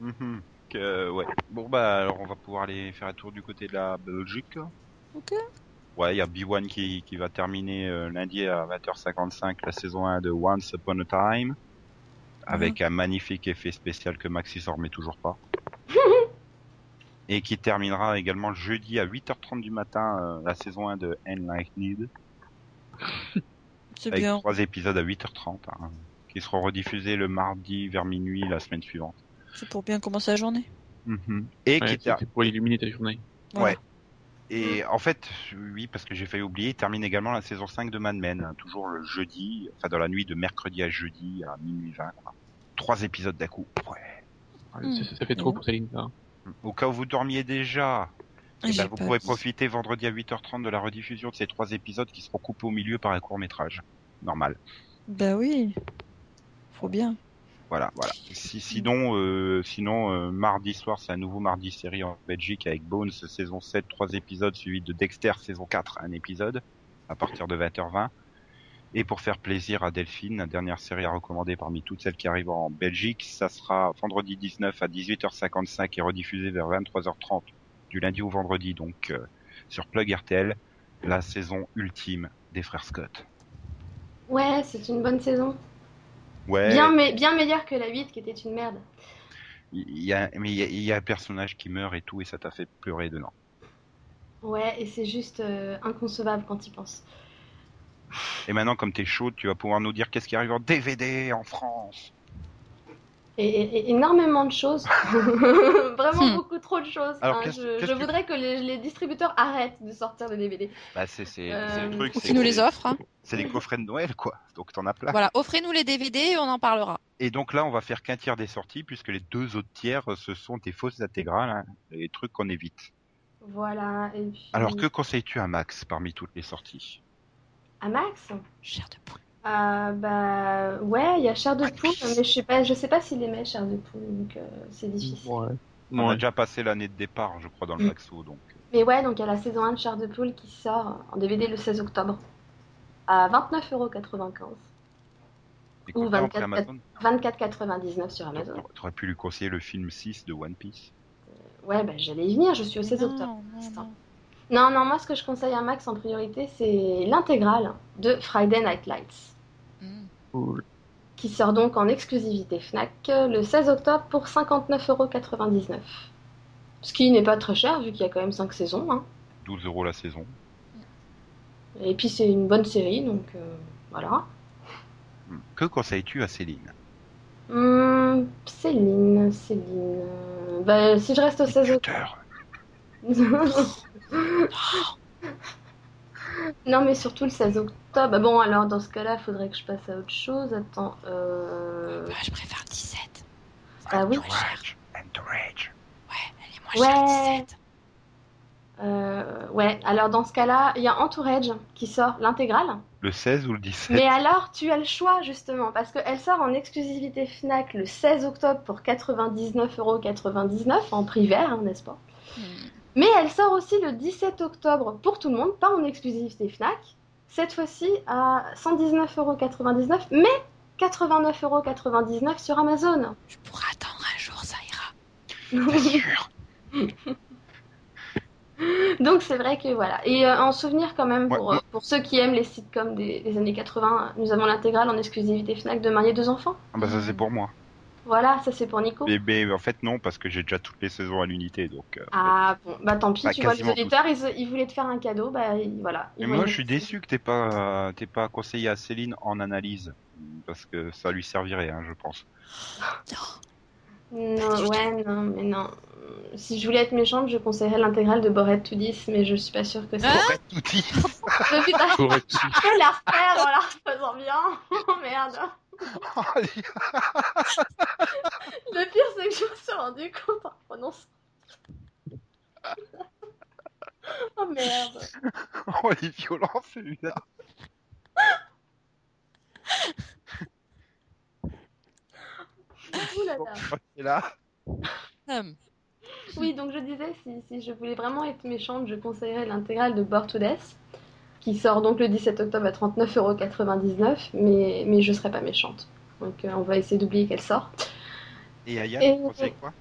[0.00, 0.42] Mhm.
[0.68, 1.26] Que, ouais.
[1.48, 4.56] Bon, bah, alors on va pouvoir aller faire un tour du côté de la Belgique.
[5.14, 5.32] Ok.
[5.96, 10.06] Ouais, il y a B1 qui, qui va terminer euh, lundi à 20h55 la saison
[10.06, 11.54] 1 de Once Upon a Time.
[12.46, 15.38] Avec un magnifique effet spécial que Maxis en remet toujours pas.
[17.28, 22.08] Et qui terminera également jeudi à 8h30 du matin euh, la saison 1 de Enlightened.
[23.98, 24.38] C'est Avec bien.
[24.38, 25.58] trois épisodes à 8h30.
[25.80, 25.90] hein,
[26.28, 29.14] qui seront rediffusés le mardi vers minuit la semaine suivante.
[29.54, 30.68] C'est pour bien commencer la journée.
[31.06, 31.46] Mhm.
[31.64, 33.18] Et Ouais, qui ter- c'est pour éliminer ta journée.
[33.54, 33.70] Voilà.
[33.70, 33.78] Ouais.
[34.50, 37.90] Et en fait, oui, parce que j'ai failli oublier, il termine également la saison 5
[37.90, 41.42] de Mad Men, hein, toujours le jeudi, enfin dans la nuit de mercredi à jeudi
[41.44, 42.10] à minuit 20.
[42.22, 42.32] Quoi.
[42.76, 43.66] Trois épisodes d'un coup.
[43.90, 44.92] Ouais.
[45.02, 46.06] Ça, ça fait trop pour Céline, ça.
[46.62, 48.10] Au cas où vous dormiez déjà,
[48.64, 49.26] eh ben, vous pourrez dit.
[49.26, 52.70] profiter vendredi à 8h30 de la rediffusion de ces trois épisodes qui seront coupés au
[52.70, 53.82] milieu par un court métrage.
[54.22, 54.56] Normal.
[55.08, 55.74] Bah oui.
[56.72, 57.16] Faut bien.
[57.68, 58.12] Voilà, voilà.
[58.32, 62.84] Si, sinon, euh, sinon euh, mardi soir, c'est un nouveau mardi série en Belgique avec
[62.84, 66.62] Bones saison 7, trois épisodes suivis de Dexter saison 4, un épisode.
[67.08, 68.08] à partir de 20h20.
[68.98, 72.28] Et pour faire plaisir à Delphine, la dernière série à recommander parmi toutes celles qui
[72.28, 77.42] arrivent en Belgique, ça sera vendredi 19 à 18h55 et rediffusé vers 23h30
[77.90, 79.18] du lundi au vendredi, donc euh,
[79.68, 80.56] sur Plug RTL,
[81.02, 83.10] la saison ultime des frères Scott.
[84.30, 85.54] Ouais, c'est une bonne saison.
[86.48, 88.76] Ouais, Bien, mais, bien meilleure que la 8 qui était une merde.
[89.72, 92.00] il y a, mais il y a, il y a un personnage qui meurt et
[92.00, 93.34] tout, et ça t'a fait pleurer dedans.
[94.40, 97.04] Ouais, et c'est juste euh, inconcevable quand tu y penses.
[98.48, 101.32] Et maintenant, comme t'es chaude, tu vas pouvoir nous dire qu'est-ce qui arrive en DVD
[101.32, 102.12] en France.
[103.38, 104.86] Et, énormément de choses.
[105.12, 106.36] Vraiment Hmm.
[106.36, 107.16] beaucoup trop de choses.
[107.20, 110.38] Alors, Hein, je qu'est-ce je que- voudrais que les, les distributeurs arrêtent de sortir des
[110.38, 110.70] DVD.
[110.94, 112.14] Bah, c'est c'est- Euh, le truc.
[112.16, 112.86] Ou qui nous les c'est- offre.
[112.86, 112.96] hein.
[113.22, 114.36] C'est des coffrets de Noël, quoi.
[114.54, 115.10] Donc t'en as plein.
[115.12, 116.98] Voilà, offrez-nous les DVD et on en parlera.
[117.20, 120.02] Et donc là, on va faire qu'un tiers des sorties, puisque les deux autres tiers,
[120.16, 122.92] ce sont des fausses intégrales, hein, les trucs qu'on évite.
[123.48, 124.12] Voilà.
[124.14, 124.48] Et puis...
[124.54, 127.02] Alors, que conseilles-tu à Max parmi toutes les sorties?
[127.80, 129.22] À Max Chair de poule.
[129.44, 132.88] Ah bah ouais, il y a Chair de poule, mais je sais pas, je sais
[132.88, 134.40] pas s'il aimait Chair de poule, donc euh,
[134.72, 135.30] c'est difficile.
[135.30, 135.54] Ouais.
[135.92, 136.14] On a Ouais.
[136.14, 137.88] déjà passé l'année de départ, je crois, dans le Mm.
[137.88, 138.40] Maxo, donc.
[138.72, 141.04] Mais ouais, donc il y a la saison 1 de Chair de poule qui sort
[141.12, 142.18] en DVD le 16 octobre
[143.06, 144.56] à 29,95€.
[145.88, 148.62] Et Ou combien 24, après Amazon 24,99€ sur Amazon.
[148.74, 150.92] T'aurais pu lui conseiller le film 6 de One Piece?
[151.62, 153.34] Ouais, bah j'allais y venir, je suis au 16 Non, octobre.
[153.52, 153.96] non, non.
[154.50, 158.60] Non, non, moi ce que je conseille à Max en priorité, c'est l'intégrale de Friday
[158.62, 159.32] Night Lights,
[159.82, 160.04] Mm.
[160.32, 160.64] Cool.
[161.16, 165.78] qui sort donc en exclusivité Fnac euh, le 16 octobre pour 59,99€.
[166.82, 168.90] Ce qui n'est pas très cher vu qu'il y a quand même 5 saisons.
[168.90, 169.02] Hein.
[169.46, 170.24] 12 euros la saison.
[171.82, 173.56] Et puis c'est une bonne série, donc euh,
[173.90, 174.24] voilà.
[175.28, 175.36] Mm.
[175.56, 176.72] Que conseilles-tu à Céline?
[177.50, 180.02] Hum, Céline, Céline.
[180.64, 182.18] Bah, si je reste au 16 octobre.
[186.66, 188.10] Non, mais surtout le 16 octobre.
[188.10, 190.52] Bah Bon, alors dans ce cas-là, il faudrait que je passe à autre chose.
[190.52, 190.96] Attends.
[191.06, 192.06] Euh...
[192.06, 193.00] Bah, je préfère 17.
[193.90, 194.18] Ah oui.
[194.18, 194.76] Entourage.
[194.94, 195.72] Entourage.
[196.10, 197.40] Ouais, elle est moins chère, Ouais.
[197.40, 197.58] 17.
[198.82, 202.76] Euh, ouais, alors dans ce cas-là, il y a Entourage qui sort l'intégrale.
[203.00, 206.40] Le 16 ou le 17 Mais alors, tu as le choix justement, parce qu'elle sort
[206.42, 211.96] en exclusivité Fnac le 16 octobre pour 99,99€ en prix vert, hein, n'est-ce pas?
[212.36, 212.42] Mm.
[212.96, 216.78] Mais elle sort aussi le 17 octobre pour tout le monde, pas en exclusivité Fnac.
[217.28, 220.24] Cette fois-ci à 119,99€, mais
[220.78, 223.14] 89,99€ sur Amazon.
[223.28, 225.78] Je pourrais attendre un jour, ça ira.
[225.78, 226.30] Sûr.
[229.00, 230.00] Donc c'est vrai que voilà.
[230.06, 232.44] Et euh, en souvenir quand même, Ouais, pour, moi- euh, pour ceux qui aiment les
[232.44, 236.56] sitcoms des, des années 80, nous avons l'intégrale en exclusivité Fnac de Marier deux enfants.
[236.72, 237.50] Ah bah ça c'est pour moi.
[238.06, 239.06] Voilà, ça c'est pour Nico.
[239.06, 241.84] Mais, mais en fait non, parce que j'ai déjà toutes les saisons à l'unité, donc...
[241.98, 244.72] euh, Ah bon, bah tant pis, Bah, tu vois, les auditeurs, ils, ils voulaient te
[244.72, 246.12] faire un cadeau, bah ils- voilà.
[246.18, 249.92] vont moi je suis déçu que t'aies pas, t'aies pas conseillé à Céline en analyse,
[250.46, 252.24] parce que ça lui servirait, hein, je pense.
[254.10, 255.70] Non, ouais, non, mais non.
[256.36, 259.52] Si je voulais être méchante, je conseillerais l'intégrale de Bored to 10, mais je suis
[259.52, 260.06] pas sûre que c'est.
[261.64, 262.36] Putain, J'aurais pu.
[262.54, 264.60] je peux la refaire en la refaisant bien.
[264.88, 265.38] Oh merde.
[268.72, 271.08] Le pire, c'est que je me suis rendu compte en prononçant.
[274.36, 275.00] oh merde.
[275.82, 277.14] oh les violences celui-là.
[283.16, 283.52] Ouh là là.
[283.94, 284.36] C'est là.
[285.28, 285.54] Hum.
[286.36, 290.02] Oui, donc je disais, si, si je voulais vraiment être méchante, je conseillerais l'intégrale de
[290.02, 290.76] Bored to Death,
[291.46, 295.86] qui sort donc le 17 octobre à 39,99€, mais, mais je serais pas méchante.
[296.20, 297.70] Donc euh, on va essayer d'oublier qu'elle sort.
[298.66, 299.72] Et Aya, Et- tu conseilles quoi?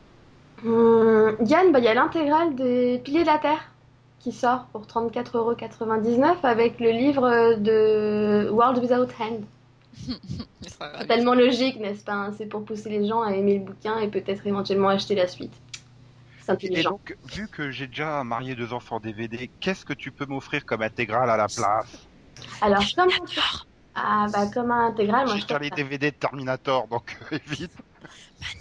[0.64, 3.72] Hum, Yann, bah, il y a l'intégrale des Piliers de la Terre
[4.20, 9.42] qui sort pour 34,99€ avec le livre de World Without Hand.
[10.62, 12.32] C'est tellement logique, n'est-ce pas hein?
[12.38, 15.54] C'est pour pousser les gens à aimer le bouquin et peut-être éventuellement acheter la suite.
[16.48, 20.26] C'est Et donc, vu que j'ai déjà marié deux enfants DVD, qu'est-ce que tu peux
[20.28, 22.08] m'offrir comme intégrale à la place?
[22.62, 23.10] Alors, comme
[23.96, 25.72] ah bah comme un intégral, moi J'ai je déjà les.
[25.72, 27.18] DVD de Terminator, donc
[27.48, 27.74] vite.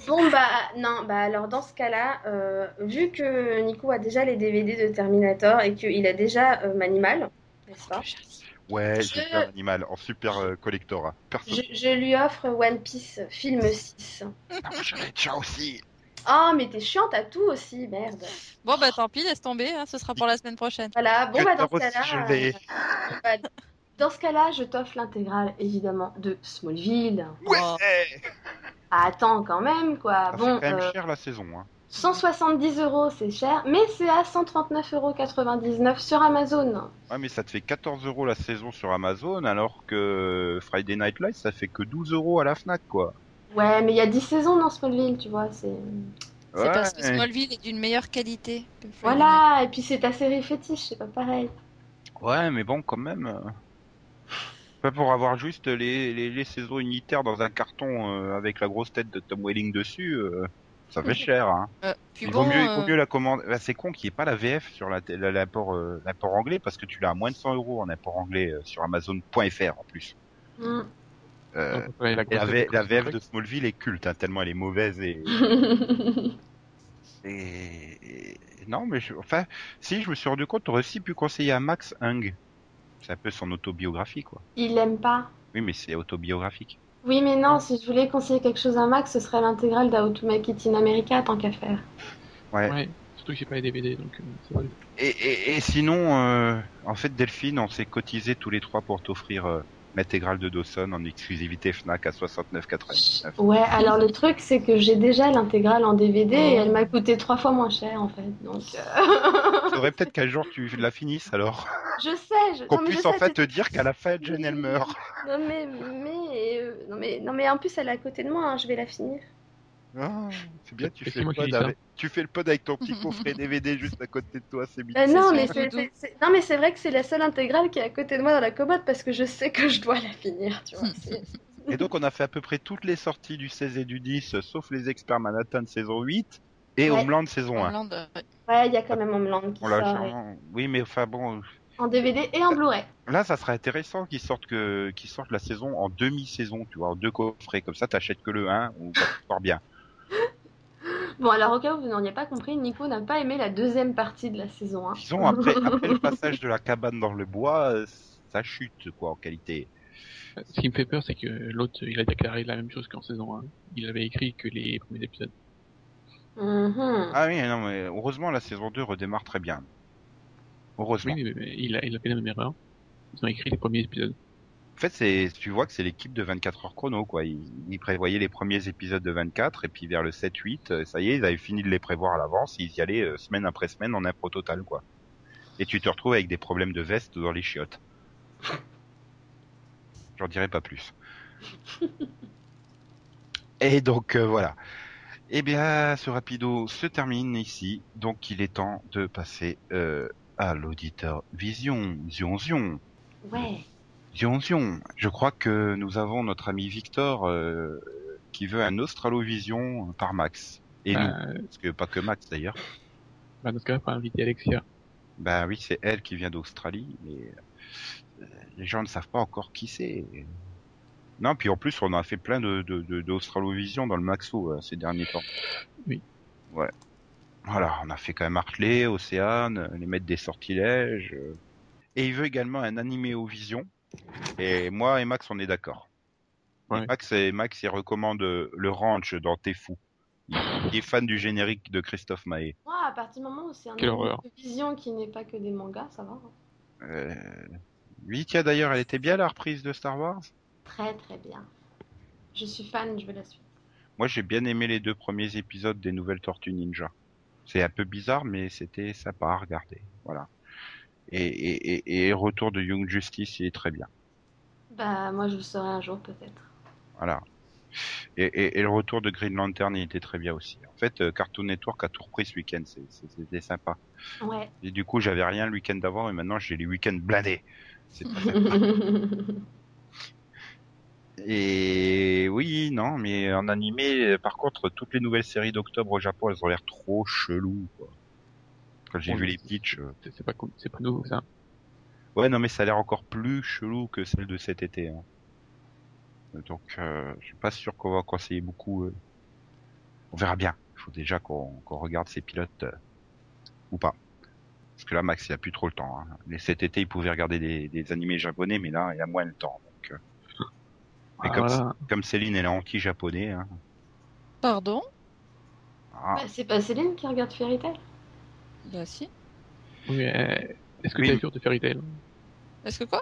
[0.06, 4.36] Bon bah non, bah alors dans ce cas-là, euh, vu que Nico a déjà les
[4.36, 7.30] DVD de Terminator et qu'il a déjà euh, Manimal,
[7.68, 8.06] n'est-ce pas?
[8.68, 11.16] Ouais, Je- j'ai déjà l'animal en super euh, collectora.
[11.30, 11.58] Perso.
[11.58, 14.24] je, je lui offre One Piece film 6.
[14.62, 15.80] Ah, je l'ai déjà aussi.
[16.28, 18.22] Oh mais t'es chiante à tout aussi, merde.
[18.64, 20.90] Bon, bah tant pis, laisse tomber, hein, ce sera pour la semaine prochaine.
[20.94, 22.52] Voilà, bon bah dans ce cas-là, euh,
[23.22, 23.48] bah,
[23.98, 27.26] dans ce cas-là, je t'offre l'intégrale évidemment de Smallville.
[27.46, 27.58] Ouais.
[27.62, 27.76] Oh.
[28.90, 30.30] Ah, attends quand même quoi.
[30.30, 31.46] Ça bon, fait quand même euh, cher la saison.
[31.56, 31.66] Hein.
[31.94, 36.90] 170 euros, c'est cher, mais c'est à 139,99 euros sur Amazon.
[37.08, 41.20] Ouais, mais ça te fait 14 euros la saison sur Amazon, alors que Friday Night
[41.20, 43.14] Lights, ça fait que 12 euros à la Fnac, quoi.
[43.56, 45.66] Ouais, mais il y a 10 saisons dans Smallville, tu vois, c'est...
[45.66, 46.72] Ouais.
[46.72, 48.64] parce que Smallville est d'une meilleure qualité.
[48.80, 51.48] que Voilà, et puis c'est ta série fétiche, c'est pas pareil.
[52.20, 53.26] Ouais, mais bon, quand même.
[53.26, 53.50] euh,
[54.80, 57.86] Pas pour avoir juste les, les, les saisons unitaires dans un carton
[58.22, 60.46] euh, avec la grosse tête de Tom Welling dessus, euh,
[60.90, 61.48] ça fait cher.
[61.48, 61.68] Hein.
[61.84, 63.40] Euh, puis Il bon, vaut mieux, il vaut mieux la commande.
[63.48, 66.34] Bah, c'est con qu'il n'y ait pas la VF sur la- la- l'apport euh, l'apport
[66.34, 68.82] anglais parce que tu l'as à moins de 100 euros en apport anglais euh, sur
[68.82, 70.14] Amazon.fr en plus.
[70.58, 70.82] Mm.
[71.56, 75.24] Euh, Ouais, la la, VF de Smallville est culte, hein, tellement elle est mauvaise et,
[77.24, 77.98] et-
[78.62, 79.44] et- non mais je- enfin
[79.80, 82.36] si je me suis rendu compte, t'aurais aussi pu conseiller à Max Hung.
[83.00, 84.44] C'est un peu son autobiographie quoi.
[84.56, 85.30] Il l'aime pas.
[85.54, 86.80] Oui mais c'est autobiographique.
[87.04, 90.10] Oui, mais non, si je voulais conseiller quelque chose à Max, ce serait l'intégrale d'How
[90.10, 91.78] to Make It in America, tant qu'à faire.
[92.52, 92.70] Ouais.
[92.70, 94.66] Ouais, surtout que j'ai pas les DVD, donc euh, c'est vrai.
[94.96, 99.02] Et, et, et sinon, euh, en fait Delphine, on s'est cotisé tous les trois pour
[99.02, 99.62] t'offrir
[99.96, 103.32] l'intégrale de Dawson en exclusivité Fnac à 69,99.
[103.38, 107.16] Ouais, alors le truc, c'est que j'ai déjà l'intégrale en DVD et elle m'a coûté
[107.16, 108.42] trois fois moins cher, en fait.
[108.42, 111.66] Donc, euh, Faudrait peut-être qu'un jour tu la finisses alors.
[112.02, 112.64] je sais, je...
[112.64, 114.94] Qu'on je puisse en sais, fait te dire qu'à la fin, Jen elle meurt.
[115.26, 118.30] Non mais, mais, euh, non mais, non mais en plus elle est à côté de
[118.30, 119.20] moi, hein, je vais la finir.
[119.96, 120.28] Ah,
[120.64, 121.78] c'est bien, tu fais, le pod avec...
[121.94, 124.80] tu fais le pod avec ton petit coffret DVD juste à côté de toi, c'est
[124.80, 125.06] Euh, bien.
[125.06, 127.78] non mais c'est, c'est- c'est- non mais c'est vrai que c'est la seule intégrale qui
[127.78, 129.94] est à côté de moi dans la commode parce que je sais que je dois
[130.00, 130.88] la finir, tu vois.
[130.94, 131.22] c'est-
[131.70, 134.00] Et donc on a fait à peu près toutes les sorties du 16 et du
[134.00, 136.40] 10, sauf les experts Manhattan saison 8
[136.76, 137.00] et Ouais.
[137.00, 137.68] Homeland saison 1.
[137.68, 138.22] Homeland, euh, ouais.
[138.48, 141.40] Ouais, il y a quand même Homeland qui On l'a sort Oui mais enfin bon,
[141.78, 142.84] en DVD et en Blu-ray.
[143.06, 146.90] là ça serait intéressant qu'ils sortent que qu'ils sortent la saison en demi-saison, tu vois,
[146.90, 148.92] en deux coffrets, comme ça t'achètes que le 1 ou
[149.28, 149.60] sort bien.
[151.20, 153.94] Bon alors au cas où vous n'auriez pas compris, Nico n'a pas aimé la deuxième
[153.94, 154.94] partie de la saison 1.
[154.94, 157.86] Disons après, après le passage de la cabane dans le bois, euh,
[158.32, 159.68] ça chute quoi en qualité.
[160.36, 163.02] Ce qui me fait peur, c'est que l'autre, il a déclaré la même chose qu'en
[163.02, 163.42] saison 1.
[163.76, 165.30] Il avait écrit que les premiers épisodes.
[166.36, 167.10] Mhm.
[167.14, 169.60] Ah oui, non mais heureusement la saison 2 redémarre très bien.
[170.78, 171.14] Heureusement.
[171.14, 172.54] Oui, mais, mais il, a, il a fait la même erreur.
[173.12, 174.14] Ils ont écrit les premiers épisodes.
[174.76, 177.24] En fait, c'est, tu vois que c'est l'équipe de 24 heures chrono, quoi.
[177.24, 181.00] Ils, ils prévoyaient les premiers épisodes de 24, et puis vers le 7-8, euh, ça
[181.00, 183.46] y est, ils avaient fini de les prévoir à l'avance, ils y allaient euh, semaine
[183.46, 184.84] après semaine en impro total, quoi.
[185.58, 187.80] Et tu te retrouves avec des problèmes de veste dans les chiottes.
[190.16, 190.92] J'en dirai pas plus.
[193.60, 194.56] et donc, euh, voilà.
[195.28, 200.54] Eh bien, ce rapido se termine ici, donc il est temps de passer euh, à
[200.54, 202.80] l'auditeur Vision, Zion Zion.
[203.22, 203.64] Ouais.
[204.14, 207.80] Zion, je crois que nous avons notre ami Victor euh,
[208.32, 210.60] qui veut un Australovision par Max.
[210.84, 212.56] Et nous, Euh, parce que pas que Max d'ailleurs.
[213.42, 214.64] bah, dans ce cas-là, faut inviter Alexia.
[215.18, 217.34] Ben oui, c'est elle qui vient d'Australie, mais
[218.20, 218.26] euh,
[218.56, 220.04] les gens ne savent pas encore qui c'est.
[221.20, 224.52] Non, puis en plus, on a fait plein de, de, de- d'Australovision dans le Maxo
[224.52, 225.22] euh, ces derniers temps.
[225.86, 226.02] Oui.
[226.50, 226.70] Ouais.
[227.44, 231.12] Voilà, on a fait quand même Hartley, Océane, euh, les maîtres des sortilèges.
[231.14, 231.34] euh.
[231.96, 233.64] Et il veut également un animé au Vision.
[234.38, 235.88] Et moi et Max, on est d'accord.
[236.70, 236.86] Ouais.
[236.86, 239.76] Max, et Max, il recommande le ranch dans T'es fou.
[240.28, 240.38] Il
[240.72, 242.56] il est fan du générique de Christophe Maé.
[242.64, 244.22] Moi, à partir du moment où c'est un Quelle anime horreur.
[244.22, 246.12] de vision qui n'est pas que des mangas, ça va.
[246.12, 246.30] hein.
[246.82, 247.14] Euh...
[248.06, 250.20] Oui, tiens, d'ailleurs, elle était bien la reprise de Star Wars?
[250.64, 251.46] Très très bien.
[252.34, 253.42] Je suis fan, je veux la suite.
[253.98, 256.90] Moi, j'ai bien aimé les deux premiers épisodes des Nouvelles Tortues Ninja.
[257.46, 259.82] C'est un peu bizarre, mais c'était sympa à regarder.
[260.04, 260.26] Voilà.
[261.08, 263.86] Et, et, et, retour de Young Justice, il est très bien.
[264.70, 266.42] Bah, moi je le saurai un jour peut-être.
[266.94, 267.20] Voilà.
[268.16, 270.58] Et, et, et le retour de Green Lantern, il était très bien aussi.
[270.66, 272.62] En fait, euh, Cartoon Network a tout repris ce week-end.
[272.64, 273.76] c'est- c'est- C'était sympa.
[274.22, 274.50] Ouais.
[274.62, 277.42] Et du coup, j'avais rien le week-end d'avant, et maintenant j'ai les week-ends blindés.
[277.90, 278.32] C'est sympa.
[281.26, 286.30] Et oui, non, mais en animé, par contre, toutes les nouvelles séries d'octobre au Japon,
[286.30, 287.88] elles ont l'air trop cheloues, quoi.
[288.94, 289.78] Quand j'ai vu les pitchs.
[289.78, 291.22] euh, C'est pas, cool- c'est pas nouveau, ça.
[292.16, 294.88] Ouais, non, mais ça a l'air encore plus chelou que celle de cet été.
[294.88, 295.04] hein.
[296.34, 298.84] Donc, euh, je suis pas sûr qu'on va conseiller beaucoup.
[298.84, 298.94] euh.
[300.12, 300.56] On verra bien.
[300.76, 302.72] Il faut déjà qu'on qu'on regarde ces pilotes euh,
[303.70, 303.94] ou pas.
[304.76, 305.98] Parce que là, Max, il a plus trop le temps.
[306.00, 306.06] Hein.
[306.26, 309.24] Mais cet été, il pouvait regarder des, des animés japonais, mais là, il a moins
[309.24, 309.60] le temps.
[309.64, 309.98] Donc, euh.
[311.22, 311.76] Mais Ah, comme, voilà.
[311.88, 313.30] comme Céline, elle est anti-japonais.
[313.32, 313.48] Hein.
[314.40, 314.80] Pardon?
[315.92, 317.78] Ah, Bah, c'est pas Céline qui regarde Fairy Tail?
[318.64, 319.08] Bah si.
[319.88, 321.06] Oui, mais, euh, est-ce que Oui.
[321.08, 321.78] t'es à jour de Fairy Tail
[322.64, 323.00] Est-ce que quoi?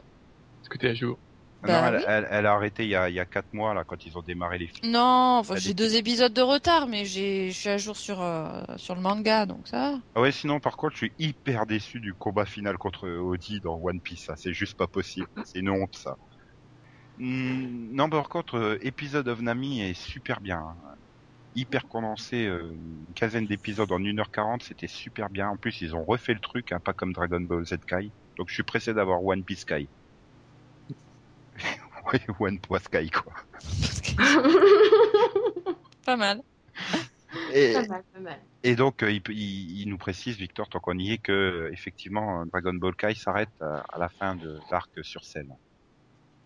[0.62, 1.20] Est-ce que t'es à jour?
[1.62, 2.04] Bah non, elle, oui.
[2.06, 4.18] elle- elle a arrêté il y a, il y a 4 mois, là, quand ils
[4.18, 4.90] ont démarré les films.
[4.92, 8.62] Non, enfin, j'ai deux épisodes de retard, mais j'ai, je suis à jour sur euh,
[8.76, 9.92] sur le manga, donc ça.
[9.92, 9.98] va.
[10.14, 13.76] Ah ouais, sinon, par contre, je suis hyper déçu du combat final contre Audi dans
[13.78, 14.24] One Piece.
[14.26, 15.28] Ça, c'est juste pas possible.
[15.44, 16.16] C'est une honte, ça.
[17.16, 20.58] Hmm, non, par contre, euh, Episode of Nami est super bien.
[20.58, 20.94] hein.
[21.54, 25.48] Hyper condensé, euh, une quinzaine d'épisodes en 1h40, c'était super bien.
[25.50, 28.10] En plus, ils ont refait le truc, hein, pas comme Dragon Ball Z Kai.
[28.38, 29.86] Donc, je suis pressé d'avoir One Piece Kai.
[32.12, 33.32] ouais, One Piece Kai, quoi.
[36.04, 36.40] Pas mal.
[37.54, 38.38] Et, Pas mal, pas mal.
[38.64, 41.32] Et donc, euh, il, peut- il, il nous précise, Victor, tant qu'on y est, que
[41.32, 45.52] euh, effectivement, Dragon Ball Kai s'arrête à, à la fin de l'arc sur scène.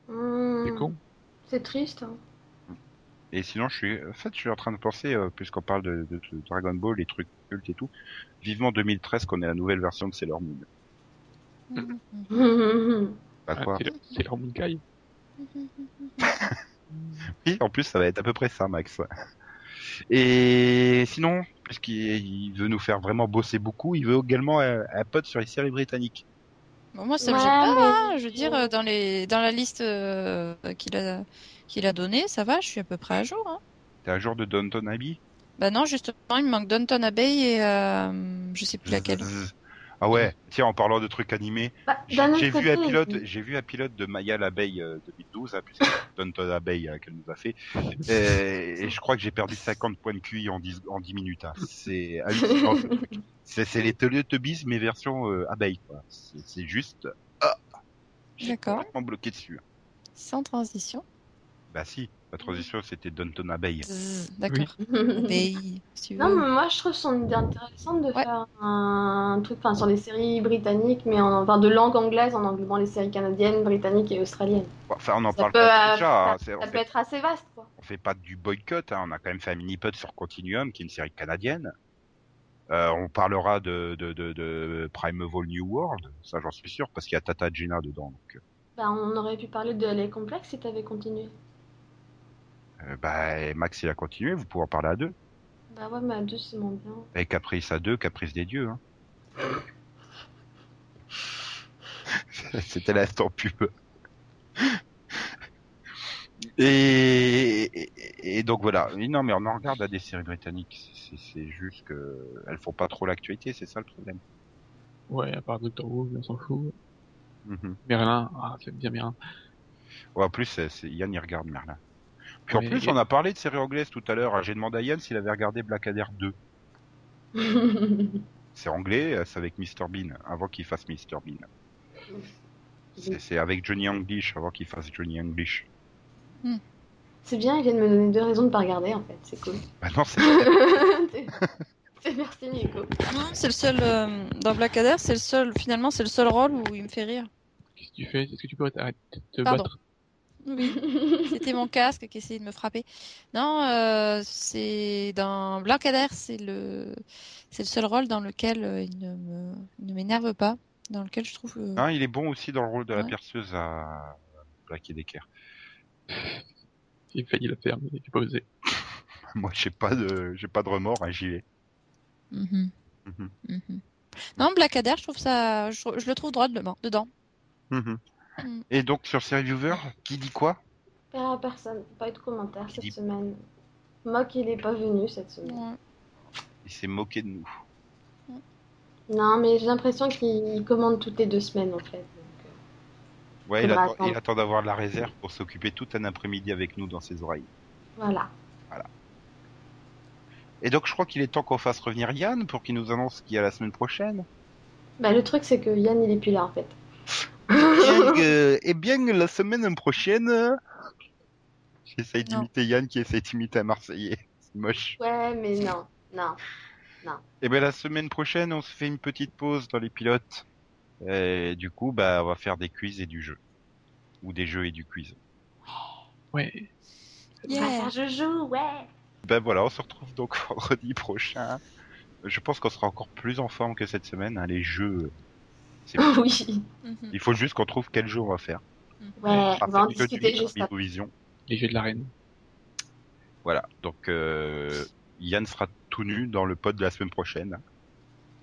[0.08, 0.94] Hmm, C'est con.
[1.48, 2.02] C'est triste.
[2.02, 2.16] hein.
[3.32, 5.82] Et sinon, je suis, en fait, je suis en train de penser, euh, puisqu'on parle
[5.82, 7.90] de, de- de Dragon Ball, les trucs cultes et tout,
[8.42, 10.58] vivement 2013 qu'on ait la nouvelle version de Sailor Moon.
[13.46, 13.78] Bah Ah, quoi
[14.24, 14.80] leur Moon Kai.
[17.46, 19.00] Oui, en plus, ça va être à peu près ça, Max.
[20.10, 21.94] Et sinon, puisqu'il
[22.26, 25.46] il veut nous faire vraiment bosser beaucoup, il veut également un, un pote sur les
[25.46, 26.26] séries britanniques.
[26.94, 27.74] Bon, moi, ça me Ouais, gêne pas.
[27.74, 28.18] mais- hein.
[28.18, 31.24] Je veux dire, euh, dans les dans la liste euh, qu'il a
[31.66, 32.60] qu'il a donnée, ça va.
[32.60, 33.42] Je suis à peu près à jour.
[33.46, 33.58] Hein.
[34.04, 35.18] T'es un jour de Downton Abbey?
[35.58, 39.22] Bah non, justement, il me manque Downton Abbey et euh, je sais plus laquelle.
[39.22, 39.52] Zzz.
[39.98, 43.56] Ah ouais, tiens, en parlant de trucs animés, Bah, J'ai vu un pilote, j'ai vu
[43.56, 45.84] un pilote de Maya l'abeille euh, 2012, hein, puisque
[46.18, 47.54] Downton Abbey euh, qu'elle nous a fait,
[48.10, 51.14] et, et je crois que j'ai perdu 50 points de QI en 10, en 10
[51.14, 51.46] minutes.
[51.46, 51.54] hein.
[51.66, 52.76] C'est hallucinant.
[52.76, 53.10] ce truc.
[53.48, 56.02] C'est c'est les Teletubbies mais version euh, abeille quoi.
[56.08, 57.08] C'est juste.
[57.40, 57.54] Ah,
[58.36, 58.78] j'ai D'accord.
[58.78, 59.60] complètement bloqué dessus.
[60.14, 61.04] Sans transition.
[61.70, 63.82] Bah si, la transition c'était Downton Abbey.
[63.82, 64.76] Zzz, D'accord.
[64.88, 65.54] Abbey,
[65.94, 66.20] si tu veux.
[66.20, 68.22] Non, mais moi je trouve son idée intéressante de Ouais.
[68.24, 72.44] faire un truc enfin, sur les séries britanniques, mais en, enfin, de langue anglaise en
[72.44, 74.64] englobant les séries canadiennes, britanniques et australiennes.
[74.88, 76.32] Enfin, on en Ça parle peut, pas euh, déjà.
[76.32, 77.68] hein, ça, on ça peut fait- être assez vaste, quoi.
[77.76, 80.72] on fait pas du boycott, hein, on a quand même fait un mini-pod sur Continuum,
[80.72, 81.70] qui est une série canadienne.
[82.70, 87.06] Euh, on parlera de, de, de, de Primeval New World, ça j'en suis sûr, parce
[87.06, 88.10] qu'il y a Tata Gina dedans.
[88.10, 88.42] Donc,
[88.76, 91.28] Bah, on aurait pu parler de Les Complexes si t'avais continué.
[92.86, 95.12] Euh, bah, Max il a continué, vous pouvez en parler à deux.
[95.70, 97.04] Bah ouais, mais à deux, c'est moins bien.
[97.16, 98.68] Et Caprice à deux, Caprice des dieux.
[98.68, 98.80] Hein.
[102.62, 103.52] C'était l'instant pub.
[106.58, 108.90] Et, et, et donc voilà.
[108.98, 110.78] Et non mais on en regarde à des séries britanniques.
[111.18, 114.18] C'est- juste que elles font pas trop l'actualité, c'est ça le problème.
[115.08, 116.72] Ouais, à part Doctor Who, on s'en fout.
[117.44, 117.76] Mhm.
[117.86, 119.14] Merlin, ah, c'est bien Merlin.
[120.16, 121.78] Ouais, en plus, Yann, il regarde Merlin.
[122.46, 124.42] Puis en plus, on a parlé de séries anglaises tout à l'heure.
[124.42, 126.34] J'ai demandé à Yann s'il avait regardé Blackadder 2.
[128.54, 131.36] C'est anglais, euh, c'est avec Mr Bean, avant qu'il fasse Mr Bean.
[132.96, 135.66] C'est, avec Johnny English, avant qu'il fasse Johnny English.
[137.22, 139.18] c'est bien, il vient de me donner deux raisons de pas regarder, en fait.
[139.24, 139.56] C'est cool.
[139.82, 140.22] Bah non, c'est...
[142.16, 142.78] Merci, Nico.
[143.12, 145.52] Non, c'est le seul euh, dans Blackadder, c'est le seul.
[145.58, 147.26] Finalement, c'est le seul rôle où il me fait rire.
[147.74, 148.22] Qu'est-ce que tu fais?
[148.22, 149.64] Est-ce que tu peux arrêter de te Pardon.
[149.64, 149.78] battre?
[150.46, 150.80] Oui,
[151.24, 152.84] c'était mon casque qui essayait de me frapper.
[153.34, 156.94] Non, euh, c'est dans Blackadder, c'est le
[157.50, 160.56] c'est le seul rôle dans lequel euh, il ne me il ne m'énerve pas,
[160.90, 161.54] dans lequel je trouve.
[161.58, 163.10] euh, Hein, il est bon aussi dans le rôle de la Ouais.
[163.10, 164.16] perceuse à
[164.66, 165.20] Black et Decker.
[167.12, 168.46] J'ai failli le faire, mais j'ai pas osé.
[169.34, 171.44] Moi, j'ai pas de, j'ai pas de remords, hein, j'y vais.
[172.30, 172.70] mhm,
[173.06, 173.30] Mhm.
[173.48, 173.80] mhm.
[174.38, 177.08] Non, Blackadder, je trouve ça, je, je le trouve droit dedans.
[178.44, 178.60] Mm.
[178.70, 180.56] Et donc, sur Série Viewer, qui dit quoi?
[181.14, 183.34] Ah, personne, pas eu de commentaires Il cette dit- semaine.
[184.04, 185.52] Mock, il est pas venu cette semaine.
[185.56, 185.76] Ouais.
[186.66, 187.48] Il s'est moqué de nous.
[189.08, 191.98] Non, mais j'ai l'impression qu'il commande toutes les deux semaines, en fait.
[191.98, 192.04] donc,
[192.44, 194.10] euh, Ouais, il attend, attendre.
[194.10, 197.22] il attend d'avoir de la réserve pour s'occuper tout un après-midi avec nous dans ses
[197.22, 197.44] oreilles.
[197.96, 198.28] voilà.
[200.62, 203.16] Et donc, je crois qu'il est temps qu'on fasse revenir Yann pour qu'il nous annonce
[203.16, 204.24] ce qu'il y a la semaine prochaine.
[204.98, 206.66] Bah, le truc, c'est que Yann, il est plus là, en fait.
[207.76, 210.56] Et, euh, eh bien, la semaine prochaine,
[211.84, 212.38] j'essaye Non.
[212.38, 214.18] d'imiter Yann qui essaye d'imiter un Marseillais.
[214.40, 214.96] C'est moche.
[215.00, 216.34] Ouais, mais non, non.
[217.40, 220.44] Et ben la semaine prochaine, on se fait une petite pause dans les pilotes.
[221.06, 223.38] Et du coup, bah, on va faire des quiz et du jeu.
[224.22, 225.14] Ou des jeux et du quiz.
[226.32, 226.68] Ouais.
[227.46, 227.60] Yeah.
[227.62, 228.86] faire je joue, ouais.
[229.24, 231.60] Ben voilà, on se retrouve donc vendredi prochain.
[232.24, 234.36] Je pense qu'on sera encore plus en forme que cette semaine.
[234.38, 235.12] hein, Les jeux,
[236.18, 236.62] oui.
[236.84, 237.10] Mhm.
[237.12, 238.60] il faut juste qu'on trouve quel jeu on va faire.
[239.22, 240.76] Ouais, Ah, on va en discuter juste après.
[240.76, 241.10] Vision.
[241.48, 242.04] Les jeux de l'arène.
[243.44, 244.84] Voilà, donc euh,
[245.20, 247.56] Yann sera tout nu dans le pod de la semaine prochaine.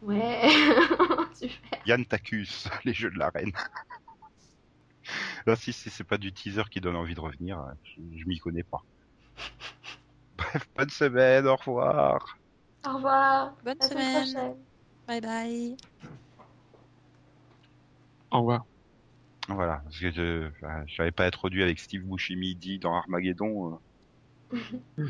[0.01, 0.49] Ouais.
[1.33, 1.79] Super.
[1.85, 3.51] Yann t'accuse les jeux de l'arène.
[5.45, 8.25] Là, si, si c'est pas du teaser qui donne envie de revenir, euh, je, je
[8.27, 8.81] m'y connais pas.
[10.37, 12.39] Bref, bonne semaine, au revoir.
[12.85, 13.55] Au revoir.
[13.63, 14.33] Bonne À la semaine semaine.
[14.33, 14.55] prochaine.
[15.07, 15.77] Bye bye.
[18.33, 18.65] Au revoir.
[19.47, 20.49] Voilà, parce que je,
[20.87, 23.79] je savais pas introduit avec Steve Buscemi dit dans Armageddon.
[24.97, 25.09] euh.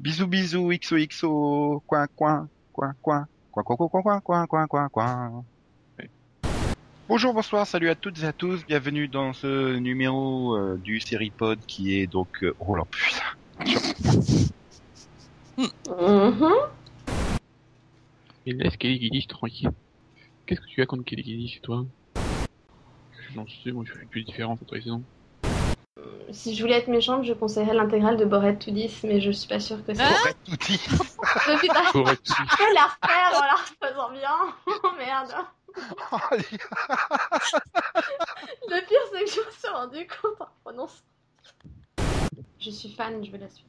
[0.00, 5.44] bisous bisous, XOXO, coin coin, coin coin, coin coin coin coin coin coin coin coin.
[7.08, 11.60] Bonjour, bonsoir, salut à toutes et à tous, bienvenue dans ce numéro euh, du Seripod
[11.66, 12.42] qui est donc...
[12.42, 13.22] euh, oh là putain
[15.56, 16.50] Mhm.
[18.46, 19.70] Et laisse Kelly tranquille.
[20.46, 21.86] Qu'est-ce que tu as contre Kelly Guidish, toi
[23.34, 25.02] J'en sais, moi je fais plus différence entre les saisons.
[26.32, 29.48] Si je voulais être méchante, je conseillerais l'intégrale de Bored to 10, mais je suis
[29.48, 30.02] pas sûre que c'est.
[30.02, 32.26] Mais putain, Correct.
[32.26, 34.54] je peux la refaire en la refaisant bien.
[34.66, 35.32] Oh merde.
[38.68, 41.02] Le pire, c'est que je me suis rendu compte en prononçant.
[42.60, 43.66] Je suis fan, je veux la suite.